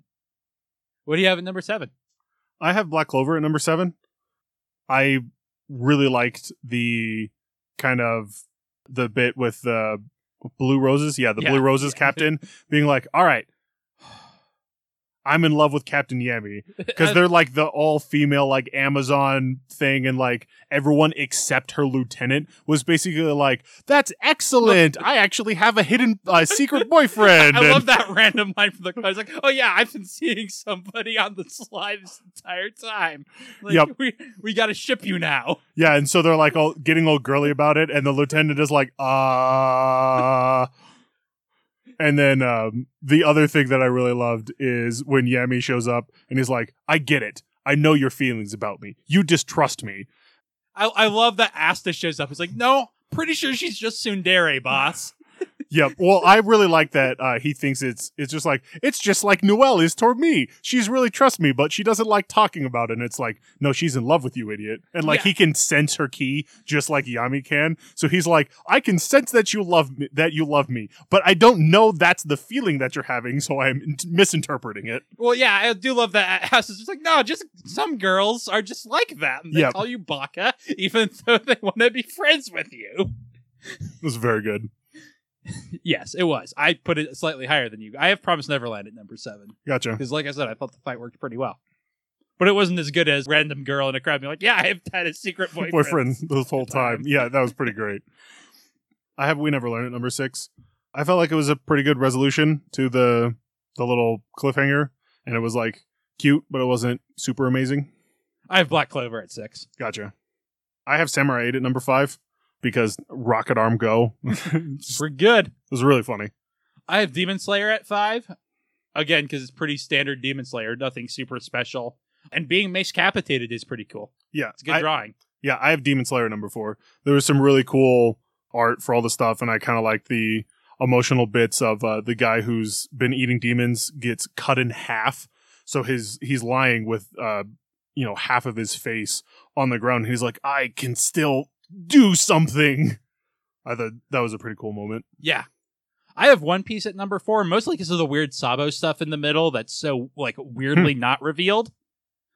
what 1.05 1.15
do 1.15 1.21
you 1.21 1.27
have 1.27 1.37
at 1.37 1.43
number 1.43 1.61
seven? 1.61 1.91
I 2.61 2.73
have 2.73 2.89
Black 2.89 3.07
Clover 3.07 3.35
at 3.35 3.41
number 3.41 3.59
seven. 3.59 3.93
I 4.89 5.19
really 5.69 6.07
liked 6.07 6.51
the 6.63 7.29
kind 7.77 8.01
of 8.01 8.33
the 8.89 9.09
bit 9.09 9.35
with 9.37 9.61
the 9.61 10.01
blue 10.57 10.79
roses. 10.79 11.17
Yeah, 11.17 11.33
the 11.33 11.41
Yeah, 11.41 11.51
blue 11.51 11.61
roses 11.61 11.93
captain 11.95 12.39
being 12.69 12.85
like, 12.85 13.07
"All 13.13 13.25
right, 13.25 13.47
I'm 15.25 15.43
in 15.45 15.51
love 15.53 15.73
with 15.73 15.85
Captain 15.85 16.19
Yami." 16.19 16.63
because 16.77 17.13
they're 17.15 17.27
like 17.27 17.53
the 17.53 17.65
all 17.65 17.99
female 17.99 18.47
like 18.47 18.69
Amazon 18.73 19.59
thing, 19.69 20.05
and 20.05 20.17
like 20.17 20.47
everyone 20.71 21.13
except 21.15 21.71
her 21.73 21.85
lieutenant 21.85 22.49
was 22.67 22.83
basically 22.83 23.21
like, 23.21 23.63
"That's 23.85 24.11
excellent! 24.21 24.97
I 25.01 25.17
actually 25.17 25.53
have 25.55 25.77
a 25.77 25.83
hidden 25.83 26.19
uh, 26.27 26.45
secret 26.59 26.89
boyfriend." 26.89 27.57
I 27.57 27.61
And- 27.61 27.69
love 27.71 27.85
that 27.87 28.07
random 28.09 28.53
line 28.57 28.71
from 28.71 28.83
the 28.83 28.93
car. 28.93 29.09
It's 29.09 29.17
like, 29.17 29.29
oh 29.43 29.49
yeah, 29.49 29.73
I've 29.75 29.91
been 29.93 30.05
seeing 30.05 30.49
somebody 30.49 31.17
on 31.17 31.35
the 31.35 31.45
slide 31.47 31.99
this 32.03 32.21
entire 32.25 32.69
time. 32.69 33.25
Like, 33.61 33.73
Yep. 33.73 33.89
We 33.97 34.13
we 34.41 34.53
got 34.53 34.67
to 34.67 34.73
ship 34.73 35.05
you 35.05 35.19
now. 35.19 35.57
yeah, 35.75 35.95
and 35.95 36.09
so 36.09 36.21
they're 36.21 36.35
like 36.35 36.55
all 36.55 36.73
getting 36.73 37.07
all 37.07 37.19
girly 37.19 37.49
about 37.49 37.77
it, 37.77 37.89
and 37.89 38.05
the 38.05 38.11
lieutenant 38.11 38.59
is 38.59 38.71
like, 38.71 38.91
"Uh." 38.99 40.67
And 42.03 42.19
then 42.19 42.41
um, 42.41 42.87
the 43.01 43.23
other 43.23 43.47
thing 43.47 43.69
that 43.69 43.81
I 43.81 43.85
really 43.85 44.11
loved 44.11 44.51
is 44.59 45.03
when 45.05 45.25
Yami 45.25 45.63
shows 45.63 45.87
up 45.87 46.11
and 46.29 46.37
he's 46.37 46.49
like, 46.49 46.73
"I 46.87 46.97
get 46.97 47.23
it. 47.23 47.43
I 47.65 47.75
know 47.75 47.93
your 47.93 48.09
feelings 48.09 48.53
about 48.53 48.81
me. 48.81 48.97
You 49.05 49.23
distrust 49.23 49.83
me." 49.83 50.07
I 50.75 50.87
I 50.87 51.07
love 51.07 51.37
that 51.37 51.53
Asta 51.55 51.93
shows 51.93 52.19
up. 52.19 52.29
He's 52.29 52.39
like, 52.39 52.55
no, 52.55 52.87
pretty 53.11 53.33
sure 53.33 53.53
she's 53.53 53.77
just 53.77 54.03
Tsundere, 54.03 54.61
boss. 54.61 55.13
Yep. 55.73 55.93
Well, 55.97 56.21
I 56.23 56.37
really 56.37 56.67
like 56.67 56.91
that. 56.91 57.19
Uh, 57.19 57.39
he 57.39 57.51
thinks 57.51 57.81
it's 57.81 58.11
it's 58.17 58.31
just 58.31 58.45
like 58.45 58.63
it's 58.83 58.99
just 58.99 59.23
like 59.23 59.43
Noelle 59.43 59.79
is 59.79 59.95
toward 59.95 60.19
me. 60.19 60.47
She's 60.61 60.87
really 60.87 61.09
trust 61.09 61.39
me, 61.39 61.51
but 61.51 61.71
she 61.71 61.83
doesn't 61.83 62.05
like 62.07 62.27
talking 62.27 62.63
about 62.63 62.91
it. 62.91 62.93
And 62.93 63.01
it's 63.01 63.17
like, 63.17 63.41
no, 63.59 63.73
she's 63.73 63.95
in 63.95 64.03
love 64.05 64.23
with 64.23 64.37
you, 64.37 64.51
idiot. 64.51 64.81
And 64.93 65.03
like 65.03 65.21
Yeah. 65.21 65.23
he 65.23 65.33
can 65.33 65.55
sense 65.55 65.95
her 65.95 66.07
ki 66.07 66.45
just 66.63 66.89
like 66.91 67.05
Yami 67.05 67.43
can. 67.43 67.75
So 67.95 68.07
he's 68.07 68.27
like, 68.27 68.51
I 68.67 68.79
can 68.79 68.99
sense 68.99 69.31
that 69.31 69.51
you 69.53 69.63
love 69.63 69.97
me, 69.97 70.09
that 70.13 70.31
you 70.33 70.45
love 70.45 70.69
me, 70.69 70.89
but 71.09 71.23
I 71.25 71.33
don't 71.33 71.71
know 71.71 71.91
that's 71.91 72.21
the 72.23 72.37
feeling 72.37 72.77
that 72.77 72.95
you're 72.95 73.05
having. 73.05 73.39
So 73.39 73.59
I'm 73.59 73.81
in- 73.81 73.97
misinterpreting 74.07 74.85
it. 74.87 75.03
Well, 75.17 75.33
yeah, 75.33 75.53
I 75.63 75.73
do 75.73 75.93
love 75.95 76.11
that 76.11 76.53
Asta's 76.53 76.77
just 76.77 76.87
like, 76.89 77.01
no, 77.01 77.23
just 77.23 77.45
some 77.65 77.97
girls 77.97 78.47
are 78.47 78.61
just 78.61 78.85
like 78.85 79.15
that. 79.21 79.43
And 79.43 79.53
they 79.55 79.61
Yep. 79.61 79.73
call 79.73 79.87
you 79.87 79.97
Baka, 79.97 80.53
even 80.77 81.09
though 81.25 81.39
they 81.39 81.57
want 81.63 81.79
to 81.79 81.89
be 81.89 82.03
friends 82.03 82.51
with 82.53 82.71
you. 82.71 83.09
It 83.79 84.03
was 84.03 84.17
very 84.17 84.41
good. 84.43 84.69
Yes, 85.83 86.13
it 86.13 86.23
was. 86.23 86.53
I 86.55 86.73
put 86.75 86.97
it 86.97 87.15
slightly 87.17 87.45
higher 87.45 87.69
than 87.69 87.81
you. 87.81 87.93
I 87.99 88.07
have 88.07 88.21
Promised 88.21 88.49
Neverland 88.49 88.87
at 88.87 88.93
number 88.93 89.17
seven. 89.17 89.47
Gotcha. 89.67 89.91
Because, 89.91 90.11
like 90.11 90.25
I 90.25 90.31
said, 90.31 90.47
I 90.47 90.53
thought 90.53 90.71
the 90.71 90.79
fight 90.79 90.99
worked 90.99 91.19
pretty 91.19 91.37
well. 91.37 91.59
But 92.39 92.47
it 92.47 92.53
wasn't 92.53 92.79
as 92.79 92.91
good 92.91 93.09
as 93.09 93.27
random 93.27 93.63
girl 93.63 93.89
in 93.89 93.95
a 93.95 93.99
crowd 93.99 94.21
being 94.21 94.31
like, 94.31 94.41
"Yeah, 94.41 94.55
I've 94.55 94.81
had 94.91 95.07
a 95.07 95.13
secret 95.13 95.51
boyfriend." 95.53 95.71
Boyfriend 95.71 96.15
this 96.29 96.49
whole 96.49 96.65
time. 96.65 97.03
Yeah, 97.05 97.29
that 97.29 97.39
was 97.39 97.53
pretty 97.53 97.73
great. 97.73 98.01
I 99.17 99.27
have 99.27 99.37
We 99.37 99.51
Never 99.51 99.69
Learn 99.69 99.85
at 99.85 99.91
number 99.91 100.09
six. 100.09 100.49
I 100.95 101.03
felt 101.03 101.17
like 101.17 101.31
it 101.31 101.35
was 101.35 101.49
a 101.49 101.55
pretty 101.55 101.83
good 101.83 101.97
resolution 101.99 102.61
to 102.71 102.89
the 102.89 103.35
the 103.77 103.85
little 103.85 104.23
cliffhanger, 104.37 104.89
and 105.25 105.35
it 105.35 105.39
was 105.39 105.55
like 105.55 105.81
cute, 106.19 106.43
but 106.49 106.61
it 106.61 106.65
wasn't 106.65 107.01
super 107.17 107.47
amazing. 107.47 107.91
I 108.49 108.57
have 108.57 108.69
Black 108.69 108.89
Clover 108.89 109.21
at 109.21 109.31
six. 109.31 109.67
Gotcha. 109.79 110.13
I 110.85 110.97
have 110.97 111.09
Samurai 111.09 111.45
8 111.47 111.55
at 111.55 111.61
number 111.61 111.79
five 111.79 112.19
because 112.63 112.97
Rocket 113.09 113.57
Arm 113.59 113.77
Go. 113.77 114.15
it 114.23 114.85
We're 114.99 115.09
good. 115.09 115.47
It 115.47 115.53
was 115.69 115.83
really 115.83 116.01
funny. 116.01 116.29
I 116.87 116.99
have 117.01 117.13
Demon 117.13 117.37
Slayer 117.37 117.69
at 117.69 117.85
five. 117.85 118.27
Again, 118.95 119.25
because 119.25 119.41
it's 119.41 119.51
pretty 119.51 119.77
standard 119.77 120.21
Demon 120.21 120.45
Slayer, 120.45 120.75
nothing 120.75 121.07
super 121.07 121.39
special. 121.39 121.97
And 122.31 122.47
being 122.47 122.71
mace 122.71 122.91
capitated 122.91 123.51
is 123.51 123.63
pretty 123.63 123.85
cool. 123.85 124.11
Yeah. 124.31 124.49
It's 124.49 124.61
a 124.61 124.65
good 124.65 124.75
I, 124.75 124.79
drawing. 124.81 125.13
yeah, 125.41 125.57
I 125.61 125.71
have 125.71 125.83
Demon 125.83 126.05
Slayer 126.05 126.29
number 126.29 126.49
four. 126.49 126.77
There 127.03 127.13
was 127.13 127.25
some 127.25 127.41
really 127.41 127.63
cool 127.63 128.19
art 128.53 128.81
for 128.81 128.93
all 128.95 129.01
the 129.01 129.09
stuff, 129.09 129.41
and 129.41 129.49
I 129.49 129.57
kind 129.59 129.77
of 129.77 129.83
like 129.83 130.05
the 130.05 130.45
emotional 130.79 131.25
bits 131.25 131.61
of 131.61 131.83
uh, 131.83 132.01
the 132.01 132.15
guy 132.15 132.41
who's 132.41 132.87
been 132.87 133.13
eating 133.13 133.39
demons 133.39 133.89
gets 133.91 134.27
cut 134.27 134.59
in 134.59 134.69
half. 134.69 135.27
So 135.65 135.81
his 135.83 136.19
he's 136.21 136.43
lying 136.43 136.85
with 136.85 137.07
uh 137.19 137.43
you 137.95 138.05
know 138.05 138.15
half 138.15 138.45
of 138.45 138.55
his 138.57 138.75
face 138.75 139.23
on 139.57 139.69
the 139.69 139.79
ground. 139.79 140.07
He's 140.07 140.21
like, 140.21 140.39
I 140.43 140.71
can 140.75 140.95
still 140.95 141.45
do 141.87 142.15
something. 142.15 142.97
I 143.65 143.75
thought 143.75 143.93
that 144.09 144.19
was 144.19 144.33
a 144.33 144.37
pretty 144.37 144.57
cool 144.59 144.73
moment. 144.73 145.05
Yeah. 145.19 145.45
I 146.15 146.27
have 146.27 146.41
One 146.41 146.63
Piece 146.63 146.85
at 146.85 146.95
number 146.95 147.17
four, 147.17 147.43
mostly 147.43 147.75
because 147.75 147.89
of 147.89 147.97
the 147.97 148.05
weird 148.05 148.33
Sabo 148.33 148.69
stuff 148.69 149.01
in 149.01 149.09
the 149.09 149.17
middle 149.17 149.49
that's 149.51 149.73
so 149.73 150.11
like 150.15 150.35
weirdly 150.37 150.93
not 150.93 151.21
revealed. 151.21 151.71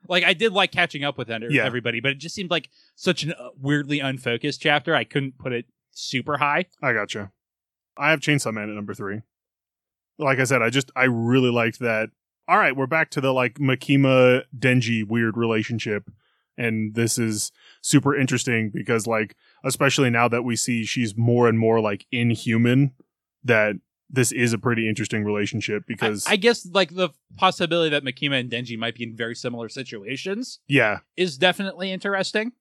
Like 0.07 0.23
I 0.23 0.33
did 0.33 0.51
like 0.53 0.71
catching 0.71 1.03
up 1.03 1.17
with 1.17 1.29
ender- 1.29 1.51
Yeah. 1.51 1.65
everybody, 1.65 1.99
but 1.99 2.11
it 2.11 2.17
just 2.17 2.33
seemed 2.33 2.49
like 2.49 2.69
such 2.95 3.23
an 3.23 3.33
uh, 3.33 3.49
weirdly 3.59 3.99
unfocused 3.99 4.61
chapter. 4.61 4.95
I 4.95 5.03
couldn't 5.03 5.37
put 5.37 5.53
it 5.53 5.65
super 5.91 6.37
high. 6.37 6.65
I 6.81 6.93
gotcha. 6.93 7.31
I 7.97 8.09
have 8.11 8.19
Chainsaw 8.19 8.53
Man 8.53 8.69
at 8.69 8.75
number 8.75 8.93
three. 8.93 9.21
Like 10.17 10.39
I 10.39 10.45
said, 10.45 10.61
I 10.61 10.69
just 10.69 10.89
I 10.95 11.03
really 11.03 11.51
liked 11.51 11.79
that. 11.79 12.09
All 12.47 12.57
right, 12.57 12.75
we're 12.75 12.87
back 12.87 13.11
to 13.11 13.21
the 13.21 13.33
like 13.33 13.55
Makima 13.55 14.43
Denji 14.57 15.05
weird 15.05 15.35
relationship, 15.37 16.09
and 16.57 16.95
this 16.95 17.17
is 17.19 17.51
super 17.81 18.15
interesting 18.15 18.69
because 18.73 19.07
like 19.07 19.35
especially 19.63 20.09
now 20.09 20.27
that 20.27 20.43
we 20.43 20.55
see 20.55 20.83
she's 20.85 21.15
more 21.17 21.47
and 21.47 21.59
more 21.59 21.79
like 21.79 22.05
inhuman, 22.11 22.93
that 23.43 23.75
this 24.09 24.31
is 24.31 24.53
a 24.53 24.57
pretty 24.57 24.87
interesting 24.87 25.23
relationship 25.23 25.83
because 25.87 26.25
I, 26.27 26.31
I 26.31 26.35
guess 26.37 26.65
like 26.65 26.95
the 26.95 27.09
possibility 27.35 27.89
that 27.89 28.03
Makima 28.03 28.39
and 28.39 28.49
Denji 28.49 28.77
might 28.77 28.95
be 28.95 29.03
in 29.03 29.15
very 29.15 29.35
similar 29.35 29.69
situations 29.69 30.59
yeah 30.67 30.99
is 31.15 31.37
definitely 31.37 31.91
interesting. 31.91 32.53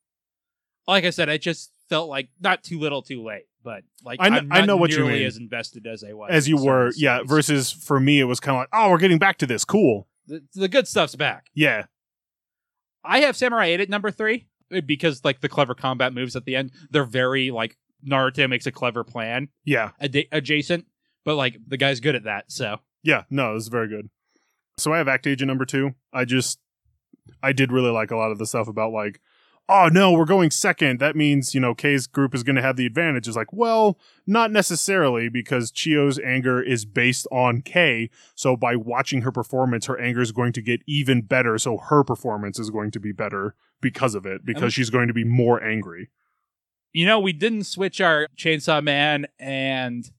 Like 0.88 1.04
I 1.04 1.10
said, 1.10 1.28
I 1.28 1.36
just 1.38 1.72
felt 1.88 2.08
like 2.08 2.28
not 2.40 2.62
too 2.62 2.78
little, 2.78 3.02
too 3.02 3.22
late, 3.24 3.46
but 3.62 3.82
like 4.04 4.20
I 4.20 4.30
kn- 4.30 4.48
I'm 4.50 4.62
I 4.62 4.66
know 4.66 4.76
what 4.76 4.90
you 4.90 4.98
nearly 4.98 5.18
mean. 5.18 5.26
as 5.26 5.36
invested 5.36 5.86
as 5.86 6.04
I 6.04 6.12
was 6.12 6.30
as 6.32 6.48
you 6.48 6.56
were 6.56 6.92
yeah 6.96 7.22
versus 7.24 7.72
for 7.72 7.98
me 8.00 8.20
it 8.20 8.24
was 8.24 8.40
kind 8.40 8.56
of 8.56 8.60
like 8.60 8.68
oh 8.72 8.90
we're 8.90 8.98
getting 8.98 9.18
back 9.18 9.38
to 9.38 9.46
this 9.46 9.64
cool 9.64 10.06
the, 10.26 10.42
the 10.54 10.68
good 10.68 10.88
stuff's 10.88 11.16
back. 11.16 11.46
yeah 11.54 11.86
I 13.04 13.20
have 13.20 13.36
Samurai 13.36 13.66
8 13.66 13.80
at 13.82 13.88
number 13.88 14.10
three 14.10 14.46
because 14.84 15.24
like 15.24 15.40
the 15.40 15.48
clever 15.48 15.74
combat 15.74 16.12
moves 16.12 16.36
at 16.36 16.44
the 16.44 16.56
end, 16.56 16.72
they're 16.90 17.04
very 17.04 17.50
like 17.50 17.76
Naruto 18.06 18.48
makes 18.48 18.66
a 18.66 18.72
clever 18.72 19.04
plan 19.04 19.48
yeah 19.64 19.90
ad- 20.00 20.26
adjacent, 20.32 20.86
but 21.24 21.36
like 21.36 21.56
the 21.66 21.76
guy's 21.76 22.00
good 22.00 22.14
at 22.14 22.24
that. 22.24 22.50
So 22.50 22.78
Yeah, 23.02 23.22
no, 23.30 23.54
this 23.54 23.64
is 23.64 23.68
very 23.68 23.88
good. 23.88 24.10
So 24.78 24.92
I 24.92 24.98
have 24.98 25.08
Act 25.08 25.26
Age 25.26 25.40
at 25.42 25.48
number 25.48 25.64
two. 25.64 25.94
I 26.12 26.24
just, 26.24 26.58
I 27.42 27.52
did 27.52 27.72
really 27.72 27.90
like 27.90 28.10
a 28.10 28.16
lot 28.16 28.30
of 28.30 28.38
the 28.38 28.46
stuff 28.46 28.68
about 28.68 28.92
like, 28.92 29.20
oh 29.68 29.88
no, 29.92 30.12
we're 30.12 30.24
going 30.24 30.50
second. 30.50 31.00
That 31.00 31.16
means 31.16 31.54
you 31.54 31.60
know 31.60 31.74
Kay's 31.74 32.06
group 32.06 32.34
is 32.34 32.42
going 32.42 32.56
to 32.56 32.62
have 32.62 32.76
the 32.76 32.86
advantage. 32.86 33.26
It's 33.28 33.36
like, 33.36 33.52
well, 33.52 33.98
not 34.26 34.50
necessarily 34.50 35.28
because 35.28 35.70
Chio's 35.70 36.18
anger 36.20 36.62
is 36.62 36.84
based 36.84 37.26
on 37.32 37.62
Kay. 37.62 38.10
So 38.34 38.56
by 38.56 38.76
watching 38.76 39.22
her 39.22 39.32
performance, 39.32 39.86
her 39.86 40.00
anger 40.00 40.20
is 40.20 40.32
going 40.32 40.52
to 40.54 40.62
get 40.62 40.80
even 40.86 41.22
better. 41.22 41.58
So 41.58 41.78
her 41.78 42.04
performance 42.04 42.58
is 42.58 42.70
going 42.70 42.90
to 42.92 43.00
be 43.00 43.12
better 43.12 43.54
because 43.80 44.14
of 44.14 44.24
it 44.26 44.44
because 44.44 44.72
she's 44.72 44.90
going 44.90 45.08
to 45.08 45.14
be 45.14 45.24
more 45.24 45.62
angry. 45.62 46.10
you 46.92 47.04
know 47.04 47.20
we 47.20 47.32
didn't 47.32 47.64
switch 47.64 48.00
our 48.00 48.28
Chainsaw 48.36 48.82
Man 48.82 49.26
and 49.38 50.10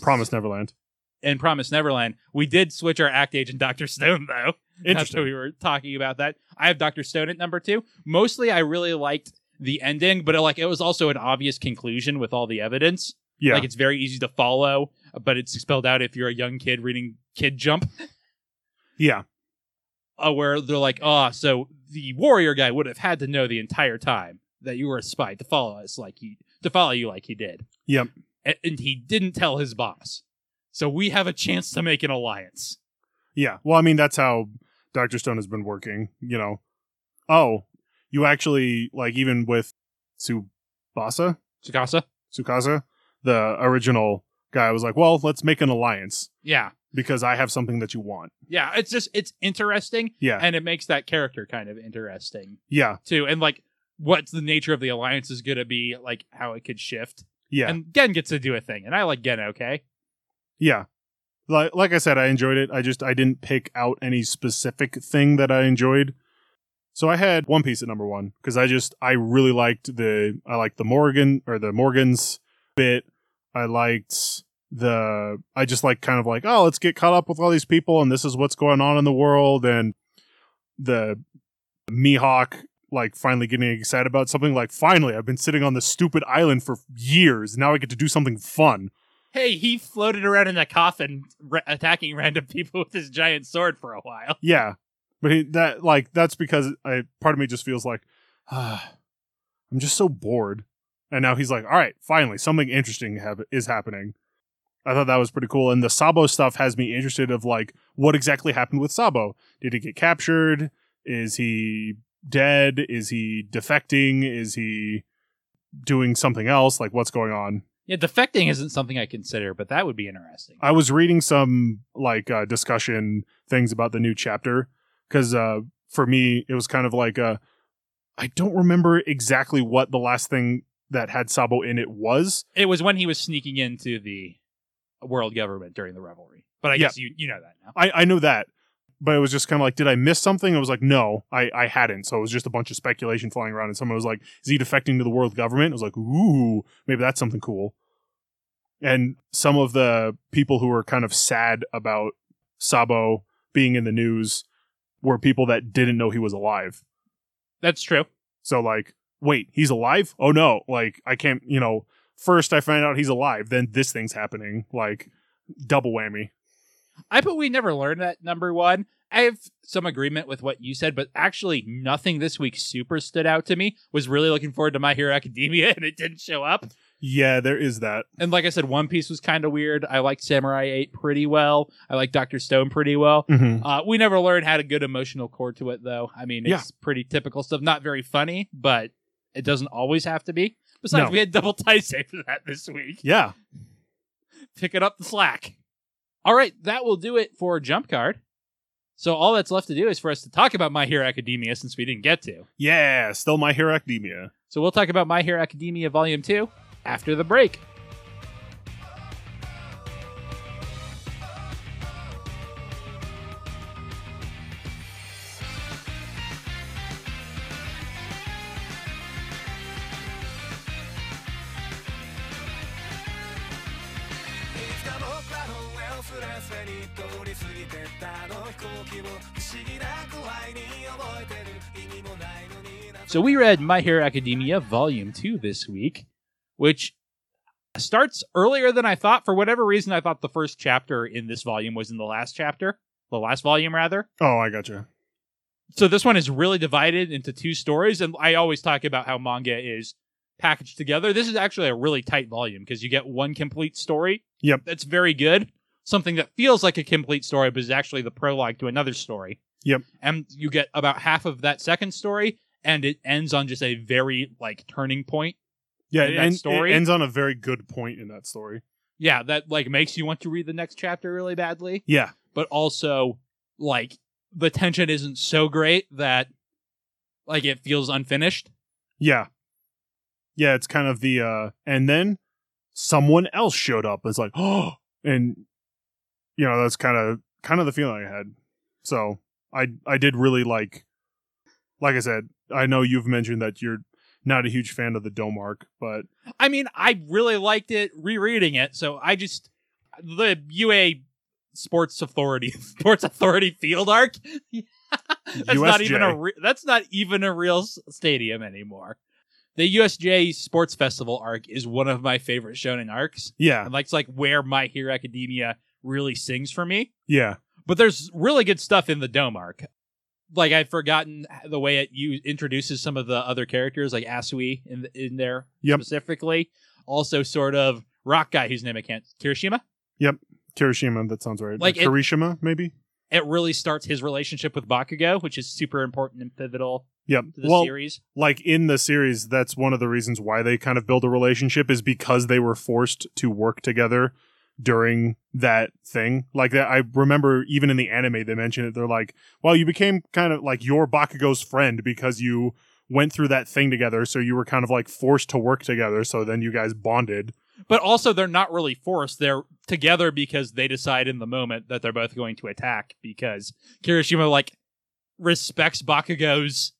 Promise 0.00 0.30
Neverland. 0.30 0.74
and 1.22 1.40
Promise 1.40 1.72
Neverland. 1.72 2.14
We 2.32 2.46
did 2.46 2.72
switch 2.72 3.00
our 3.00 3.08
Act 3.08 3.34
Age 3.34 3.50
and 3.50 3.58
Doctor 3.58 3.86
Stone 3.86 4.26
though. 4.28 4.52
Interesting. 4.84 5.24
we 5.24 5.32
were 5.32 5.50
talking 5.52 5.96
about 5.96 6.18
that. 6.18 6.36
I 6.56 6.68
have 6.68 6.78
Doctor 6.78 7.02
Stone 7.02 7.28
at 7.28 7.38
number 7.38 7.60
two. 7.60 7.84
Mostly, 8.04 8.50
I 8.50 8.58
really 8.58 8.94
liked 8.94 9.32
the 9.58 9.80
ending, 9.82 10.22
but 10.24 10.34
like 10.40 10.58
it 10.58 10.66
was 10.66 10.80
also 10.80 11.08
an 11.08 11.16
obvious 11.16 11.58
conclusion 11.58 12.18
with 12.18 12.32
all 12.32 12.46
the 12.46 12.60
evidence. 12.60 13.14
yeah. 13.38 13.54
Like 13.54 13.64
it's 13.64 13.74
very 13.74 13.98
easy 13.98 14.18
to 14.18 14.28
follow, 14.28 14.90
but 15.22 15.36
it's 15.36 15.52
spelled 15.52 15.86
out 15.86 16.02
if 16.02 16.14
you're 16.14 16.28
a 16.28 16.34
young 16.34 16.58
kid 16.58 16.80
reading 16.82 17.16
Kid 17.34 17.56
Jump, 17.56 17.88
yeah. 18.98 19.22
uh, 20.18 20.32
where 20.32 20.60
they're 20.60 20.76
like, 20.76 21.00
oh, 21.02 21.30
so 21.30 21.68
the 21.90 22.12
warrior 22.14 22.54
guy 22.54 22.70
would 22.70 22.86
have 22.86 22.98
had 22.98 23.18
to 23.20 23.26
know 23.26 23.46
the 23.46 23.58
entire 23.58 23.98
time 23.98 24.40
that 24.62 24.76
you 24.76 24.88
were 24.88 24.98
a 24.98 25.02
spy 25.02 25.34
to 25.34 25.44
follow 25.44 25.76
us 25.78 25.98
like 25.98 26.18
he 26.18 26.38
to 26.62 26.70
follow 26.70 26.92
you 26.92 27.08
like 27.08 27.26
he 27.26 27.34
did. 27.34 27.64
Yep. 27.86 28.08
A- 28.46 28.66
and 28.66 28.78
he 28.80 28.94
didn't 28.94 29.32
tell 29.32 29.58
his 29.58 29.74
boss. 29.74 30.22
So 30.72 30.88
we 30.88 31.10
have 31.10 31.26
a 31.26 31.32
chance 31.32 31.70
to 31.72 31.82
make 31.82 32.02
an 32.02 32.10
alliance. 32.10 32.78
Yeah. 33.34 33.58
Well, 33.64 33.78
I 33.78 33.82
mean, 33.82 33.96
that's 33.96 34.16
how 34.16 34.48
Dr. 34.94 35.18
Stone 35.18 35.36
has 35.36 35.46
been 35.46 35.64
working, 35.64 36.08
you 36.20 36.38
know. 36.38 36.60
Oh, 37.28 37.66
you 38.10 38.24
actually, 38.24 38.90
like, 38.92 39.14
even 39.14 39.44
with 39.46 39.72
Tsubasa, 40.18 41.36
Tsukasa? 41.64 42.02
Tsukasa, 42.32 42.82
the 43.22 43.56
original 43.60 44.24
guy 44.52 44.70
was 44.72 44.82
like, 44.82 44.96
well, 44.96 45.18
let's 45.22 45.42
make 45.44 45.60
an 45.60 45.68
alliance 45.68 46.30
Yeah. 46.42 46.70
because 46.94 47.22
I 47.22 47.34
have 47.36 47.50
something 47.52 47.78
that 47.80 47.94
you 47.94 48.00
want. 48.00 48.32
Yeah. 48.48 48.70
It's 48.76 48.90
just 48.90 49.08
it's 49.12 49.32
interesting 49.40 50.12
Yeah. 50.20 50.38
and 50.40 50.54
it 50.56 50.62
makes 50.62 50.86
that 50.86 51.06
character 51.06 51.46
kind 51.50 51.68
of 51.68 51.76
interesting 51.78 52.58
yeah. 52.68 52.96
too. 53.04 53.26
And 53.26 53.40
like 53.40 53.62
what's 53.98 54.30
the 54.30 54.40
nature 54.40 54.72
of 54.72 54.80
the 54.80 54.88
alliance 54.88 55.30
is 55.30 55.42
gonna 55.42 55.64
be, 55.64 55.96
like 56.00 56.24
how 56.30 56.52
it 56.52 56.64
could 56.64 56.78
shift. 56.80 57.24
Yeah. 57.50 57.68
And 57.68 57.92
Gen 57.92 58.12
gets 58.12 58.30
to 58.30 58.38
do 58.38 58.54
a 58.54 58.60
thing. 58.60 58.84
And 58.86 58.94
I 58.94 59.02
like 59.02 59.22
Gen 59.22 59.40
okay. 59.40 59.82
yeah. 60.58 60.84
Like, 61.48 61.74
like 61.74 61.92
I 61.92 61.98
said, 61.98 62.18
I 62.18 62.26
enjoyed 62.26 62.56
it. 62.56 62.70
I 62.72 62.82
just, 62.82 63.02
I 63.02 63.14
didn't 63.14 63.40
pick 63.40 63.70
out 63.74 63.98
any 64.02 64.22
specific 64.22 65.02
thing 65.02 65.36
that 65.36 65.50
I 65.50 65.64
enjoyed. 65.64 66.14
So 66.92 67.08
I 67.08 67.16
had 67.16 67.46
One 67.46 67.62
Piece 67.62 67.82
at 67.82 67.88
number 67.88 68.06
one 68.06 68.32
because 68.40 68.56
I 68.56 68.66
just, 68.66 68.94
I 69.02 69.12
really 69.12 69.52
liked 69.52 69.96
the, 69.96 70.40
I 70.46 70.56
liked 70.56 70.78
the 70.78 70.84
Morgan 70.84 71.42
or 71.46 71.58
the 71.58 71.72
Morgans 71.72 72.40
bit. 72.74 73.04
I 73.54 73.66
liked 73.66 74.42
the, 74.72 75.40
I 75.54 75.66
just 75.66 75.84
like 75.84 76.00
kind 76.00 76.18
of 76.18 76.26
like, 76.26 76.44
oh, 76.46 76.64
let's 76.64 76.78
get 76.78 76.96
caught 76.96 77.12
up 77.12 77.28
with 77.28 77.38
all 77.38 77.50
these 77.50 77.66
people 77.66 78.00
and 78.02 78.10
this 78.10 78.24
is 78.24 78.36
what's 78.36 78.54
going 78.54 78.80
on 78.80 78.96
in 78.96 79.04
the 79.04 79.12
world. 79.12 79.64
And 79.64 79.94
the 80.78 81.20
Mihawk, 81.90 82.64
like 82.90 83.14
finally 83.14 83.46
getting 83.46 83.70
excited 83.70 84.06
about 84.06 84.28
something 84.28 84.54
like, 84.54 84.72
finally, 84.72 85.14
I've 85.14 85.26
been 85.26 85.36
sitting 85.36 85.62
on 85.62 85.74
this 85.74 85.86
stupid 85.86 86.24
island 86.26 86.62
for 86.62 86.76
years. 86.94 87.58
Now 87.58 87.74
I 87.74 87.78
get 87.78 87.90
to 87.90 87.96
do 87.96 88.08
something 88.08 88.38
fun. 88.38 88.90
Hey, 89.32 89.56
he 89.56 89.76
floated 89.78 90.24
around 90.24 90.48
in 90.48 90.56
a 90.56 90.66
coffin 90.66 91.24
attacking 91.66 92.16
random 92.16 92.46
people 92.50 92.80
with 92.80 92.92
his 92.92 93.10
giant 93.10 93.46
sword 93.46 93.78
for 93.78 93.92
a 93.92 94.00
while. 94.00 94.36
Yeah, 94.40 94.74
but 95.20 95.30
he, 95.30 95.42
that 95.42 95.84
like 95.84 96.12
that's 96.12 96.34
because 96.34 96.72
I 96.84 97.02
part 97.20 97.34
of 97.34 97.38
me 97.38 97.46
just 97.46 97.64
feels 97.64 97.84
like 97.84 98.02
I'm 98.50 98.80
just 99.78 99.96
so 99.96 100.08
bored. 100.08 100.64
And 101.10 101.22
now 101.22 101.36
he's 101.36 101.50
like, 101.50 101.64
all 101.64 101.70
right, 101.70 101.94
finally 102.00 102.38
something 102.38 102.68
interesting 102.68 103.18
have, 103.18 103.40
is 103.52 103.66
happening. 103.66 104.14
I 104.84 104.94
thought 104.94 105.08
that 105.08 105.16
was 105.16 105.32
pretty 105.32 105.48
cool, 105.48 105.72
and 105.72 105.82
the 105.82 105.90
Sabo 105.90 106.28
stuff 106.28 106.56
has 106.56 106.76
me 106.76 106.94
interested 106.94 107.30
of 107.30 107.44
like 107.44 107.74
what 107.96 108.14
exactly 108.14 108.52
happened 108.52 108.80
with 108.80 108.92
Sabo. 108.92 109.34
Did 109.60 109.72
he 109.72 109.80
get 109.80 109.96
captured? 109.96 110.70
Is 111.04 111.36
he 111.36 111.94
dead? 112.28 112.86
Is 112.88 113.08
he 113.08 113.46
defecting? 113.50 114.24
Is 114.24 114.54
he 114.54 115.02
doing 115.84 116.14
something 116.14 116.46
else? 116.46 116.78
Like 116.78 116.92
what's 116.92 117.10
going 117.10 117.32
on? 117.32 117.62
Yeah, 117.86 117.96
defecting 117.96 118.48
isn't 118.50 118.70
something 118.70 118.98
I 118.98 119.06
consider, 119.06 119.54
but 119.54 119.68
that 119.68 119.86
would 119.86 119.96
be 119.96 120.08
interesting. 120.08 120.58
I 120.60 120.72
was 120.72 120.90
reading 120.90 121.20
some 121.20 121.80
like 121.94 122.30
uh, 122.30 122.44
discussion 122.44 123.24
things 123.48 123.70
about 123.72 123.92
the 123.92 124.00
new 124.00 124.14
chapter 124.14 124.68
because 125.08 125.34
uh, 125.34 125.60
for 125.88 126.04
me 126.06 126.44
it 126.48 126.54
was 126.54 126.66
kind 126.66 126.84
of 126.86 126.92
like 126.92 127.18
uh, 127.18 127.36
I 128.18 128.28
don't 128.28 128.54
remember 128.56 128.98
exactly 129.00 129.60
what 129.60 129.90
the 129.92 129.98
last 129.98 130.28
thing 130.30 130.62
that 130.90 131.10
had 131.10 131.30
Sabo 131.30 131.62
in 131.62 131.78
it 131.78 131.90
was. 131.90 132.44
It 132.54 132.66
was 132.66 132.82
when 132.82 132.96
he 132.96 133.06
was 133.06 133.18
sneaking 133.18 133.56
into 133.56 134.00
the 134.00 134.36
world 135.02 135.34
government 135.34 135.74
during 135.74 135.94
the 135.94 136.00
Reverie. 136.00 136.44
But 136.62 136.72
I 136.72 136.74
Yeah. 136.74 136.78
guess 136.86 136.98
you 136.98 137.12
you 137.16 137.28
know 137.28 137.40
that 137.40 137.54
now. 137.64 137.72
I 137.76 138.02
I 138.02 138.04
know 138.04 138.18
that, 138.18 138.48
but 139.00 139.14
it 139.14 139.18
was 139.18 139.30
just 139.30 139.48
kind 139.48 139.60
of 139.60 139.64
like, 139.64 139.76
did 139.76 139.88
I 139.88 139.94
miss 139.94 140.18
something? 140.18 140.56
I 140.56 140.58
was 140.58 140.68
like, 140.68 140.82
no, 140.82 141.24
I 141.32 141.50
I 141.54 141.66
hadn't. 141.66 142.04
So 142.04 142.18
it 142.18 142.20
was 142.20 142.30
just 142.30 142.46
a 142.46 142.50
bunch 142.50 142.70
of 142.70 142.76
speculation 142.76 143.30
flying 143.30 143.52
around, 143.52 143.68
and 143.68 143.76
someone 143.76 143.96
was 143.96 144.04
like, 144.04 144.20
is 144.22 144.50
he 144.50 144.58
defecting 144.58 144.98
to 144.98 145.04
the 145.04 145.10
world 145.10 145.34
government? 145.34 145.72
I 145.72 145.74
was 145.74 145.82
like, 145.82 145.96
ooh, 145.96 146.64
maybe 146.86 147.00
that's 147.00 147.18
something 147.18 147.40
cool. 147.40 147.74
And 148.80 149.16
some 149.32 149.56
of 149.56 149.72
the 149.72 150.16
people 150.32 150.58
who 150.58 150.68
were 150.68 150.84
kind 150.84 151.04
of 151.04 151.14
sad 151.14 151.64
about 151.72 152.12
Sabo 152.58 153.24
being 153.52 153.74
in 153.74 153.84
the 153.84 153.92
news 153.92 154.44
were 155.02 155.18
people 155.18 155.46
that 155.46 155.72
didn't 155.72 155.96
know 155.96 156.10
he 156.10 156.18
was 156.18 156.32
alive. 156.32 156.84
That's 157.62 157.82
true. 157.82 158.04
So 158.42 158.60
like, 158.60 158.94
wait, 159.20 159.48
he's 159.52 159.70
alive? 159.70 160.14
Oh 160.18 160.30
no, 160.30 160.60
like 160.68 161.00
I 161.06 161.16
can't, 161.16 161.42
you 161.46 161.60
know, 161.60 161.86
first 162.16 162.52
I 162.52 162.60
find 162.60 162.84
out 162.84 162.96
he's 162.96 163.08
alive, 163.08 163.48
then 163.48 163.68
this 163.70 163.92
thing's 163.92 164.12
happening. 164.12 164.66
Like 164.72 165.10
double 165.66 165.92
whammy. 165.92 166.30
I 167.10 167.20
bet 167.20 167.36
we 167.36 167.48
never 167.48 167.74
learned 167.74 168.00
that 168.00 168.22
number 168.22 168.52
one. 168.52 168.86
I 169.12 169.22
have 169.22 169.38
some 169.62 169.86
agreement 169.86 170.26
with 170.26 170.42
what 170.42 170.60
you 170.60 170.74
said, 170.74 170.96
but 170.96 171.08
actually 171.14 171.62
nothing 171.66 172.18
this 172.18 172.38
week 172.40 172.56
super 172.56 172.98
stood 172.98 173.24
out 173.24 173.46
to 173.46 173.56
me. 173.56 173.76
Was 173.92 174.08
really 174.08 174.30
looking 174.30 174.50
forward 174.52 174.72
to 174.72 174.80
My 174.80 174.94
Hero 174.94 175.14
Academia 175.14 175.72
and 175.76 175.84
it 175.84 175.96
didn't 175.96 176.20
show 176.20 176.42
up. 176.42 176.66
Yeah, 176.98 177.40
there 177.40 177.56
is 177.58 177.80
that. 177.80 178.06
And 178.18 178.32
like 178.32 178.44
I 178.46 178.48
said, 178.48 178.64
One 178.64 178.88
Piece 178.88 179.08
was 179.08 179.20
kind 179.20 179.44
of 179.44 179.52
weird. 179.52 179.84
I 179.88 180.00
liked 180.00 180.24
Samurai 180.24 180.64
8 180.64 180.92
pretty 180.92 181.26
well. 181.26 181.70
I 181.88 181.94
like 181.94 182.10
Doctor 182.10 182.38
Stone 182.40 182.70
pretty 182.70 182.96
well. 182.96 183.24
Mm-hmm. 183.30 183.64
Uh, 183.64 183.82
we 183.86 183.96
never 183.98 184.18
learned 184.18 184.44
had 184.46 184.58
a 184.60 184.64
good 184.64 184.82
emotional 184.82 185.28
core 185.28 185.52
to 185.52 185.70
it, 185.70 185.84
though. 185.84 186.10
I 186.16 186.24
mean, 186.24 186.44
it's 186.44 186.50
Yeah. 186.50 186.62
pretty 186.80 187.04
typical 187.04 187.42
stuff. 187.44 187.60
Not 187.60 187.82
very 187.82 188.02
funny, 188.02 188.48
but 188.52 188.90
it 189.34 189.44
doesn't 189.44 189.68
always 189.68 190.04
have 190.04 190.24
to 190.24 190.32
be. 190.32 190.56
Besides, 190.82 191.04
No. 191.04 191.10
we 191.12 191.18
had 191.18 191.30
double 191.30 191.54
Taisei 191.66 192.08
for 192.08 192.16
that 192.26 192.40
this 192.46 192.66
week. 192.68 193.00
Yeah. 193.02 193.32
Picking 194.56 194.82
up 194.82 194.96
the 194.98 195.04
slack. 195.04 195.54
All 196.26 196.34
right, 196.34 196.52
that 196.64 196.84
will 196.84 196.96
do 196.96 197.16
it 197.16 197.36
for 197.38 197.60
Jump 197.60 197.88
Card. 197.88 198.18
So 198.96 199.14
all 199.14 199.34
that's 199.34 199.52
left 199.52 199.68
to 199.68 199.76
do 199.76 199.86
is 199.86 200.00
for 200.00 200.10
us 200.10 200.22
to 200.22 200.30
talk 200.30 200.54
about 200.54 200.72
My 200.72 200.84
Hero 200.84 201.06
Academia 201.06 201.54
since 201.54 201.76
we 201.76 201.84
didn't 201.84 202.02
get 202.02 202.20
to. 202.22 202.42
Yeah, 202.58 203.12
still 203.12 203.38
My 203.38 203.52
Hero 203.52 203.72
Academia. 203.72 204.32
So 204.48 204.60
we'll 204.60 204.72
talk 204.72 204.88
about 204.88 205.06
My 205.06 205.22
Hero 205.22 205.40
Academia 205.40 205.88
Volume 205.88 206.22
2 206.22 206.48
after 206.84 207.14
the 207.14 207.22
break. 207.22 207.60
So 233.08 233.20
we 233.20 233.36
read 233.36 233.60
My 233.60 233.80
Hero 233.80 234.04
Academia 234.04 234.60
Volume 234.60 235.12
2 235.12 235.38
this 235.38 235.68
week, 235.68 236.06
which 236.56 236.92
starts 237.78 238.24
earlier 238.34 238.72
than 238.72 238.84
I 238.84 238.96
thought. 238.96 239.24
For 239.24 239.34
whatever 239.34 239.64
reason, 239.64 239.92
I 239.92 240.00
thought 240.00 240.20
the 240.20 240.28
first 240.28 240.58
chapter 240.58 241.06
in 241.06 241.28
this 241.28 241.42
volume 241.42 241.74
was 241.74 241.90
in 241.90 241.98
the 241.98 242.04
last 242.04 242.32
chapter. 242.32 242.80
The 243.10 243.18
last 243.18 243.42
volume, 243.42 243.74
rather. 243.74 244.08
Oh, 244.20 244.38
I 244.38 244.50
gotcha. 244.50 244.88
So 245.76 245.86
this 245.88 246.04
one 246.04 246.16
is 246.16 246.28
really 246.28 246.58
divided 246.58 247.12
into 247.12 247.32
two 247.32 247.54
stories, 247.54 248.00
and 248.00 248.14
I 248.20 248.34
always 248.34 248.60
talk 248.60 248.84
about 248.84 249.06
how 249.06 249.18
manga 249.18 249.56
is 249.56 249.94
packaged 250.38 250.76
together. 250.76 251.12
This 251.12 251.28
is 251.28 251.36
actually 251.36 251.68
a 251.68 251.74
really 251.74 252.02
tight 252.02 252.28
volume 252.28 252.62
because 252.62 252.82
you 252.82 252.90
get 252.90 253.06
one 253.06 253.34
complete 253.34 253.76
story. 253.76 254.24
Yep. 254.42 254.62
That's 254.66 254.84
very 254.84 255.14
good. 255.14 255.50
Something 255.84 256.16
that 256.16 256.34
feels 256.36 256.64
like 256.64 256.76
a 256.76 256.84
complete 256.84 257.24
story, 257.24 257.50
but 257.50 257.60
is 257.60 257.70
actually 257.70 258.02
the 258.02 258.10
prologue 258.10 258.58
to 258.58 258.66
another 258.66 258.92
story. 258.92 259.38
Yep. 259.66 259.82
And 260.00 260.24
you 260.30 260.48
get 260.48 260.68
about 260.74 261.00
half 261.00 261.24
of 261.26 261.42
that 261.42 261.60
second 261.60 261.92
story, 261.92 262.38
and 262.64 262.84
it 262.84 262.98
ends 263.04 263.34
on 263.34 263.48
just 263.48 263.62
a 263.62 263.74
very 263.74 264.30
like 264.40 264.64
turning 264.68 265.04
point. 265.04 265.36
Yeah, 265.90 266.04
In 266.04 266.12
it, 266.12 266.16
that 266.16 266.24
en- 266.26 266.32
story? 266.32 266.72
it 266.72 266.76
ends 266.76 266.88
on 266.88 267.02
a 267.02 267.06
very 267.08 267.34
good 267.34 267.68
point 267.68 267.98
in 268.00 268.08
that 268.08 268.26
story. 268.26 268.62
Yeah, 268.98 269.22
that 269.24 269.50
like 269.50 269.68
makes 269.68 269.96
you 269.96 270.06
want 270.06 270.20
to 270.20 270.30
read 270.30 270.46
the 270.46 270.52
next 270.52 270.76
chapter 270.76 271.12
really 271.12 271.34
badly. 271.34 271.82
Yeah. 271.86 272.10
but 272.32 272.46
also 272.48 273.18
like 273.58 273.98
the 274.34 274.50
tension 274.50 274.88
isn't 274.90 275.16
so 275.18 275.48
great 275.48 275.86
that 275.90 276.28
like 277.26 277.44
it 277.44 277.60
feels 277.60 277.88
unfinished. 277.88 278.50
Yeah. 278.98 279.26
Yeah, 280.36 280.54
it's 280.54 280.66
kind 280.66 280.86
of 280.86 281.00
the 281.00 281.20
uh 281.20 281.50
and 281.66 281.88
then 281.88 282.18
someone 282.74 283.26
else 283.32 283.54
showed 283.54 283.86
up. 283.86 284.00
It's 284.04 284.18
like, 284.18 284.32
oh 284.34 284.72
and 285.04 285.44
you 286.36 286.44
know, 286.46 286.62
that's 286.62 286.76
kind 286.76 286.96
of 286.96 287.20
kind 287.42 287.58
of 287.60 287.66
the 287.66 287.72
feeling 287.72 288.04
I 288.06 288.08
had. 288.16 288.34
So 288.84 289.18
I 289.54 289.68
I 289.86 289.98
did 289.98 290.16
really 290.16 290.44
like 290.44 290.84
like 291.80 291.94
I 291.94 292.00
said, 292.00 292.28
I 292.54 292.66
know 292.66 292.82
you've 292.82 293.06
mentioned 293.06 293.42
that 293.42 293.60
you're 293.60 293.78
not 294.24 294.46
a 294.46 294.48
huge 294.48 294.72
fan 294.72 294.96
of 294.96 295.02
the 295.04 295.10
dome 295.10 295.38
arc, 295.38 295.66
but 295.80 296.02
I 296.40 296.48
mean, 296.48 296.66
I 296.74 297.00
really 297.08 297.36
liked 297.36 297.70
it 297.70 297.90
rereading 297.96 298.54
it, 298.54 298.74
so 298.74 298.98
I 299.02 299.14
just 299.16 299.50
the 300.02 300.42
UA 300.48 300.92
Sports 301.54 302.02
Authority 302.02 302.50
Sports 302.60 303.04
Authority 303.04 303.50
Field 303.50 303.88
Arc. 303.88 304.14
that's 305.44 305.60
not 305.60 305.80
even 305.80 306.02
a 306.02 306.06
USJ. 306.14 306.20
re- 306.22 306.32
that's 306.42 306.64
not 306.64 306.82
even 306.90 307.22
a 307.22 307.32
real 307.32 307.62
stadium 307.88 308.42
anymore. 308.42 308.96
The 309.56 309.76
USJ 309.76 310.34
Sports 310.34 310.74
Festival 310.74 311.18
arc 311.24 311.48
is 311.48 311.66
one 311.66 311.88
of 311.88 312.02
my 312.02 312.18
favorite 312.18 312.56
shonen 312.56 312.92
arcs, 312.92 313.32
Yeah, 313.38 313.64
and 313.64 313.72
like 313.72 313.84
it's 313.86 313.92
like 313.92 314.06
where 314.06 314.42
My 314.42 314.66
Hero 314.66 314.92
Academia 314.92 315.56
really 315.82 316.14
sings 316.14 316.50
for 316.50 316.66
me. 316.66 316.92
yeah, 317.06 317.36
But 317.66 317.78
there's 317.78 318.10
really 318.14 318.44
good 318.44 318.60
stuff 318.60 318.88
in 318.88 319.00
the 319.00 319.08
Dome 319.08 319.36
arc. 319.36 319.64
Like 320.34 320.52
I'd 320.52 320.68
forgotten 320.70 321.26
the 321.48 321.60
way 321.60 321.78
it 321.78 321.90
you 321.92 322.20
introduces 322.24 322.80
some 322.80 322.96
of 322.96 323.06
the 323.06 323.16
other 323.18 323.46
characters, 323.46 323.92
like 323.92 324.04
Asui 324.06 324.62
in 324.66 324.82
the, 324.82 324.90
in 325.06 325.16
there 325.16 325.46
Yep. 325.62 325.80
specifically. 325.80 326.50
Also, 326.86 327.22
sort 327.22 327.54
of 327.54 327.84
rock 328.04 328.30
guy 328.30 328.48
whose 328.48 328.62
name 328.64 328.76
I 328.76 328.82
can't 328.82 329.04
Kirishima. 329.20 329.60
Yep, 329.98 330.16
Kirishima. 330.56 331.08
That 331.08 331.22
sounds 331.22 331.40
right. 331.42 331.60
Like 331.60 331.76
it- 331.76 331.86
Kirishima, 331.86 332.38
maybe. 332.40 332.72
It 333.08 333.24
really 333.24 333.52
starts 333.52 333.86
his 333.86 334.02
relationship 334.02 334.56
with 334.56 334.66
Bakugo, 334.66 335.22
which 335.22 335.38
is 335.38 335.46
super 335.48 335.82
important 335.82 336.22
and 336.22 336.34
pivotal 336.36 336.86
Yep. 337.06 337.24
to 337.36 337.40
the 337.42 337.48
Well, 337.48 337.62
series. 337.64 338.00
like 338.16 338.40
in 338.40 338.66
the 338.66 338.78
series, 338.78 339.28
that's 339.28 339.56
one 339.56 339.72
of 339.72 339.78
the 339.78 339.88
reasons 339.88 340.20
why 340.20 340.42
they 340.42 340.58
kind 340.58 340.76
of 340.76 340.88
build 340.88 341.04
a 341.04 341.08
relationship 341.08 341.70
is 341.70 341.82
because 341.82 342.26
they 342.26 342.40
were 342.40 342.56
forced 342.56 343.06
to 343.14 343.30
work 343.30 343.60
together 343.60 344.12
during 344.60 345.16
that 345.34 345.70
thing. 345.84 346.24
Like 346.34 346.50
that, 346.52 346.68
I 346.68 346.82
remember 346.94 347.44
even 347.48 347.68
in 347.70 347.76
the 347.76 347.90
anime 347.90 348.24
they 348.24 348.34
mention 348.34 348.64
it. 348.64 348.74
They're 348.74 348.86
like, 348.86 349.14
"Well, 349.42 349.54
you 349.56 349.66
became 349.66 350.02
kind 350.12 350.32
of 350.32 350.42
like 350.42 350.64
your 350.64 350.86
Bakugo's 350.86 351.42
friend 351.42 351.82
because 351.84 352.20
you 352.20 352.54
went 352.88 353.12
through 353.12 353.28
that 353.28 353.48
thing 353.48 353.70
together. 353.70 354.04
So 354.06 354.18
you 354.18 354.34
were 354.34 354.44
kind 354.44 354.64
of 354.64 354.70
like 354.70 354.88
forced 354.88 355.28
to 355.30 355.38
work 355.38 355.62
together. 355.62 356.04
So 356.04 356.24
then 356.24 356.40
you 356.42 356.52
guys 356.52 356.72
bonded." 356.74 357.32
But 357.68 357.80
also, 357.80 358.12
they're 358.12 358.28
not 358.28 358.52
really 358.52 358.74
forced. 358.74 359.18
They're 359.18 359.42
together 359.66 360.10
because 360.10 360.52
they 360.52 360.68
decide 360.68 361.08
in 361.08 361.18
the 361.20 361.26
moment 361.26 361.68
that 361.68 361.80
they're 361.80 361.92
both 361.92 362.14
going 362.14 362.36
to 362.36 362.48
attack 362.48 362.94
because 363.02 363.54
Kirishima, 363.82 364.30
like, 364.30 364.52
respects 365.18 365.80
Bakugo's, 365.80 366.72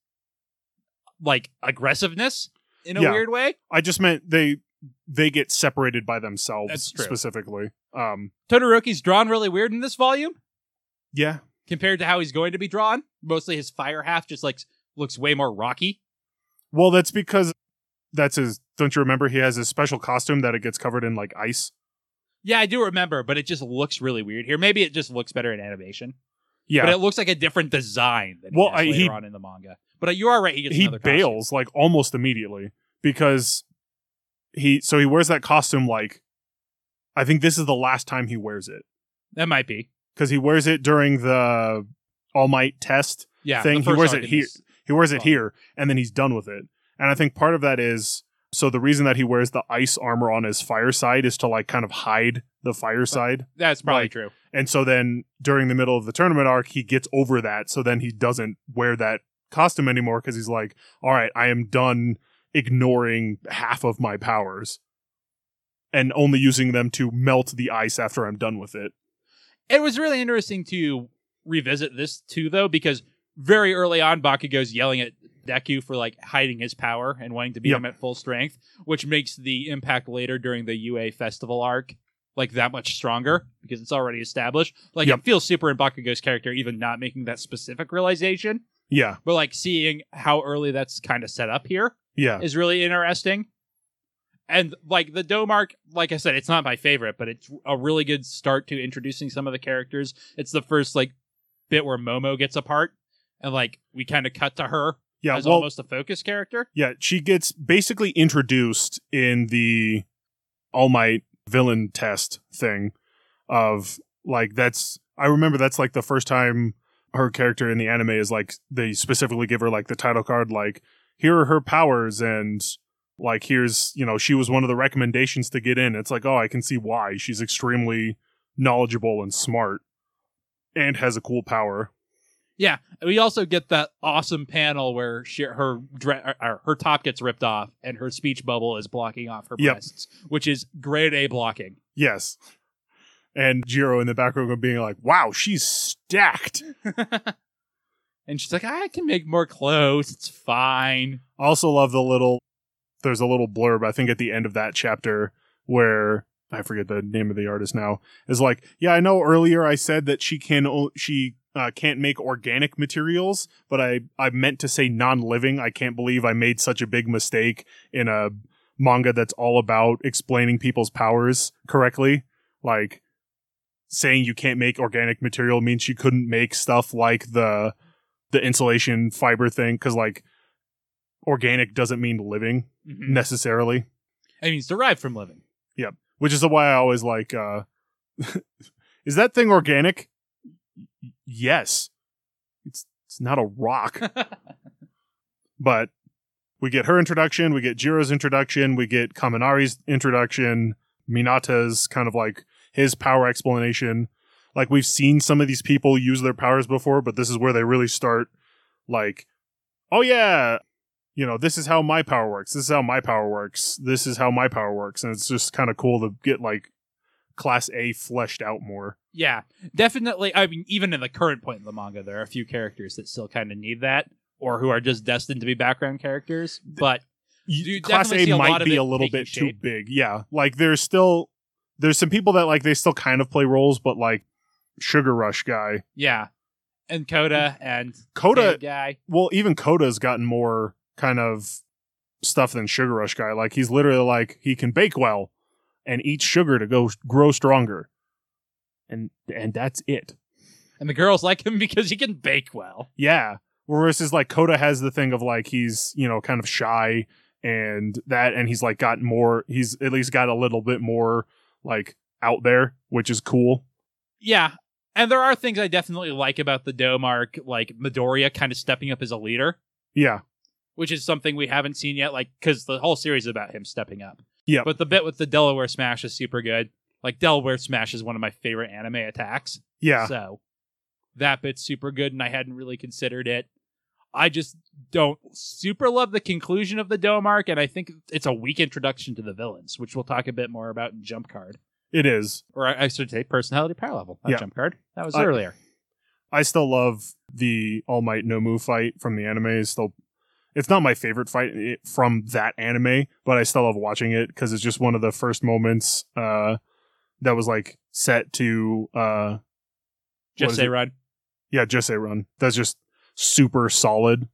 like, 1.21 1.49
aggressiveness 1.63 2.51
in 2.85 2.99
a 2.99 3.03
Yeah. 3.03 3.13
weird 3.13 3.31
way. 3.31 3.55
I 3.71 3.81
just 3.81 4.01
meant 4.01 4.29
they 4.29 4.59
they 5.09 5.31
get 5.31 5.51
separated 5.53 6.05
by 6.07 6.19
themselves 6.19 6.69
That's 6.71 6.93
true. 6.93 7.05
specifically. 7.05 7.71
Um, 7.95 8.33
Todoroki's 8.51 9.01
drawn 9.01 9.29
really 9.29 9.49
weird 9.49 9.73
in 9.73 9.81
this 9.81 9.95
volume 9.95 10.33
yeah, 11.13 11.39
compared 11.67 11.99
to 12.01 12.05
how 12.07 12.19
he's 12.19 12.33
going 12.33 12.53
to 12.53 12.59
be 12.59 12.69
drawn. 12.69 13.03
Mostly 13.23 13.57
his 13.57 13.71
fire 13.71 14.03
half 14.03 14.27
just, 14.27 14.43
like, 14.43 14.61
looks 14.97 15.19
way 15.19 15.35
more 15.35 15.53
rocky. 15.53 16.01
well, 16.73 16.91
that's 16.91 17.11
because 17.11 17.53
that's 18.13 18.37
his. 18.37 18.61
Don't 18.79 18.95
you 18.95 19.01
remember 19.01 19.29
he 19.29 19.39
has 19.39 19.57
his 19.57 19.69
special 19.69 19.99
costume 19.99 20.41
that 20.41 20.55
it 20.55 20.63
gets 20.63 20.77
covered 20.79 21.05
in 21.05 21.15
like 21.15 21.33
ice? 21.37 21.73
Yeah, 22.45 22.59
I 22.61 22.67
do 22.67 22.85
remember, 22.85 23.23
but 23.23 23.39
it 23.39 23.47
just 23.47 23.63
looks 23.63 24.01
really 24.01 24.23
weird 24.23 24.45
here. 24.47 24.59
Maybe 24.59 24.83
it 24.83 24.93
just 24.93 25.11
looks 25.11 25.33
better 25.33 25.53
in 25.53 25.61
animation. 25.61 26.15
Yeah, 26.69 26.85
But 26.85 26.93
it 26.95 26.99
looks 26.99 27.17
like 27.19 27.29
a 27.29 27.35
different 27.35 27.71
design 27.71 28.39
than 28.43 28.53
Well, 28.55 28.71
he 28.71 28.73
has 28.77 28.81
I- 28.81 28.91
later 28.91 29.03
he- 29.03 29.09
on 29.09 29.25
in 29.25 29.33
the 29.33 29.39
manga. 29.39 29.77
But 30.01 30.11
uh, 30.11 30.13
you 30.13 30.29
are 30.29 30.43
right. 30.43 30.55
He 30.55 30.63
gets 30.63 30.77
he 30.77 30.83
another 30.83 30.99
costume. 30.99 31.17
bails 31.17 31.53
like 31.53 31.69
almost 31.75 32.15
immediately 32.15 32.73
because 33.03 33.65
he 34.57 34.81
so 34.81 34.99
he 34.99 35.07
wears 35.07 35.29
that 35.29 35.43
costume 35.43 35.87
like 35.87 36.23
I 37.15 37.25
think 37.25 37.41
this 37.41 37.57
is 37.59 37.67
the 37.67 37.75
last 37.75 38.07
time 38.09 38.27
he 38.27 38.37
wears 38.37 38.69
it 38.69 38.83
That 39.35 39.49
might 39.49 39.67
be. 39.67 39.91
because 40.15 40.31
he 40.31 40.39
wears 40.39 40.67
it 40.67 40.83
during 40.83 41.19
the 41.23 41.87
All 42.35 42.49
Might 42.49 42.81
test. 42.81 43.27
Yeah. 43.45 43.63
Thing, 43.63 43.83
he 43.83 43.93
wears 43.93 44.13
it 44.13 44.25
here. 44.25 44.47
He 44.87 44.93
wears 44.93 45.13
it 45.13 45.21
Oh. 45.21 45.25
here 45.25 45.55
and 45.77 45.89
then 45.89 45.97
he's 45.97 46.11
done 46.11 46.35
with 46.35 46.49
it. 46.49 46.65
And 46.99 47.09
I 47.11 47.15
think 47.15 47.35
part 47.35 47.55
of 47.55 47.61
that 47.61 47.79
is 47.81 48.23
so 48.53 48.71
the 48.71 48.81
reason 48.81 49.05
that 49.05 49.17
he 49.17 49.25
wears 49.25 49.51
the 49.51 49.63
ice 49.69 49.99
armor 49.99 50.31
on 50.31 50.45
his 50.45 50.61
fire 50.63 50.93
side 50.93 51.25
is 51.27 51.37
to 51.39 51.49
like 51.49 51.67
kind 51.67 51.85
of 51.85 51.91
hide 51.91 52.43
the 52.63 52.73
fire 52.75 53.05
side. 53.07 53.47
That's 53.57 53.83
probably 53.83 54.05
Like, 54.05 54.13
true. 54.13 54.31
And 54.53 54.69
so 54.69 54.85
then 54.85 55.25
during 55.43 55.69
the 55.69 55.75
middle 55.75 55.97
of 55.99 56.07
the 56.07 56.13
tournament 56.13 56.49
arc, 56.49 56.69
he 56.69 56.83
gets 56.83 57.07
over 57.13 57.41
that. 57.43 57.69
So 57.69 57.83
then 57.83 58.01
he 58.01 58.11
doesn't 58.11 58.57
wear 58.73 58.97
that 58.97 59.21
costume 59.51 59.89
anymore 59.89 60.21
because 60.21 60.37
he's 60.37 60.49
like, 60.49 60.75
all 61.03 61.13
right, 61.13 61.31
I 61.37 61.49
am 61.49 61.67
done 61.67 62.17
ignoring 62.55 63.39
half 63.49 63.85
of 63.85 64.01
my 64.01 64.17
powers 64.17 64.79
and 65.93 66.13
only 66.15 66.39
using 66.39 66.73
them 66.73 66.91
to 66.91 67.11
melt 67.13 67.53
the 67.57 67.71
ice 67.71 67.99
after 67.99 68.27
I'm 68.27 68.37
done 68.37 68.59
with 68.59 68.75
it. 68.75 68.93
It 69.69 69.81
was 69.81 69.99
really 69.99 70.21
interesting 70.21 70.65
to 70.67 71.09
revisit 71.45 71.97
this 71.97 72.21
too, 72.21 72.51
though, 72.51 72.69
because 72.69 73.03
very 73.37 73.75
early 73.75 74.01
on, 74.01 74.21
Bakugo's 74.23 74.75
yelling 74.75 75.01
at 75.01 75.13
Deku 75.47 75.83
for 75.83 75.97
like 75.97 76.17
hiding 76.23 76.59
his 76.59 76.75
power 76.75 77.17
and 77.21 77.33
wanting 77.33 77.53
to 77.55 77.61
beat 77.61 77.71
Yep. 77.71 77.77
him 77.79 77.85
at 77.87 78.01
full 78.01 78.15
strength, 78.15 78.59
which 78.85 79.07
makes 79.07 79.37
the 79.37 79.69
impact 79.69 80.09
later 80.09 80.39
during 80.39 80.65
the 80.65 80.75
UA 80.77 81.13
festival 81.13 81.63
arc 81.63 81.95
like 82.37 82.53
that 82.53 82.73
much 82.73 82.95
stronger 82.95 83.47
because 83.63 83.81
it's 83.81 83.93
already 83.93 84.21
established. 84.21 84.75
Like 84.95 85.09
Yep. 85.09 85.21
it 85.21 85.25
feels 85.25 85.45
super 85.45 85.71
in 85.71 85.77
Bakugo's 85.77 86.21
character, 86.21 86.53
even 86.53 86.79
not 86.79 86.99
making 87.01 87.25
that 87.27 87.39
specific 87.39 87.93
realization, 87.93 88.61
Yeah. 88.91 89.17
but 89.25 89.35
like 89.35 89.55
seeing 89.55 90.03
how 90.13 90.43
early 90.43 90.71
that's 90.73 91.01
kind 91.01 91.23
of 91.25 91.31
set 91.31 91.49
up 91.49 91.67
here 91.67 91.95
Yeah. 92.17 92.41
is 92.41 92.57
really 92.57 92.83
interesting. 92.85 93.47
And 94.49 94.75
like 94.89 95.13
the 95.13 95.23
Dome 95.25 95.51
arc, 95.51 95.75
like 95.93 96.13
I 96.13 96.19
said, 96.19 96.37
it's 96.37 96.49
not 96.49 96.63
my 96.65 96.77
favorite, 96.77 97.17
but 97.19 97.29
it's 97.29 97.51
a 97.67 97.77
really 97.77 98.05
good 98.05 98.25
start 98.25 98.69
to 98.69 98.81
introducing 98.83 99.29
some 99.29 99.47
of 99.47 99.53
the 99.53 99.59
characters. 99.59 100.15
It's 100.37 100.53
the 100.53 100.63
first 100.63 100.95
like 100.95 101.13
bit 101.69 101.85
where 101.85 101.99
Momo 101.99 102.39
gets 102.39 102.55
apart, 102.55 102.93
and 103.41 103.53
like 103.53 103.81
we 103.93 104.05
kind 104.05 104.25
of 104.27 104.35
cut 104.35 104.55
to 104.57 104.69
her 104.69 104.99
Yeah. 105.21 105.37
as 105.37 105.47
Well, 105.47 105.57
almost 105.57 105.81
a 105.81 105.83
focus 105.83 106.23
character. 106.23 106.69
yeah. 106.75 106.93
She 107.01 107.21
gets 107.21 107.51
basically 107.53 108.11
introduced 108.11 109.01
in 109.11 109.49
the 109.49 110.05
All 110.73 110.89
Might 110.89 111.25
villain 111.49 111.91
test 111.93 112.39
thing 112.55 112.93
of 113.49 113.99
like, 114.25 114.55
that's, 114.55 114.99
I 115.19 115.27
remember 115.27 115.59
that's 115.59 115.79
like 115.81 115.93
the 115.93 116.03
first 116.03 116.27
time 116.29 116.75
her 117.15 117.31
character 117.31 117.69
in 117.71 117.79
the 117.79 117.89
anime 117.89 118.11
is 118.11 118.31
like, 118.31 118.55
they 118.71 118.93
specifically 118.93 119.47
give 119.49 119.61
her 119.61 119.71
like 119.71 119.89
the 119.89 119.97
title 119.97 120.23
card, 120.23 120.51
like, 120.53 120.83
here 121.17 121.39
are 121.39 121.45
her 121.47 121.61
powers 121.61 122.21
and 122.21 122.63
like 123.19 123.45
here's 123.45 123.93
you 123.97 124.05
know 124.05 124.19
she 124.19 124.35
was 124.35 124.51
one 124.51 124.63
of 124.65 124.69
the 124.69 124.77
recommendations 124.77 125.49
to 125.51 125.61
get 125.61 125.79
in. 125.79 125.95
It's 125.95 126.11
like 126.11 126.25
oh 126.27 126.37
i 126.37 126.49
can 126.49 126.63
see 126.63 126.77
why. 126.77 127.17
She's 127.17 127.41
extremely 127.41 128.17
knowledgeable 128.57 129.23
and 129.23 129.33
smart 129.33 129.83
and 130.75 130.97
has 130.99 131.17
a 131.17 131.21
cool 131.21 131.43
power. 131.43 131.91
Yeah, 132.59 132.79
we 133.05 133.19
also 133.19 133.45
get 133.45 133.69
that 133.69 133.91
awesome 134.03 134.47
panel 134.47 134.95
where 134.95 135.25
she, 135.27 135.43
her 135.43 135.79
her 136.03 136.75
top 136.75 137.03
gets 137.03 137.21
ripped 137.21 137.45
off 137.45 137.71
and 137.83 137.99
her 137.99 138.11
speech 138.11 138.47
bubble 138.47 138.79
is 138.79 138.87
blocking 138.87 139.29
off 139.29 139.49
her 139.49 139.57
Yep. 139.59 139.75
breasts, 139.75 140.07
which 140.29 140.47
is 140.47 140.65
grade 140.81 141.13
A 141.13 141.27
blocking. 141.27 141.77
yes. 141.95 142.39
And 143.35 143.63
jiro 143.67 144.01
in 144.01 144.07
the 144.07 144.15
background 144.15 144.59
being 144.63 144.79
like 144.79 144.97
wow 145.03 145.31
she's 145.33 145.63
stacked 145.63 146.63
and 148.27 148.41
she's 148.41 148.53
like, 148.53 148.65
I 148.65 148.89
can 148.89 149.07
make 149.07 149.27
more 149.27 149.47
clothes. 149.47 150.11
It's 150.11 150.29
fine. 150.29 151.21
Also 151.39 151.71
love 151.71 151.93
the 151.93 152.03
little 152.03 152.41
there's 153.03 153.21
a 153.21 153.27
little 153.27 153.47
blurb 153.49 153.87
I 153.87 153.93
think 153.93 154.11
at 154.11 154.19
the 154.19 154.33
end 154.33 154.47
of 154.47 154.55
that 154.55 154.75
chapter 154.75 155.33
where 155.67 156.27
I 156.51 156.63
forget 156.63 156.89
the 156.89 157.03
name 157.03 157.31
of 157.31 157.37
the 157.37 157.47
artist 157.47 157.75
now 157.75 158.01
is 158.27 158.41
like 158.41 158.65
yeah 158.81 158.93
I 158.93 159.01
know 159.01 159.23
earlier 159.23 159.65
I 159.65 159.75
said 159.77 160.07
that 160.07 160.23
she 160.23 160.39
can 160.39 160.67
she 160.97 161.37
uh, 161.55 161.71
can't 161.75 162.01
make 162.01 162.19
organic 162.19 162.79
materials 162.79 163.49
but 163.69 163.81
I 163.81 164.01
I 164.19 164.31
meant 164.31 164.59
to 164.61 164.69
say 164.69 164.89
non-living 164.89 165.61
I 165.61 165.71
can't 165.71 165.95
believe 165.95 166.25
I 166.25 166.33
made 166.33 166.61
such 166.61 166.83
a 166.83 166.87
big 166.87 167.07
mistake 167.07 167.65
in 167.93 168.09
a 168.09 168.31
manga 168.79 169.13
that's 169.13 169.35
all 169.35 169.59
about 169.59 170.01
explaining 170.03 170.59
people's 170.59 170.91
powers 170.91 171.53
correctly 171.69 172.25
like 172.63 173.03
saying 173.89 174.25
you 174.25 174.35
can't 174.35 174.59
make 174.59 174.79
organic 174.79 175.23
material 175.23 175.61
means 175.61 175.89
you 175.89 175.95
couldn't 175.95 176.29
make 176.29 176.55
stuff 176.55 176.93
like 176.93 177.33
the 177.33 177.73
the 178.37 178.45
insulation 178.47 179.11
fiber 179.11 179.49
thing 179.49 179.75
because 179.77 179.95
like 179.97 180.23
organic 181.27 181.75
doesn't 181.75 182.01
mean 182.01 182.19
living 182.19 182.67
Mhm. 182.87 183.09
necessarily 183.09 183.87
I 184.43 184.47
mean, 184.51 184.59
it's 184.59 184.67
derived 184.67 185.01
from 185.01 185.15
living. 185.15 185.41
Yep. 185.77 185.95
Which 186.19 186.33
is 186.35 186.45
why 186.45 186.69
i 186.71 186.75
always 186.75 187.03
like 187.03 187.33
uh 187.35 187.63
is 189.07 189.15
that 189.17 189.35
thing 189.35 189.51
organic 189.51 190.09
Y- 191.03 191.11
yes 191.27 191.91
it's 192.65 192.87
it's 193.07 193.21
not 193.21 193.39
a 193.39 193.45
rock 193.57 194.01
but 195.61 195.91
we 196.61 196.71
get 196.71 196.87
her 196.87 196.99
introduction 196.99 197.53
we 197.55 197.61
get 197.61 197.77
jiro's 197.77 198.11
introduction 198.13 198.77
we 198.77 198.87
get 198.87 199.15
kaminari's 199.15 199.79
introduction 199.87 200.75
mineta's 201.09 201.87
kind 201.87 202.07
of 202.09 202.15
like 202.15 202.45
his 202.73 202.95
power 202.95 203.27
explanation 203.27 204.09
like 204.57 204.71
we've 204.71 204.87
seen 204.87 205.21
some 205.21 205.41
of 205.41 205.47
these 205.47 205.63
people 205.63 205.97
use 205.97 206.23
their 206.23 206.35
powers 206.35 206.67
before 206.67 207.01
but 207.01 207.15
this 207.15 207.31
is 207.31 207.39
where 207.39 207.53
they 207.53 207.63
really 207.63 207.87
start 207.87 208.29
like 208.89 209.27
oh 209.93 210.01
yeah 210.01 210.59
you 211.15 211.25
know 211.25 211.39
this 211.39 211.57
is 211.57 211.67
how 211.67 211.81
my 211.81 212.03
power 212.03 212.29
works 212.29 212.53
this 212.53 212.65
is 212.65 212.71
how 212.71 212.83
my 212.83 213.01
power 213.01 213.29
works 213.29 213.79
this 213.83 214.07
is 214.07 214.17
how 214.17 214.31
my 214.31 214.49
power 214.49 214.75
works 214.75 215.05
and 215.05 215.15
it's 215.15 215.29
just 215.29 215.53
kind 215.53 215.71
of 215.71 215.77
cool 215.77 216.01
to 216.01 216.17
get 216.25 216.41
like 216.41 216.73
class 217.37 217.71
a 217.75 217.93
fleshed 217.93 218.43
out 218.43 218.63
more 218.63 218.97
Yeah, 219.17 219.43
definitely. 219.75 220.37
I 220.37 220.47
mean, 220.47 220.65
even 220.69 220.93
in 220.93 221.01
the 221.01 221.09
current 221.09 221.43
point 221.43 221.59
in 221.59 221.65
the 221.65 221.73
manga, 221.73 222.03
there 222.03 222.19
are 222.19 222.23
a 222.23 222.27
few 222.27 222.45
characters 222.45 222.97
that 222.97 223.09
still 223.09 223.29
kind 223.29 223.51
of 223.51 223.57
need 223.57 223.81
that, 223.81 224.11
or 224.39 224.59
who 224.59 224.69
are 224.69 224.81
just 224.81 225.05
destined 225.05 225.41
to 225.41 225.47
be 225.47 225.55
background 225.55 226.01
characters. 226.01 226.61
But 226.67 227.01
you 227.47 227.81
class 227.81 228.13
A 228.13 228.31
a 228.31 228.37
might 228.37 228.63
be 228.65 228.77
a 228.77 228.85
little 228.85 229.09
bit 229.09 229.27
too 229.27 229.53
big. 229.59 229.89
Yeah, 229.89 230.25
like 230.31 230.57
there's 230.57 230.83
still 230.83 231.31
there's 231.79 231.97
some 231.97 232.11
people 232.11 232.35
that 232.35 232.45
like 232.45 232.63
they 232.63 232.75
still 232.75 232.93
kind 232.93 233.23
of 233.23 233.31
play 233.31 233.45
roles, 233.45 233.79
but 233.79 233.97
like 233.97 234.25
Sugar 234.81 235.15
Rush 235.15 235.43
guy. 235.43 235.83
Yeah. 235.95 236.29
And 236.89 237.09
Koda 237.09 237.57
and 237.61 237.95
Koda, 238.15 238.59
guy. 238.59 238.99
well, 239.09 239.29
even 239.33 239.57
Koda's 239.57 239.99
gotten 239.99 240.25
more 240.25 240.75
kind 240.97 241.19
of 241.19 241.61
stuff 242.23 242.53
than 242.53 242.67
Sugar 242.67 242.95
Rush 242.95 243.15
guy. 243.15 243.33
Like 243.33 243.55
he's 243.55 243.71
literally 243.71 244.05
like 244.05 244.39
he 244.41 244.55
can 244.55 244.71
bake 244.71 244.97
well 244.97 245.31
and 245.85 246.05
eat 246.05 246.23
sugar 246.23 246.59
to 246.59 246.67
go 246.67 246.91
grow 247.07 247.33
stronger, 247.33 247.89
and 248.89 249.11
and 249.35 249.53
that's 249.53 249.83
it. 249.89 250.15
And 250.79 250.89
the 250.89 250.95
girls 250.95 251.23
like 251.23 251.45
him 251.45 251.59
because 251.59 251.91
he 251.91 251.97
can 251.97 252.15
bake 252.15 252.55
well. 252.55 252.91
Yeah. 252.97 253.39
Whereas 253.67 254.13
like 254.13 254.29
Koda 254.29 254.57
has 254.57 254.81
the 254.81 254.93
thing 254.93 255.13
of 255.13 255.23
like 255.23 255.49
he's 255.49 255.93
you 255.97 256.07
know 256.09 256.21
kind 256.21 256.39
of 256.39 256.49
shy 256.49 257.07
and 257.43 257.99
that, 258.07 258.35
and 258.35 258.49
he's 258.49 258.63
like 258.63 258.79
got 258.79 259.01
more. 259.03 259.45
He's 259.49 259.77
at 259.81 259.93
least 259.93 260.13
got 260.13 260.29
a 260.29 260.35
little 260.35 260.63
bit 260.63 260.81
more 260.81 261.27
like 261.65 261.97
out 262.23 262.45
there, 262.45 262.75
which 262.91 263.11
is 263.11 263.21
cool. 263.21 263.65
Yeah. 264.21 264.53
And 264.97 265.11
there 265.11 265.23
are 265.23 265.35
things 265.35 265.59
I 265.59 265.69
definitely 265.69 266.11
like 266.11 266.39
about 266.39 266.65
the 266.65 266.73
Dome 266.73 267.05
arc, 267.05 267.39
like 267.45 267.75
Midoriya 267.79 268.33
kind 268.33 268.51
of 268.51 268.57
stepping 268.59 268.91
up 268.91 269.03
as 269.03 269.11
a 269.13 269.17
leader, 269.19 269.59
Yeah. 269.95 270.21
which 270.75 270.91
is 270.91 271.05
something 271.05 271.37
we 271.37 271.47
haven't 271.49 271.77
seen 271.77 271.97
yet, 271.97 272.13
like, 272.15 272.31
because 272.41 272.65
the 272.65 272.79
whole 272.79 272.97
series 272.97 273.25
is 273.25 273.31
about 273.31 273.55
him 273.55 273.65
stepping 273.65 274.01
up. 274.03 274.23
Yeah. 274.47 274.63
But 274.65 274.79
the 274.79 274.87
bit 274.87 275.05
with 275.05 275.19
the 275.19 275.27
Delaware 275.27 275.69
Smash 275.69 276.03
is 276.05 276.15
super 276.15 276.41
good. 276.41 276.71
Like, 277.03 277.19
Delaware 277.19 277.59
Smash 277.59 277.93
is 277.95 278.03
one 278.03 278.17
of 278.17 278.21
my 278.21 278.31
favorite 278.31 278.71
anime 278.71 278.95
attacks. 278.97 279.61
Yeah. 279.81 280.07
So 280.07 280.41
that 281.15 281.43
bit's 281.43 281.63
super 281.63 281.91
good, 281.93 282.13
and 282.13 282.23
I 282.23 282.31
hadn't 282.31 282.55
really 282.55 282.77
considered 282.79 283.29
it. 283.29 283.47
I 284.15 284.31
just 284.31 284.57
don't 284.91 285.19
super 285.37 285.91
love 285.91 286.11
the 286.11 286.21
conclusion 286.21 286.79
of 286.79 286.89
the 286.89 286.97
Dome 286.97 287.27
arc, 287.27 287.51
and 287.51 287.61
I 287.61 287.67
think 287.67 287.91
it's 288.11 288.25
a 288.25 288.33
weak 288.33 288.61
introduction 288.61 289.15
to 289.17 289.23
the 289.23 289.35
villains, 289.35 289.79
which 289.79 289.95
we'll 289.95 290.05
talk 290.05 290.27
a 290.27 290.33
bit 290.33 290.49
more 290.49 290.71
about 290.71 290.93
in 290.93 291.05
Jump 291.05 291.29
Card. 291.29 291.59
It 291.97 292.05
is. 292.07 292.45
Or 292.53 292.67
I 292.67 292.85
I 292.85 292.89
should 292.89 293.11
say 293.11 293.25
personality 293.25 293.75
power 293.75 293.95
level, 293.95 294.19
not 294.23 294.31
Yeah. 294.31 294.37
Jump 294.39 294.55
Card. 294.55 294.77
That 294.97 295.07
was 295.07 295.15
I- 295.15 295.25
earlier. 295.25 295.55
I 296.33 296.43
still 296.43 296.69
love 296.71 297.03
the 297.33 297.83
All 297.87 298.03
Might 298.03 298.25
Nomu 298.27 298.61
fight 298.63 299.01
from 299.01 299.17
the 299.17 299.25
anime. 299.25 299.47
It's 299.47 299.71
still, 299.71 299.95
it's 300.55 300.69
not 300.69 300.81
my 300.83 300.93
favorite 300.93 301.31
fight 301.31 301.53
i- 301.57 301.77
from 301.87 302.25
that 302.33 302.53
anime, 302.59 303.07
but 303.25 303.39
I 303.39 303.45
still 303.45 303.63
love 303.63 303.77
watching 303.77 304.11
it 304.13 304.27
because 304.27 304.53
it's 304.53 304.63
just 304.63 304.81
one 304.81 304.95
of 304.95 305.01
the 305.01 305.13
first 305.13 305.43
moments 305.45 306.05
uh, 306.17 306.57
that 307.23 307.37
was 307.37 307.47
like 307.47 307.79
set 307.93 308.33
to, 308.35 308.91
uh, 308.93 309.39
Just 310.37 310.53
is 310.53 310.57
say 310.59 310.67
it? 310.67 310.93
yeah, 311.53 311.65
just 311.65 311.87
say 311.87 311.95
run. 311.95 312.27
That's 312.41 312.57
just 312.57 312.77
super 313.15 313.71
solid, 313.71 314.29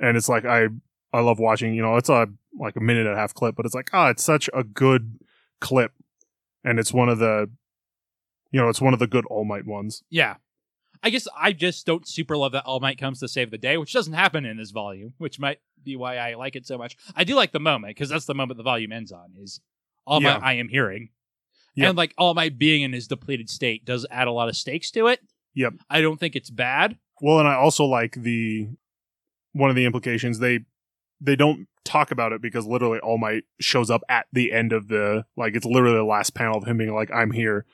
and 0.00 0.16
it's 0.16 0.28
like 0.28 0.44
I 0.44 0.68
I 1.12 1.20
love 1.20 1.38
watching. 1.38 1.74
You 1.74 1.82
know, 1.82 1.96
it's 1.96 2.08
a 2.08 2.26
like 2.58 2.74
a 2.76 2.80
minute 2.80 3.06
and 3.06 3.14
a 3.14 3.18
half 3.18 3.34
clip, 3.34 3.54
but 3.54 3.66
it's 3.66 3.74
like 3.74 3.90
ah, 3.92 4.08
it's 4.08 4.24
such 4.24 4.48
a 4.52 4.64
good 4.64 5.18
clip, 5.60 5.92
and 6.64 6.78
it's 6.78 6.92
one 6.92 7.08
of 7.08 7.18
the, 7.18 7.50
you 8.50 8.60
know, 8.60 8.68
it's 8.68 8.80
one 8.80 8.92
of 8.92 8.98
the 9.00 9.06
good 9.06 9.26
All 9.26 9.44
Might 9.44 9.66
ones. 9.66 10.02
Yeah. 10.10 10.36
I 11.02 11.10
guess 11.10 11.28
I 11.38 11.52
just 11.52 11.84
don't 11.84 12.08
super 12.08 12.36
love 12.36 12.52
that 12.52 12.64
All 12.64 12.80
Might 12.80 12.98
comes 12.98 13.20
to 13.20 13.28
save 13.28 13.50
the 13.50 13.58
day, 13.58 13.76
which 13.76 13.92
doesn't 13.92 14.14
happen 14.14 14.46
in 14.46 14.56
this 14.56 14.70
volume, 14.70 15.12
which 15.18 15.38
might 15.38 15.58
be 15.82 15.96
why 15.96 16.16
I 16.16 16.34
like 16.34 16.56
it 16.56 16.66
so 16.66 16.78
much. 16.78 16.96
I 17.14 17.24
do 17.24 17.34
like 17.34 17.52
the 17.52 17.60
moment 17.60 17.90
because 17.90 18.08
that's 18.08 18.24
the 18.24 18.34
moment 18.34 18.56
the 18.56 18.64
volume 18.64 18.92
ends 18.92 19.12
on 19.12 19.34
is 19.38 19.60
All 20.06 20.22
Yeah. 20.22 20.38
Might 20.38 20.46
I 20.46 20.52
am 20.54 20.68
hearing. 20.68 21.10
Yep. 21.74 21.88
And 21.88 21.98
like 21.98 22.14
All 22.16 22.32
Might 22.34 22.58
being 22.58 22.82
in 22.82 22.92
his 22.92 23.06
depleted 23.06 23.50
state 23.50 23.84
does 23.84 24.06
add 24.10 24.28
a 24.28 24.32
lot 24.32 24.48
of 24.48 24.56
stakes 24.56 24.90
to 24.92 25.08
it. 25.08 25.20
Yep. 25.54 25.74
I 25.90 26.00
don't 26.00 26.18
think 26.18 26.34
it's 26.36 26.50
bad. 26.50 26.96
Well, 27.20 27.38
and 27.38 27.48
I 27.48 27.54
also 27.54 27.84
like 27.84 28.14
the 28.14 28.68
one 29.52 29.70
of 29.70 29.76
the 29.76 29.84
implications 29.84 30.38
they 30.38 30.60
they 31.20 31.36
don't 31.36 31.66
talk 31.84 32.10
about 32.10 32.32
it 32.32 32.40
because 32.42 32.66
literally 32.66 32.98
All 33.00 33.18
Might 33.18 33.44
shows 33.60 33.90
up 33.90 34.02
at 34.08 34.26
the 34.32 34.52
end 34.52 34.72
of 34.72 34.88
the 34.88 35.24
like 35.36 35.54
it's 35.54 35.66
literally 35.66 35.96
the 35.96 36.04
last 36.04 36.34
panel 36.34 36.56
of 36.58 36.64
him 36.66 36.78
being 36.78 36.94
like 36.94 37.10
I'm 37.12 37.30
here. 37.32 37.66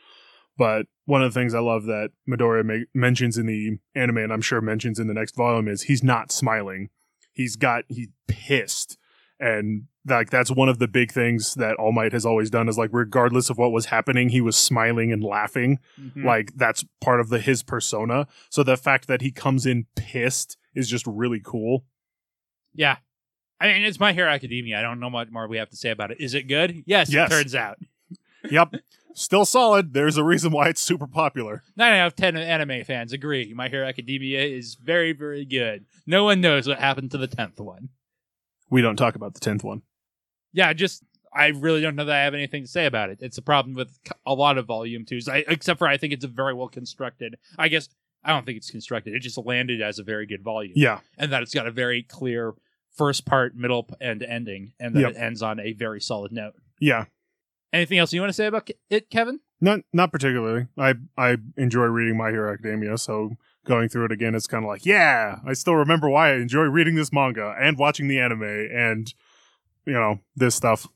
But 0.59 0.87
one 1.07 1.23
of 1.23 1.33
the 1.33 1.41
things 1.41 1.55
I 1.55 1.61
love 1.61 1.85
that 1.85 2.11
Midoriya 2.29 2.65
ma- 2.65 2.85
mentions 2.95 3.39
in 3.39 3.47
the 3.47 3.79
anime, 3.95 4.19
and 4.19 4.33
I'm 4.33 4.43
sure 4.43 4.61
mentions 4.61 4.99
in 4.99 5.07
the 5.07 5.15
next 5.15 5.35
volume, 5.37 5.69
is 5.69 5.83
he's 5.83 6.03
not 6.05 6.31
smiling. 6.33 6.91
He's 7.33 7.57
got 7.57 7.85
he's 7.89 8.09
pissed, 8.29 8.99
and 9.39 9.85
like 10.07 10.31
that's 10.31 10.51
one 10.51 10.69
of 10.69 10.79
the 10.79 10.89
big 10.89 11.13
things 11.13 11.55
that 11.55 11.77
All 11.77 11.93
Might 11.93 12.13
has 12.13 12.27
always 12.27 12.51
done 12.51 12.69
is 12.69 12.77
like 12.77 12.91
regardless 12.93 13.49
of 13.49 13.59
what 13.59 13.71
was 13.73 13.87
happening, 13.87 14.29
he 14.31 14.41
was 14.41 14.57
smiling 14.57 15.13
and 15.13 15.23
laughing 15.23 15.79
Mhm. 16.01 16.25
like 16.25 16.53
that's 16.57 16.85
part 17.01 17.21
of 17.21 17.29
the 17.29 17.39
his 17.39 17.63
persona 17.63 18.27
so 18.51 18.63
the 18.63 18.77
fact 18.79 19.07
that 19.09 19.21
he 19.21 19.31
comes 19.31 19.67
in 19.67 19.87
pissed 19.97 20.57
is 20.75 20.89
just 20.91 21.07
really 21.07 21.41
cool 21.45 21.85
yeah. 22.75 22.97
I 23.61 23.67
mean, 23.69 23.83
it's 23.83 24.01
My 24.01 24.13
Hero 24.13 24.31
Academia. 24.31 24.79
I 24.79 24.83
don't 24.83 25.01
know 25.01 25.09
what 25.09 25.31
more 25.31 25.47
we 25.47 25.59
have 25.59 25.71
to 25.71 25.77
say 25.77 25.91
about 25.91 26.11
it. 26.11 26.21
Is 26.21 26.35
it 26.35 26.45
good? 26.49 26.83
Yes, 26.87 27.13
Yes. 27.13 27.31
it 27.31 27.35
turns 27.35 27.55
out. 27.55 27.79
yep 28.51 28.75
still 29.13 29.45
solid 29.45 29.93
there's 29.93 30.17
a 30.17 30.25
reason 30.25 30.51
why 30.51 30.69
it's 30.69 30.81
super 30.81 31.07
popular 31.07 31.63
Nine 31.77 31.93
out 31.95 32.07
of 32.07 32.17
ten 32.17 32.37
anime 32.37 32.85
fans 32.85 33.13
agree. 33.13 33.53
My 33.55 33.69
Hero 33.69 33.87
Academia 33.87 34.41
is 34.43 34.77
very, 34.77 35.13
very 35.13 35.45
good. 35.45 35.85
No 36.07 36.25
one 36.25 36.41
knows 36.41 36.67
what 36.69 36.79
happened 36.79 37.11
to 37.11 37.19
the 37.19 37.27
tenth 37.27 37.61
one. 37.61 37.89
we 38.71 38.81
don't 38.83 38.97
talk 38.97 39.17
about 39.17 39.35
the 39.35 39.41
10th 39.41 39.63
one 39.65 39.83
yeah, 40.53 40.73
just 40.73 41.03
I 41.35 41.49
really 41.49 41.81
don't 41.81 41.97
know 41.97 42.05
that 42.07 42.17
I 42.17 42.25
have 42.25 42.35
anything 42.35 42.63
to 42.65 42.69
say 42.69 42.87
about 42.87 43.11
it. 43.11 43.19
It's 43.21 43.37
a 43.39 43.43
problem 43.43 43.75
with 43.77 43.91
c- 44.05 44.13
a 44.27 44.35
lot 44.35 44.59
of 44.59 44.67
volume 44.67 45.05
twos, 45.05 45.29
I, 45.29 45.45
except 45.47 45.79
for 45.79 45.87
I 45.87 45.97
think 45.97 46.13
it's 46.13 46.25
a 46.25 46.29
very 46.29 46.55
well 46.55 46.67
constructed. 46.69 47.37
I 47.59 47.69
guess 47.69 47.89
I 48.25 48.31
don't 48.33 48.45
think 48.47 48.57
it's 48.57 48.71
constructed. 48.71 49.15
It 49.15 49.21
just 49.21 49.39
landed 49.39 49.81
as 49.83 49.99
a 50.01 50.03
very 50.03 50.25
good 50.27 50.43
volume, 50.43 50.73
yeah 50.77 51.01
and 51.19 51.31
that 51.33 51.43
it's 51.43 51.55
got 51.55 51.67
a 51.67 51.71
very 51.71 52.03
clear 52.03 52.55
first 52.97 53.25
part, 53.25 53.55
middle, 53.57 53.89
and 54.01 54.23
ending, 54.23 54.73
and 54.81 54.95
that 54.97 55.01
Yep. 55.01 55.11
it 55.13 55.17
ends 55.17 55.43
on 55.43 55.61
a 55.61 55.73
very 55.73 56.01
solid 56.01 56.33
note. 56.33 56.55
yeah 56.81 57.05
Anything 57.73 57.99
else 57.99 58.13
you 58.13 58.21
want 58.21 58.31
to 58.31 58.35
say 58.35 58.47
about 58.47 58.69
it, 58.91 59.11
Kevin? 59.11 59.41
not 59.63 59.81
not 59.93 60.11
particularly 60.11 60.67
i 60.79 60.95
i 61.19 61.37
enjoy 61.59 61.85
reading 61.85 62.17
my 62.17 62.31
hero 62.31 62.51
academia 62.51 62.97
so 62.97 63.37
going 63.67 63.91
through 63.91 64.07
it 64.07 64.11
again 64.13 64.35
it's 64.35 64.47
kind 64.47 64.65
of 64.65 64.69
like 64.69 64.87
yeah 64.87 65.37
i 65.47 65.53
still 65.53 65.75
remember 65.75 66.09
why 66.09 66.31
i 66.31 66.37
enjoy 66.37 66.63
reading 66.63 66.95
this 66.95 67.13
manga 67.13 67.55
and 67.61 67.77
watching 67.77 68.09
the 68.09 68.19
anime 68.19 68.43
and 68.43 69.13
you 69.85 69.93
know 69.93 70.19
this 70.35 70.55
stuff 70.55 70.87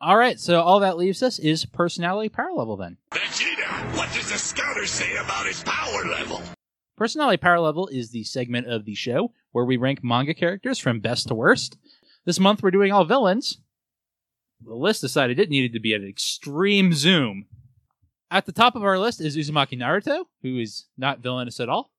All 0.00 0.16
right, 0.16 0.40
so 0.40 0.62
all 0.62 0.80
that 0.80 0.96
leaves 0.96 1.22
us 1.22 1.38
is 1.38 1.66
personality 1.66 2.30
power 2.30 2.52
level 2.54 2.76
then. 2.78 2.96
Vegeta, 3.10 3.96
what 3.98 4.10
does 4.14 4.30
the 4.32 4.38
scouter 4.38 4.86
say 4.86 5.16
about 5.16 5.46
his 5.46 5.62
power 5.62 6.04
level? 6.06 6.40
Personality 7.04 7.36
Power 7.36 7.60
Level 7.60 7.86
is 7.88 8.12
the 8.12 8.24
segment 8.24 8.66
of 8.66 8.86
the 8.86 8.94
show 8.94 9.30
where 9.52 9.66
we 9.66 9.76
rank 9.76 10.02
manga 10.02 10.32
characters 10.32 10.78
from 10.78 11.00
best 11.00 11.28
to 11.28 11.34
worst. 11.34 11.76
This 12.24 12.40
month 12.40 12.62
we're 12.62 12.70
doing 12.70 12.92
all 12.92 13.04
villains. 13.04 13.58
The 14.64 14.72
list 14.72 15.02
decided 15.02 15.38
it 15.38 15.50
needed 15.50 15.74
to 15.74 15.80
be 15.80 15.92
an 15.92 16.02
extreme 16.02 16.94
zoom. 16.94 17.44
At 18.30 18.46
the 18.46 18.52
top 18.52 18.74
of 18.74 18.84
our 18.84 18.98
list 18.98 19.20
is 19.20 19.36
Uzumaki 19.36 19.78
Naruto, 19.78 20.24
who 20.40 20.58
is 20.58 20.86
not 20.96 21.18
villainous 21.18 21.60
at 21.60 21.68
all. 21.68 21.90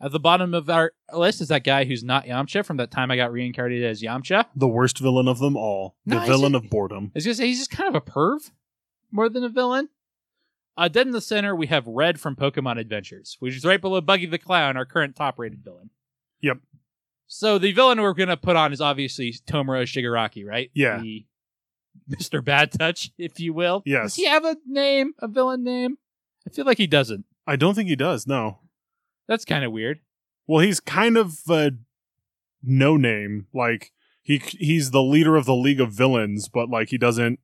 At 0.00 0.10
the 0.10 0.18
bottom 0.18 0.52
of 0.52 0.68
our 0.68 0.90
list 1.12 1.40
is 1.40 1.46
that 1.46 1.62
guy 1.62 1.84
who's 1.84 2.02
not 2.02 2.26
Yamcha 2.26 2.66
from 2.66 2.78
that 2.78 2.90
time 2.90 3.12
I 3.12 3.16
got 3.16 3.30
reincarnated 3.30 3.88
as 3.88 4.02
Yamcha. 4.02 4.46
the 4.56 4.66
worst 4.66 4.98
villain 4.98 5.28
of 5.28 5.38
them 5.38 5.56
all 5.56 5.94
No, 6.04 6.18
the 6.18 6.26
villain 6.26 6.56
of 6.56 6.68
boredom 6.68 7.12
I 7.14 7.18
was 7.18 7.24
gonna 7.24 7.36
say 7.36 7.46
he's 7.46 7.60
just 7.60 7.70
kind 7.70 7.88
of 7.88 7.94
a 7.94 8.04
perv 8.04 8.50
more 9.12 9.28
than 9.28 9.44
a 9.44 9.48
villain. 9.48 9.90
Uh, 10.76 10.88
dead 10.88 11.06
in 11.06 11.12
the 11.12 11.20
center, 11.20 11.54
we 11.54 11.68
have 11.68 11.86
Red 11.86 12.18
from 12.18 12.34
Pokemon 12.34 12.78
Adventures, 12.80 13.36
which 13.38 13.56
is 13.56 13.64
right 13.64 13.80
below 13.80 14.00
Buggy 14.00 14.26
the 14.26 14.38
Clown, 14.38 14.76
our 14.76 14.84
current 14.84 15.14
top-rated 15.14 15.62
villain. 15.62 15.90
Yep. 16.40 16.58
So 17.26 17.58
the 17.58 17.72
villain 17.72 18.00
we're 18.02 18.12
gonna 18.12 18.36
put 18.36 18.56
on 18.56 18.72
is 18.72 18.80
obviously 18.80 19.32
Tomura 19.46 19.84
Shigaraki, 19.84 20.44
right? 20.44 20.70
Yeah. 20.74 21.00
The 21.00 21.26
Mr. 22.10 22.44
Bad 22.44 22.72
Touch, 22.72 23.12
if 23.18 23.38
you 23.38 23.52
will. 23.52 23.82
Yes. 23.86 24.02
Does 24.02 24.14
he 24.16 24.26
have 24.26 24.44
a 24.44 24.56
name, 24.66 25.14
a 25.20 25.28
villain 25.28 25.62
name? 25.64 25.96
I 26.46 26.50
feel 26.50 26.64
like 26.66 26.78
he 26.78 26.86
doesn't. 26.86 27.24
i 27.46 27.56
don't 27.56 27.74
think 27.74 27.88
he 27.88 27.96
does 27.96 28.26
no 28.26 28.58
That's 29.28 29.44
kind 29.44 29.64
of 29.64 29.72
weird. 29.72 30.00
Well, 30.46 30.60
he's 30.60 30.80
kind 30.80 31.16
of 31.16 31.38
a 31.48 31.72
no 32.62 32.96
name. 32.96 33.46
Like 33.54 33.92
he 34.22 34.38
he's 34.38 34.90
the 34.90 35.02
leader 35.02 35.36
of 35.36 35.46
the 35.46 35.54
League 35.54 35.80
of 35.80 35.92
Villains, 35.92 36.48
but 36.48 36.68
like 36.68 36.88
he 36.88 36.98
doesn't 36.98 37.38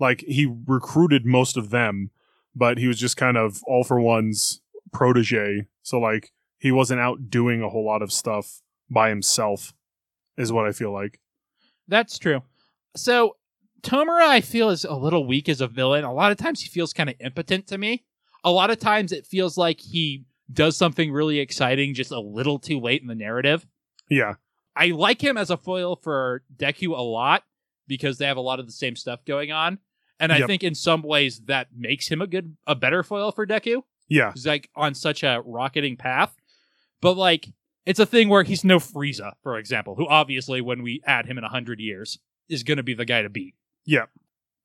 like 0.00 0.22
he 0.22 0.46
recruited 0.66 1.24
most 1.24 1.56
of 1.56 1.70
them, 1.70 2.10
but 2.56 2.78
he 2.78 2.88
was 2.88 2.98
just 2.98 3.16
kind 3.16 3.36
of 3.36 3.62
all 3.64 3.84
for 3.84 4.00
one's 4.00 4.60
protege. 4.92 5.68
So 5.82 6.00
like 6.00 6.32
he 6.58 6.72
wasn't 6.72 7.00
out 7.00 7.30
doing 7.30 7.62
a 7.62 7.68
whole 7.68 7.84
lot 7.84 8.02
of 8.02 8.10
stuff 8.10 8.62
by 8.90 9.10
himself, 9.10 9.74
is 10.36 10.52
what 10.52 10.66
I 10.66 10.72
feel 10.72 10.92
like. 10.92 11.20
That's 11.86 12.18
true. 12.18 12.42
So 12.96 13.36
Tomura, 13.82 14.26
I 14.26 14.40
feel, 14.40 14.70
is 14.70 14.84
a 14.84 14.94
little 14.94 15.26
weak 15.26 15.48
as 15.48 15.60
a 15.60 15.68
villain. 15.68 16.02
A 16.02 16.12
lot 16.12 16.32
of 16.32 16.38
times 16.38 16.60
he 16.60 16.68
feels 16.68 16.92
kind 16.92 17.10
of 17.10 17.16
impotent 17.20 17.66
to 17.68 17.78
me. 17.78 18.04
A 18.42 18.50
lot 18.50 18.70
of 18.70 18.78
times 18.78 19.12
it 19.12 19.26
feels 19.26 19.58
like 19.58 19.80
he 19.80 20.24
does 20.52 20.76
something 20.76 21.12
really 21.12 21.38
exciting 21.38 21.94
just 21.94 22.10
a 22.10 22.20
little 22.20 22.58
too 22.58 22.80
late 22.80 23.02
in 23.02 23.08
the 23.08 23.14
narrative. 23.14 23.66
Yeah, 24.08 24.34
I 24.74 24.86
like 24.86 25.22
him 25.22 25.36
as 25.36 25.50
a 25.50 25.56
foil 25.56 25.96
for 25.96 26.42
Deku 26.56 26.96
a 26.96 27.02
lot 27.02 27.42
because 27.86 28.18
they 28.18 28.26
have 28.26 28.36
a 28.36 28.42
lot 28.42 28.60
of 28.60 28.66
the 28.66 28.72
same 28.72 28.96
stuff 28.96 29.24
going 29.24 29.52
on. 29.52 29.78
And 30.18 30.32
I 30.32 30.38
Yep. 30.38 30.46
think 30.46 30.62
in 30.64 30.74
some 30.74 31.02
ways 31.02 31.40
that 31.46 31.68
makes 31.76 32.08
him 32.08 32.22
a 32.22 32.26
good, 32.26 32.56
a 32.66 32.74
better 32.74 33.02
foil 33.02 33.32
for 33.32 33.46
Deku. 33.46 33.82
yeah, 34.08 34.32
He's 34.32 34.46
like 34.46 34.70
on 34.76 34.94
such 34.94 35.22
a 35.22 35.42
rocketing 35.44 35.96
path. 35.96 36.34
But 37.02 37.16
like, 37.16 37.48
it's 37.84 38.00
a 38.00 38.06
thing 38.06 38.28
where 38.28 38.42
he's 38.42 38.64
no 38.64 38.78
Frieza, 38.78 39.32
for 39.42 39.58
example, 39.58 39.94
who 39.96 40.06
obviously, 40.08 40.60
when 40.60 40.82
we 40.82 41.02
add 41.06 41.26
him 41.26 41.36
in 41.38 41.44
a 41.44 41.48
hundred 41.48 41.78
years, 41.80 42.18
is 42.48 42.62
going 42.62 42.78
to 42.78 42.82
be 42.82 42.94
the 42.94 43.04
guy 43.04 43.22
to 43.22 43.28
beat. 43.28 43.54
yeah, 43.84 44.06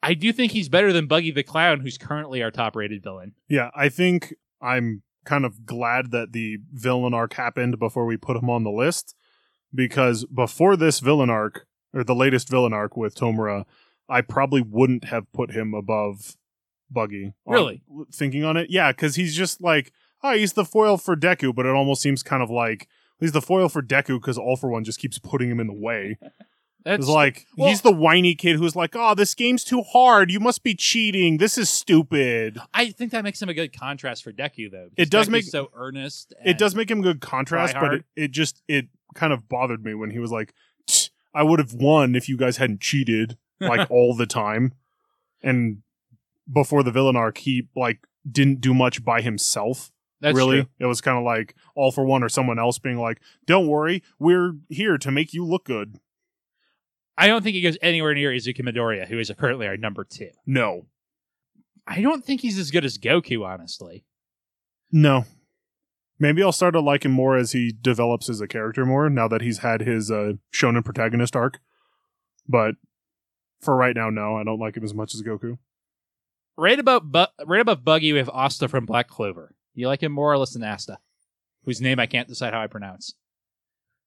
I 0.03 0.13
do 0.15 0.31
think 0.33 0.51
he's 0.53 0.69
better 0.69 0.91
than 0.93 1.05
Buggy 1.07 1.29
the 1.31 1.43
Clown, 1.43 1.81
who's 1.81 1.97
currently 1.97 2.41
our 2.41 2.49
top 2.51 2.75
rated 2.75 3.03
villain. 3.03 3.33
yeah. 3.47 3.69
I 3.75 3.89
think 3.89 4.33
I'm 4.61 5.03
kind 5.25 5.45
of 5.45 5.65
glad 5.65 6.09
that 6.11 6.31
the 6.31 6.57
villain 6.71 7.13
arc 7.13 7.33
happened 7.33 7.77
before 7.77 8.05
we 8.07 8.17
put 8.17 8.37
him 8.37 8.49
on 8.49 8.63
the 8.63 8.71
list 8.71 9.15
because 9.73 10.25
before 10.25 10.75
this 10.75 10.99
villain 10.99 11.29
arc 11.29 11.67
or 11.93 12.03
the 12.03 12.15
latest 12.15 12.49
villain 12.49 12.73
arc 12.73 12.97
with 12.97 13.13
Tomura, 13.15 13.65
I 14.11 14.21
probably 14.21 14.61
wouldn't 14.61 15.05
have 15.05 15.31
put 15.33 15.51
him 15.51 15.73
above 15.73 16.35
Buggy. 16.91 17.33
on- 17.47 17.53
Really? 17.53 17.81
thinking 18.13 18.43
on 18.43 18.57
it, 18.57 18.69
yeah, 18.69 18.91
because 18.91 19.15
he's 19.15 19.35
just 19.35 19.61
like, 19.61 19.91
oh, 20.23 20.33
he's 20.35 20.53
the 20.53 20.65
foil 20.65 20.97
for 20.97 21.15
Deku, 21.15 21.55
but 21.55 21.65
it 21.65 21.73
almost 21.73 22.01
seems 22.01 22.21
kind 22.21 22.43
of 22.43 22.49
like 22.49 22.87
he's 23.19 23.31
the 23.31 23.41
foil 23.41 23.69
for 23.69 23.81
Deku 23.81 24.19
because 24.19 24.37
All 24.37 24.57
for 24.57 24.69
One 24.69 24.83
just 24.83 24.99
keeps 24.99 25.17
putting 25.17 25.49
him 25.49 25.59
in 25.59 25.67
the 25.67 25.73
way. 25.73 26.17
That's 26.83 27.01
It's 27.01 27.07
like 27.07 27.45
well- 27.57 27.69
he's 27.69 27.81
the 27.81 27.91
whiny 27.93 28.33
kid 28.33 28.55
who's 28.55 28.75
like, 28.75 28.95
"Oh, 28.95 29.13
this 29.13 29.35
game's 29.35 29.63
too 29.63 29.83
hard. 29.83 30.31
You 30.31 30.39
must 30.39 30.63
be 30.63 30.73
cheating. 30.73 31.37
This 31.37 31.55
is 31.55 31.69
stupid." 31.69 32.57
I 32.73 32.89
think 32.89 33.11
that 33.11 33.23
makes 33.23 33.39
him 33.39 33.49
a 33.49 33.53
good 33.53 33.71
contrast 33.71 34.23
for 34.23 34.31
Deku, 34.33 34.71
though. 34.71 34.89
It 34.97 35.11
does 35.11 35.27
Deku's 35.27 35.31
make- 35.31 35.43
so 35.45 35.69
earnest. 35.75 36.33
It 36.43 36.57
does 36.57 36.73
make 36.73 36.89
him 36.89 37.03
good 37.03 37.21
contrast, 37.21 37.75
but 37.79 37.93
it, 37.93 38.05
it 38.15 38.31
just 38.31 38.63
it 38.67 38.87
kind 39.13 39.31
of 39.31 39.47
bothered 39.47 39.85
me 39.85 39.93
when 39.93 40.09
he 40.09 40.17
was 40.17 40.31
like, 40.31 40.55
"I 41.35 41.43
would 41.43 41.59
have 41.59 41.73
won 41.75 42.15
if 42.15 42.27
you 42.27 42.35
guys 42.35 42.57
hadn't 42.57 42.81
cheated 42.81 43.37
like 43.61 43.89
all 43.89 44.15
the 44.15 44.25
time." 44.25 44.73
And 45.43 45.83
before 46.51 46.83
the 46.83 46.91
villain 46.91 47.15
arc, 47.15 47.39
he 47.39 47.67
like 47.75 48.05
didn't 48.29 48.61
do 48.61 48.73
much 48.73 49.03
by 49.03 49.21
himself. 49.21 49.91
That's 50.19 50.35
really, 50.35 50.61
true. 50.61 50.69
it 50.79 50.85
was 50.85 51.01
kind 51.01 51.17
of 51.17 51.23
like 51.23 51.55
all 51.75 51.91
for 51.91 52.05
one 52.05 52.23
or 52.23 52.29
someone 52.29 52.59
else 52.59 52.77
being 52.77 52.97
like, 52.97 53.19
"Don't 53.45 53.67
worry, 53.67 54.03
we're 54.19 54.53
here 54.69 54.97
to 54.97 55.11
make 55.11 55.33
you 55.33 55.45
look 55.45 55.65
good." 55.65 55.99
I 57.17 57.27
don't 57.27 57.43
think 57.43 57.55
he 57.55 57.61
goes 57.61 57.77
anywhere 57.81 58.13
near 58.13 58.31
Izuku 58.31 58.61
Midoriya, 58.61 59.07
who 59.07 59.19
is 59.19 59.31
currently 59.37 59.67
our 59.67 59.77
number 59.77 60.03
two. 60.03 60.29
No, 60.45 60.87
I 61.87 62.01
don't 62.01 62.23
think 62.23 62.41
he's 62.41 62.57
as 62.57 62.71
good 62.71 62.85
as 62.85 62.97
Goku, 62.97 63.45
honestly. 63.45 64.05
No. 64.91 65.25
Maybe 66.19 66.43
I'll 66.43 66.51
start 66.51 66.73
to 66.73 66.79
like 66.79 67.03
him 67.03 67.11
more 67.11 67.35
as 67.35 67.51
he 67.51 67.73
develops 67.81 68.29
as 68.29 68.41
a 68.41 68.47
character 68.47 68.85
more 68.85 69.09
now 69.09 69.27
that 69.27 69.41
he's 69.41 69.59
had 69.59 69.81
his 69.81 70.11
uh, 70.11 70.33
shonen 70.53 70.85
protagonist 70.85 71.35
arc. 71.35 71.59
But 72.47 72.75
for 73.61 73.75
right 73.75 73.95
now, 73.95 74.09
no, 74.09 74.35
I 74.35 74.43
don't 74.43 74.59
like 74.59 74.75
him 74.75 74.83
as 74.83 74.93
much 74.93 75.13
as 75.13 75.21
Goku. 75.21 75.57
Right 76.57 76.79
about 76.79 77.11
Bu- 77.11 77.45
right 77.45 77.61
above 77.61 77.83
Buggy, 77.85 78.11
we 78.11 78.19
have 78.19 78.29
Asta 78.29 78.67
from 78.67 78.85
Black 78.85 79.07
Clover. 79.07 79.55
You 79.73 79.87
like 79.87 80.03
him 80.03 80.11
more 80.11 80.31
or 80.31 80.37
less 80.37 80.53
than 80.53 80.63
Asta, 80.63 80.99
whose 81.63 81.81
name 81.81 81.99
I 81.99 82.05
can't 82.05 82.27
decide 82.27 82.53
how 82.53 82.61
I 82.61 82.67
pronounce. 82.67 83.15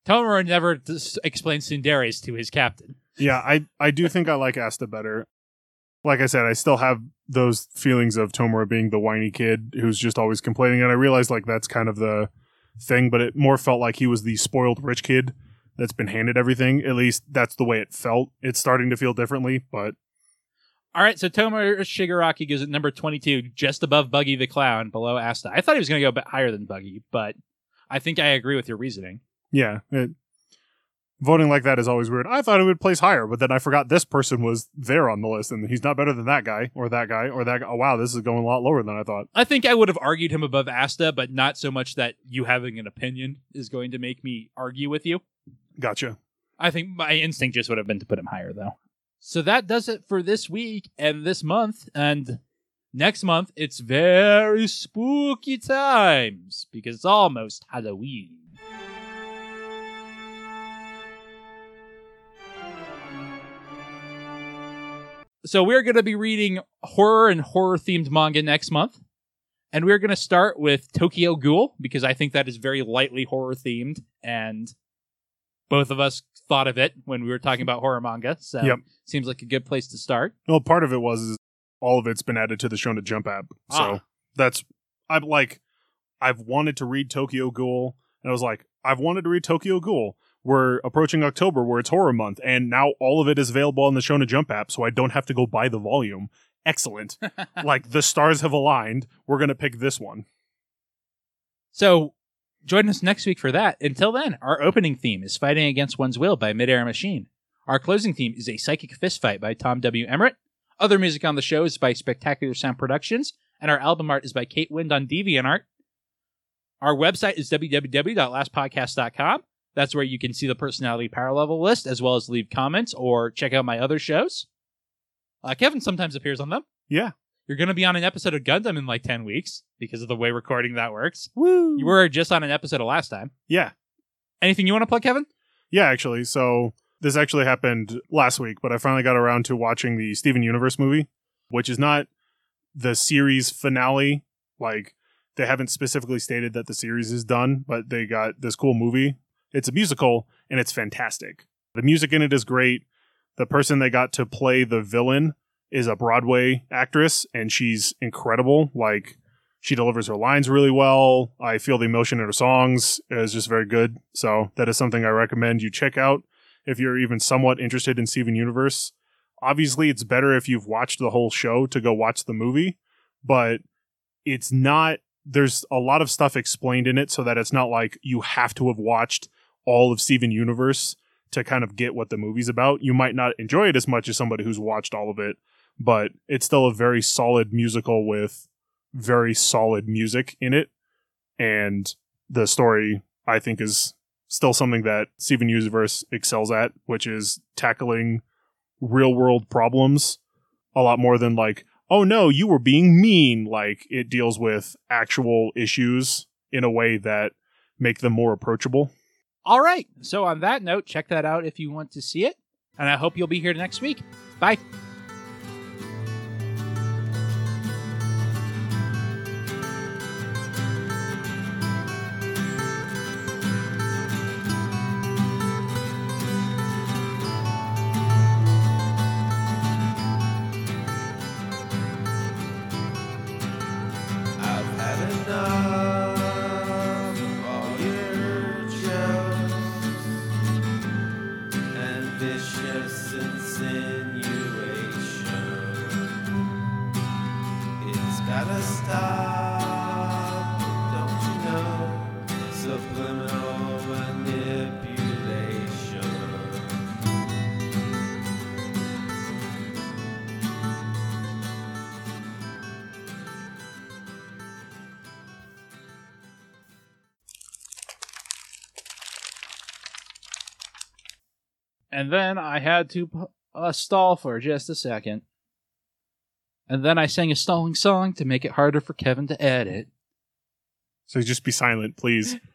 Tomura 0.06 0.46
never 0.46 0.76
dis- 0.76 1.18
explains 1.24 1.68
Cinderes 1.68 2.22
to 2.24 2.34
his 2.34 2.50
captain. 2.50 2.96
Yeah, 3.18 3.38
I, 3.38 3.64
I 3.80 3.90
do 3.90 4.08
think 4.08 4.28
I 4.28 4.34
like 4.34 4.58
Asta 4.58 4.86
better. 4.86 5.26
Like 6.02 6.20
I 6.20 6.26
said, 6.26 6.44
I 6.44 6.52
still 6.52 6.76
have 6.76 7.00
those 7.26 7.68
feelings 7.74 8.18
of 8.18 8.32
Tomura 8.32 8.68
being 8.68 8.90
the 8.90 8.98
whiny 8.98 9.30
kid 9.30 9.74
who's 9.80 9.98
just 9.98 10.18
always 10.18 10.42
complaining, 10.42 10.82
and 10.82 10.90
I 10.90 10.94
realize 10.94 11.30
like 11.30 11.46
that's 11.46 11.66
kind 11.66 11.88
of 11.88 11.96
the 11.96 12.28
thing, 12.82 13.08
but 13.08 13.22
it 13.22 13.34
more 13.34 13.56
felt 13.56 13.80
like 13.80 13.96
he 13.96 14.06
was 14.06 14.22
the 14.22 14.36
spoiled 14.36 14.82
rich 14.82 15.02
kid 15.02 15.32
that's 15.76 15.92
been 15.92 16.08
handed 16.08 16.36
everything. 16.36 16.82
At 16.84 16.94
least 16.94 17.22
that's 17.30 17.56
the 17.56 17.64
way 17.64 17.80
it 17.80 17.92
felt. 17.92 18.30
It's 18.40 18.58
starting 18.60 18.90
to 18.90 18.96
feel 18.96 19.14
differently, 19.14 19.64
but 19.72 19.94
All 20.94 21.02
right, 21.02 21.18
so 21.18 21.28
Tomura 21.28 21.80
Shigaraki 21.80 22.48
goes 22.48 22.62
at 22.62 22.68
number 22.68 22.90
22, 22.90 23.42
just 23.54 23.82
above 23.82 24.10
Buggy 24.10 24.36
the 24.36 24.46
Clown, 24.46 24.90
below 24.90 25.16
Asta. 25.16 25.50
I 25.52 25.60
thought 25.60 25.74
he 25.74 25.80
was 25.80 25.88
going 25.88 26.00
to 26.00 26.04
go 26.04 26.10
a 26.10 26.12
bit 26.12 26.28
higher 26.28 26.50
than 26.50 26.66
Buggy, 26.66 27.02
but 27.10 27.34
I 27.90 27.98
think 27.98 28.18
I 28.18 28.28
agree 28.28 28.56
with 28.56 28.68
your 28.68 28.76
reasoning. 28.76 29.20
Yeah, 29.50 29.80
it, 29.90 30.10
voting 31.20 31.48
like 31.48 31.62
that 31.62 31.78
is 31.78 31.88
always 31.88 32.10
weird. 32.10 32.26
I 32.26 32.42
thought 32.42 32.60
it 32.60 32.64
would 32.64 32.80
place 32.80 33.00
higher, 33.00 33.26
but 33.26 33.38
then 33.38 33.50
I 33.50 33.58
forgot 33.58 33.88
this 33.88 34.04
person 34.04 34.42
was 34.42 34.68
there 34.74 35.08
on 35.08 35.20
the 35.20 35.28
list, 35.28 35.50
and 35.50 35.68
he's 35.68 35.82
not 35.82 35.96
better 35.96 36.12
than 36.12 36.26
that 36.26 36.44
guy 36.44 36.70
or 36.74 36.88
that 36.88 37.08
guy 37.08 37.28
or 37.28 37.44
that 37.44 37.60
guy. 37.60 37.66
Oh 37.68 37.76
wow, 37.76 37.96
this 37.96 38.14
is 38.14 38.20
going 38.20 38.38
a 38.42 38.46
lot 38.46 38.62
lower 38.62 38.82
than 38.82 38.96
I 38.96 39.02
thought. 39.02 39.26
I 39.34 39.44
think 39.44 39.66
I 39.66 39.74
would 39.74 39.88
have 39.88 39.98
argued 40.00 40.30
him 40.30 40.42
above 40.42 40.68
Asta, 40.68 41.12
but 41.12 41.32
not 41.32 41.56
so 41.58 41.70
much 41.70 41.94
that 41.96 42.14
you 42.24 42.44
having 42.44 42.78
an 42.78 42.86
opinion 42.86 43.38
is 43.52 43.68
going 43.68 43.90
to 43.92 43.98
make 43.98 44.22
me 44.22 44.50
argue 44.56 44.90
with 44.90 45.06
you. 45.06 45.20
Gotcha. 45.78 46.18
I 46.58 46.70
think 46.70 46.90
my 46.90 47.14
instinct 47.14 47.54
just 47.54 47.68
would 47.68 47.78
have 47.78 47.86
been 47.86 47.98
to 47.98 48.06
put 48.06 48.18
him 48.18 48.26
higher, 48.26 48.52
though. 48.52 48.78
So 49.18 49.42
that 49.42 49.66
does 49.66 49.88
it 49.88 50.04
for 50.06 50.22
this 50.22 50.48
week 50.48 50.90
and 50.98 51.24
this 51.24 51.42
month. 51.42 51.88
And 51.94 52.40
next 52.92 53.24
month, 53.24 53.50
it's 53.56 53.80
very 53.80 54.66
spooky 54.66 55.58
times 55.58 56.66
because 56.70 56.96
it's 56.96 57.04
almost 57.04 57.64
Halloween. 57.68 58.38
So 65.46 65.62
we're 65.62 65.82
going 65.82 65.96
to 65.96 66.02
be 66.02 66.14
reading 66.14 66.60
horror 66.82 67.28
and 67.28 67.40
horror 67.40 67.76
themed 67.76 68.10
manga 68.10 68.42
next 68.42 68.70
month. 68.70 69.00
And 69.72 69.84
we're 69.84 69.98
going 69.98 70.10
to 70.10 70.16
start 70.16 70.58
with 70.58 70.90
Tokyo 70.92 71.34
Ghoul 71.34 71.74
because 71.80 72.04
I 72.04 72.14
think 72.14 72.32
that 72.32 72.48
is 72.48 72.56
very 72.58 72.82
lightly 72.82 73.24
horror 73.24 73.54
themed 73.54 74.00
and 74.22 74.72
both 75.74 75.90
of 75.90 75.98
us 76.00 76.22
thought 76.48 76.66
of 76.68 76.78
it 76.78 76.92
when 77.04 77.22
we 77.24 77.30
were 77.30 77.38
talking 77.38 77.62
about 77.62 77.80
horror 77.80 78.00
manga. 78.00 78.36
So 78.40 78.62
Yep. 78.62 78.78
seems 79.06 79.26
like 79.26 79.42
a 79.42 79.46
good 79.46 79.64
place 79.64 79.88
to 79.88 79.98
start. 79.98 80.34
Well, 80.46 80.60
part 80.60 80.84
of 80.84 80.92
it 80.92 81.00
was 81.00 81.20
is 81.20 81.38
all 81.80 81.98
of 81.98 82.06
it's 82.06 82.22
been 82.22 82.36
added 82.36 82.60
to 82.60 82.68
the 82.68 82.76
Shonen 82.76 83.02
Jump 83.04 83.26
app, 83.26 83.46
so 83.70 83.76
Ah. 83.78 84.00
that's 84.36 84.64
I'm 85.10 85.22
like 85.24 85.60
I've 86.20 86.40
wanted 86.40 86.76
to 86.78 86.84
read 86.86 87.10
Tokyo 87.10 87.50
Ghoul, 87.50 87.96
and 88.22 88.30
I 88.30 88.32
was 88.32 88.42
like 88.42 88.66
I've 88.84 89.00
wanted 89.00 89.24
to 89.24 89.30
read 89.30 89.44
Tokyo 89.44 89.80
Ghoul. 89.80 90.16
We're 90.42 90.76
approaching 90.84 91.22
October 91.24 91.64
where 91.64 91.80
it's 91.80 91.88
horror 91.90 92.12
month, 92.12 92.38
and 92.44 92.68
now 92.68 92.90
all 93.00 93.20
of 93.22 93.28
it 93.28 93.38
is 93.38 93.48
available 93.50 93.84
on 93.84 93.94
the 93.94 94.00
Shonen 94.00 94.26
Jump 94.26 94.50
app, 94.50 94.70
so 94.70 94.82
I 94.82 94.90
don't 94.90 95.10
have 95.10 95.24
to 95.26 95.34
go 95.34 95.46
buy 95.46 95.68
the 95.68 95.78
volume. 95.78 96.28
Excellent. 96.66 97.16
like 97.64 97.90
the 97.90 98.02
stars 98.02 98.42
have 98.42 98.52
aligned. 98.52 99.06
We're 99.26 99.38
gonna 99.38 99.54
pick 99.54 99.78
this 99.78 99.98
one. 100.00 100.26
So 101.72 102.14
join 102.64 102.88
us 102.88 103.02
next 103.02 103.26
week 103.26 103.38
for 103.38 103.52
that. 103.52 103.76
Until 103.80 104.12
then, 104.12 104.38
our 104.42 104.62
opening 104.62 104.96
theme 104.96 105.22
is 105.22 105.36
Fighting 105.36 105.66
Against 105.66 105.98
One's 105.98 106.18
Will 106.18 106.36
by 106.36 106.52
Midair 106.52 106.84
Machine. 106.84 107.26
Our 107.66 107.78
closing 107.78 108.12
theme 108.14 108.34
is 108.36 108.48
A 108.48 108.56
Psychic 108.56 108.98
Fistfight 108.98 109.40
by 109.40 109.54
Tom 109.54 109.80
W. 109.80 110.06
Emmerich. 110.06 110.36
Other 110.78 110.98
music 110.98 111.24
on 111.24 111.34
the 111.34 111.42
show 111.42 111.64
is 111.64 111.78
by 111.78 111.92
Spectacular 111.92 112.54
Sound 112.54 112.78
Productions, 112.78 113.32
and 113.60 113.70
our 113.70 113.78
album 113.78 114.10
art 114.10 114.24
is 114.24 114.32
by 114.32 114.44
Kate 114.44 114.70
Wind 114.70 114.92
on 114.92 115.06
DeviantArt. 115.06 115.60
Our 116.82 116.94
website 116.94 117.38
is 117.38 117.48
www.lastpodcast.com. 117.50 119.42
That's 119.74 119.94
where 119.94 120.04
you 120.04 120.18
can 120.18 120.34
see 120.34 120.46
the 120.46 120.54
personality 120.54 121.08
power 121.08 121.32
level 121.32 121.62
list, 121.62 121.86
as 121.86 122.02
well 122.02 122.16
as 122.16 122.28
leave 122.28 122.50
comments 122.50 122.92
or 122.94 123.30
check 123.30 123.52
out 123.52 123.64
my 123.64 123.78
other 123.78 123.98
shows. 123.98 124.46
Uh, 125.42 125.54
Kevin 125.54 125.80
sometimes 125.80 126.14
appears 126.14 126.40
on 126.40 126.50
them. 126.50 126.62
Yeah. 126.88 127.12
You're 127.46 127.56
going 127.58 127.68
to 127.68 127.74
be 127.74 127.84
on 127.84 127.96
an 127.96 128.04
episode 128.04 128.34
of 128.34 128.42
Gundam 128.42 128.78
in 128.78 128.86
like 128.86 129.02
10 129.02 129.24
weeks 129.24 129.62
because 129.78 130.00
of 130.02 130.08
the 130.08 130.16
way 130.16 130.30
recording 130.30 130.74
that 130.74 130.92
works. 130.92 131.28
Woo. 131.34 131.76
You 131.78 131.84
were 131.84 132.08
just 132.08 132.32
on 132.32 132.42
an 132.42 132.50
episode 132.50 132.80
of 132.80 132.86
last 132.86 133.08
time. 133.08 133.30
yeah. 133.48 133.72
Anything 134.42 134.66
you 134.66 134.74
want 134.74 134.82
to 134.82 134.86
plug, 134.86 135.02
Kevin? 135.02 135.24
Yeah, 135.70 135.84
actually. 135.86 136.24
So 136.24 136.74
this 137.00 137.16
actually 137.16 137.46
happened 137.46 137.98
last 138.10 138.38
week, 138.38 138.58
but 138.60 138.72
I 138.72 138.78
finally 138.78 139.02
got 139.02 139.16
around 139.16 139.46
to 139.46 139.56
watching 139.56 139.96
the 139.96 140.14
Steven 140.14 140.42
Universe 140.42 140.78
movie, 140.78 141.06
which 141.48 141.70
is 141.70 141.78
not 141.78 142.08
the 142.74 142.94
series 142.94 143.48
finale. 143.48 144.22
Like 144.60 144.94
they 145.36 145.46
haven't 145.46 145.68
specifically 145.68 146.18
stated 146.18 146.52
that 146.52 146.66
the 146.66 146.74
series 146.74 147.10
is 147.10 147.24
done, 147.24 147.64
but 147.66 147.88
they 147.88 148.04
got 148.04 148.40
this 148.42 148.54
cool 148.54 148.74
movie. 148.74 149.16
It's 149.54 149.68
a 149.68 149.72
musical 149.72 150.28
and 150.50 150.60
it's 150.60 150.72
fantastic. 150.72 151.46
The 151.74 151.82
music 151.82 152.12
in 152.12 152.20
it 152.20 152.32
is 152.32 152.44
great. 152.44 152.82
The 153.36 153.46
person 153.46 153.78
they 153.78 153.88
got 153.90 154.12
to 154.14 154.26
play 154.26 154.64
the 154.64 154.82
villain 154.82 155.32
is 155.74 155.88
a 155.88 155.96
Broadway 155.96 156.62
actress 156.70 157.26
and 157.34 157.50
she's 157.50 157.92
incredible. 158.00 158.70
Like 158.74 159.18
she 159.60 159.74
delivers 159.74 160.06
her 160.06 160.16
lines 160.16 160.48
really 160.48 160.70
well. 160.70 161.32
I 161.40 161.58
feel 161.58 161.78
the 161.78 161.86
emotion 161.86 162.20
in 162.20 162.26
her 162.26 162.32
songs 162.32 163.00
is 163.10 163.32
just 163.32 163.48
very 163.48 163.66
good. 163.66 163.98
So 164.14 164.52
that 164.54 164.68
is 164.68 164.76
something 164.76 165.04
I 165.04 165.08
recommend 165.08 165.62
you 165.62 165.70
check 165.70 165.98
out 165.98 166.22
if 166.64 166.78
you're 166.78 166.96
even 166.96 167.18
somewhat 167.18 167.58
interested 167.58 167.98
in 167.98 168.06
Steven 168.06 168.36
Universe. 168.36 168.92
Obviously, 169.42 169.90
it's 169.90 170.04
better 170.04 170.34
if 170.34 170.48
you've 170.48 170.68
watched 170.68 171.00
the 171.00 171.10
whole 171.10 171.28
show 171.30 171.66
to 171.66 171.80
go 171.80 171.92
watch 171.92 172.24
the 172.24 172.32
movie, 172.32 172.78
but 173.24 173.60
it's 174.24 174.52
not. 174.52 175.00
There's 175.26 175.64
a 175.72 175.78
lot 175.78 176.02
of 176.02 176.10
stuff 176.10 176.36
explained 176.36 176.86
in 176.86 176.98
it 176.98 177.10
so 177.10 177.24
that 177.24 177.36
it's 177.36 177.52
not 177.52 177.68
like 177.68 177.98
you 178.00 178.20
have 178.20 178.54
to 178.54 178.68
have 178.68 178.78
watched 178.78 179.28
all 179.66 179.92
of 179.92 180.00
Steven 180.00 180.30
Universe 180.30 180.94
to 181.32 181.42
kind 181.42 181.64
of 181.64 181.74
get 181.74 181.94
what 181.94 182.10
the 182.10 182.16
movie's 182.16 182.48
about. 182.48 182.82
You 182.82 182.94
might 182.94 183.14
not 183.14 183.32
enjoy 183.38 183.68
it 183.68 183.76
as 183.76 183.88
much 183.88 184.08
as 184.08 184.16
somebody 184.16 184.44
who's 184.44 184.58
watched 184.58 184.94
all 184.94 185.10
of 185.10 185.18
it, 185.18 185.36
but 185.78 186.12
it's 186.28 186.46
still 186.46 186.66
a 186.66 186.74
very 186.74 187.02
solid 187.02 187.52
musical 187.52 188.06
with 188.06 188.48
very 188.92 189.34
solid 189.34 189.88
music 189.88 190.36
in 190.40 190.54
it. 190.54 190.70
And 191.38 191.92
the 192.30 192.46
story, 192.46 193.02
I 193.26 193.38
think, 193.38 193.60
is 193.60 193.94
still 194.28 194.52
something 194.52 194.82
that 194.82 195.08
Steven 195.18 195.48
Universe 195.48 196.04
excels 196.12 196.50
at, 196.50 196.72
which 196.86 197.06
is 197.06 197.40
tackling 197.56 198.22
real 198.80 199.14
world 199.14 199.48
problems 199.48 200.18
a 200.74 200.82
lot 200.82 200.98
more 200.98 201.18
than 201.18 201.34
like, 201.34 201.64
oh 201.90 202.04
no, 202.04 202.28
you 202.28 202.46
were 202.46 202.58
being 202.58 203.00
mean. 203.00 203.44
Like 203.44 203.86
it 203.90 204.08
deals 204.08 204.38
with 204.38 204.76
actual 204.90 205.50
issues 205.54 206.26
in 206.52 206.64
a 206.64 206.70
way 206.70 206.96
that 206.98 207.32
make 207.78 207.98
them 207.98 208.12
more 208.12 208.32
approachable. 208.32 208.90
All 209.44 209.60
right. 209.60 209.86
So, 210.00 210.24
on 210.24 210.40
that 210.40 210.62
note, 210.62 210.86
check 210.86 211.08
that 211.08 211.24
out 211.24 211.44
if 211.44 211.58
you 211.58 211.70
want 211.70 211.92
to 211.92 212.02
see 212.02 212.24
it. 212.24 212.36
And 212.78 212.88
I 212.88 212.96
hope 212.96 213.16
you'll 213.16 213.26
be 213.26 213.40
here 213.40 213.54
next 213.54 213.80
week. 213.80 214.02
Bye. 214.40 214.58
And 272.04 272.12
then 272.12 272.36
I 272.36 272.58
had 272.58 272.90
to 272.90 273.30
uh, 273.54 273.72
stall 273.72 274.14
for 274.14 274.38
just 274.38 274.68
a 274.68 274.74
second. 274.74 275.22
And 276.68 276.84
then 276.84 276.98
I 276.98 277.06
sang 277.06 277.32
a 277.32 277.34
stalling 277.34 277.74
song 277.74 278.12
to 278.14 278.26
make 278.26 278.44
it 278.44 278.50
harder 278.52 278.82
for 278.82 278.92
Kevin 278.92 279.26
to 279.28 279.42
edit. 279.42 279.88
So 281.06 281.22
just 281.22 281.44
be 281.44 281.50
silent, 281.50 281.96
please. 281.96 282.36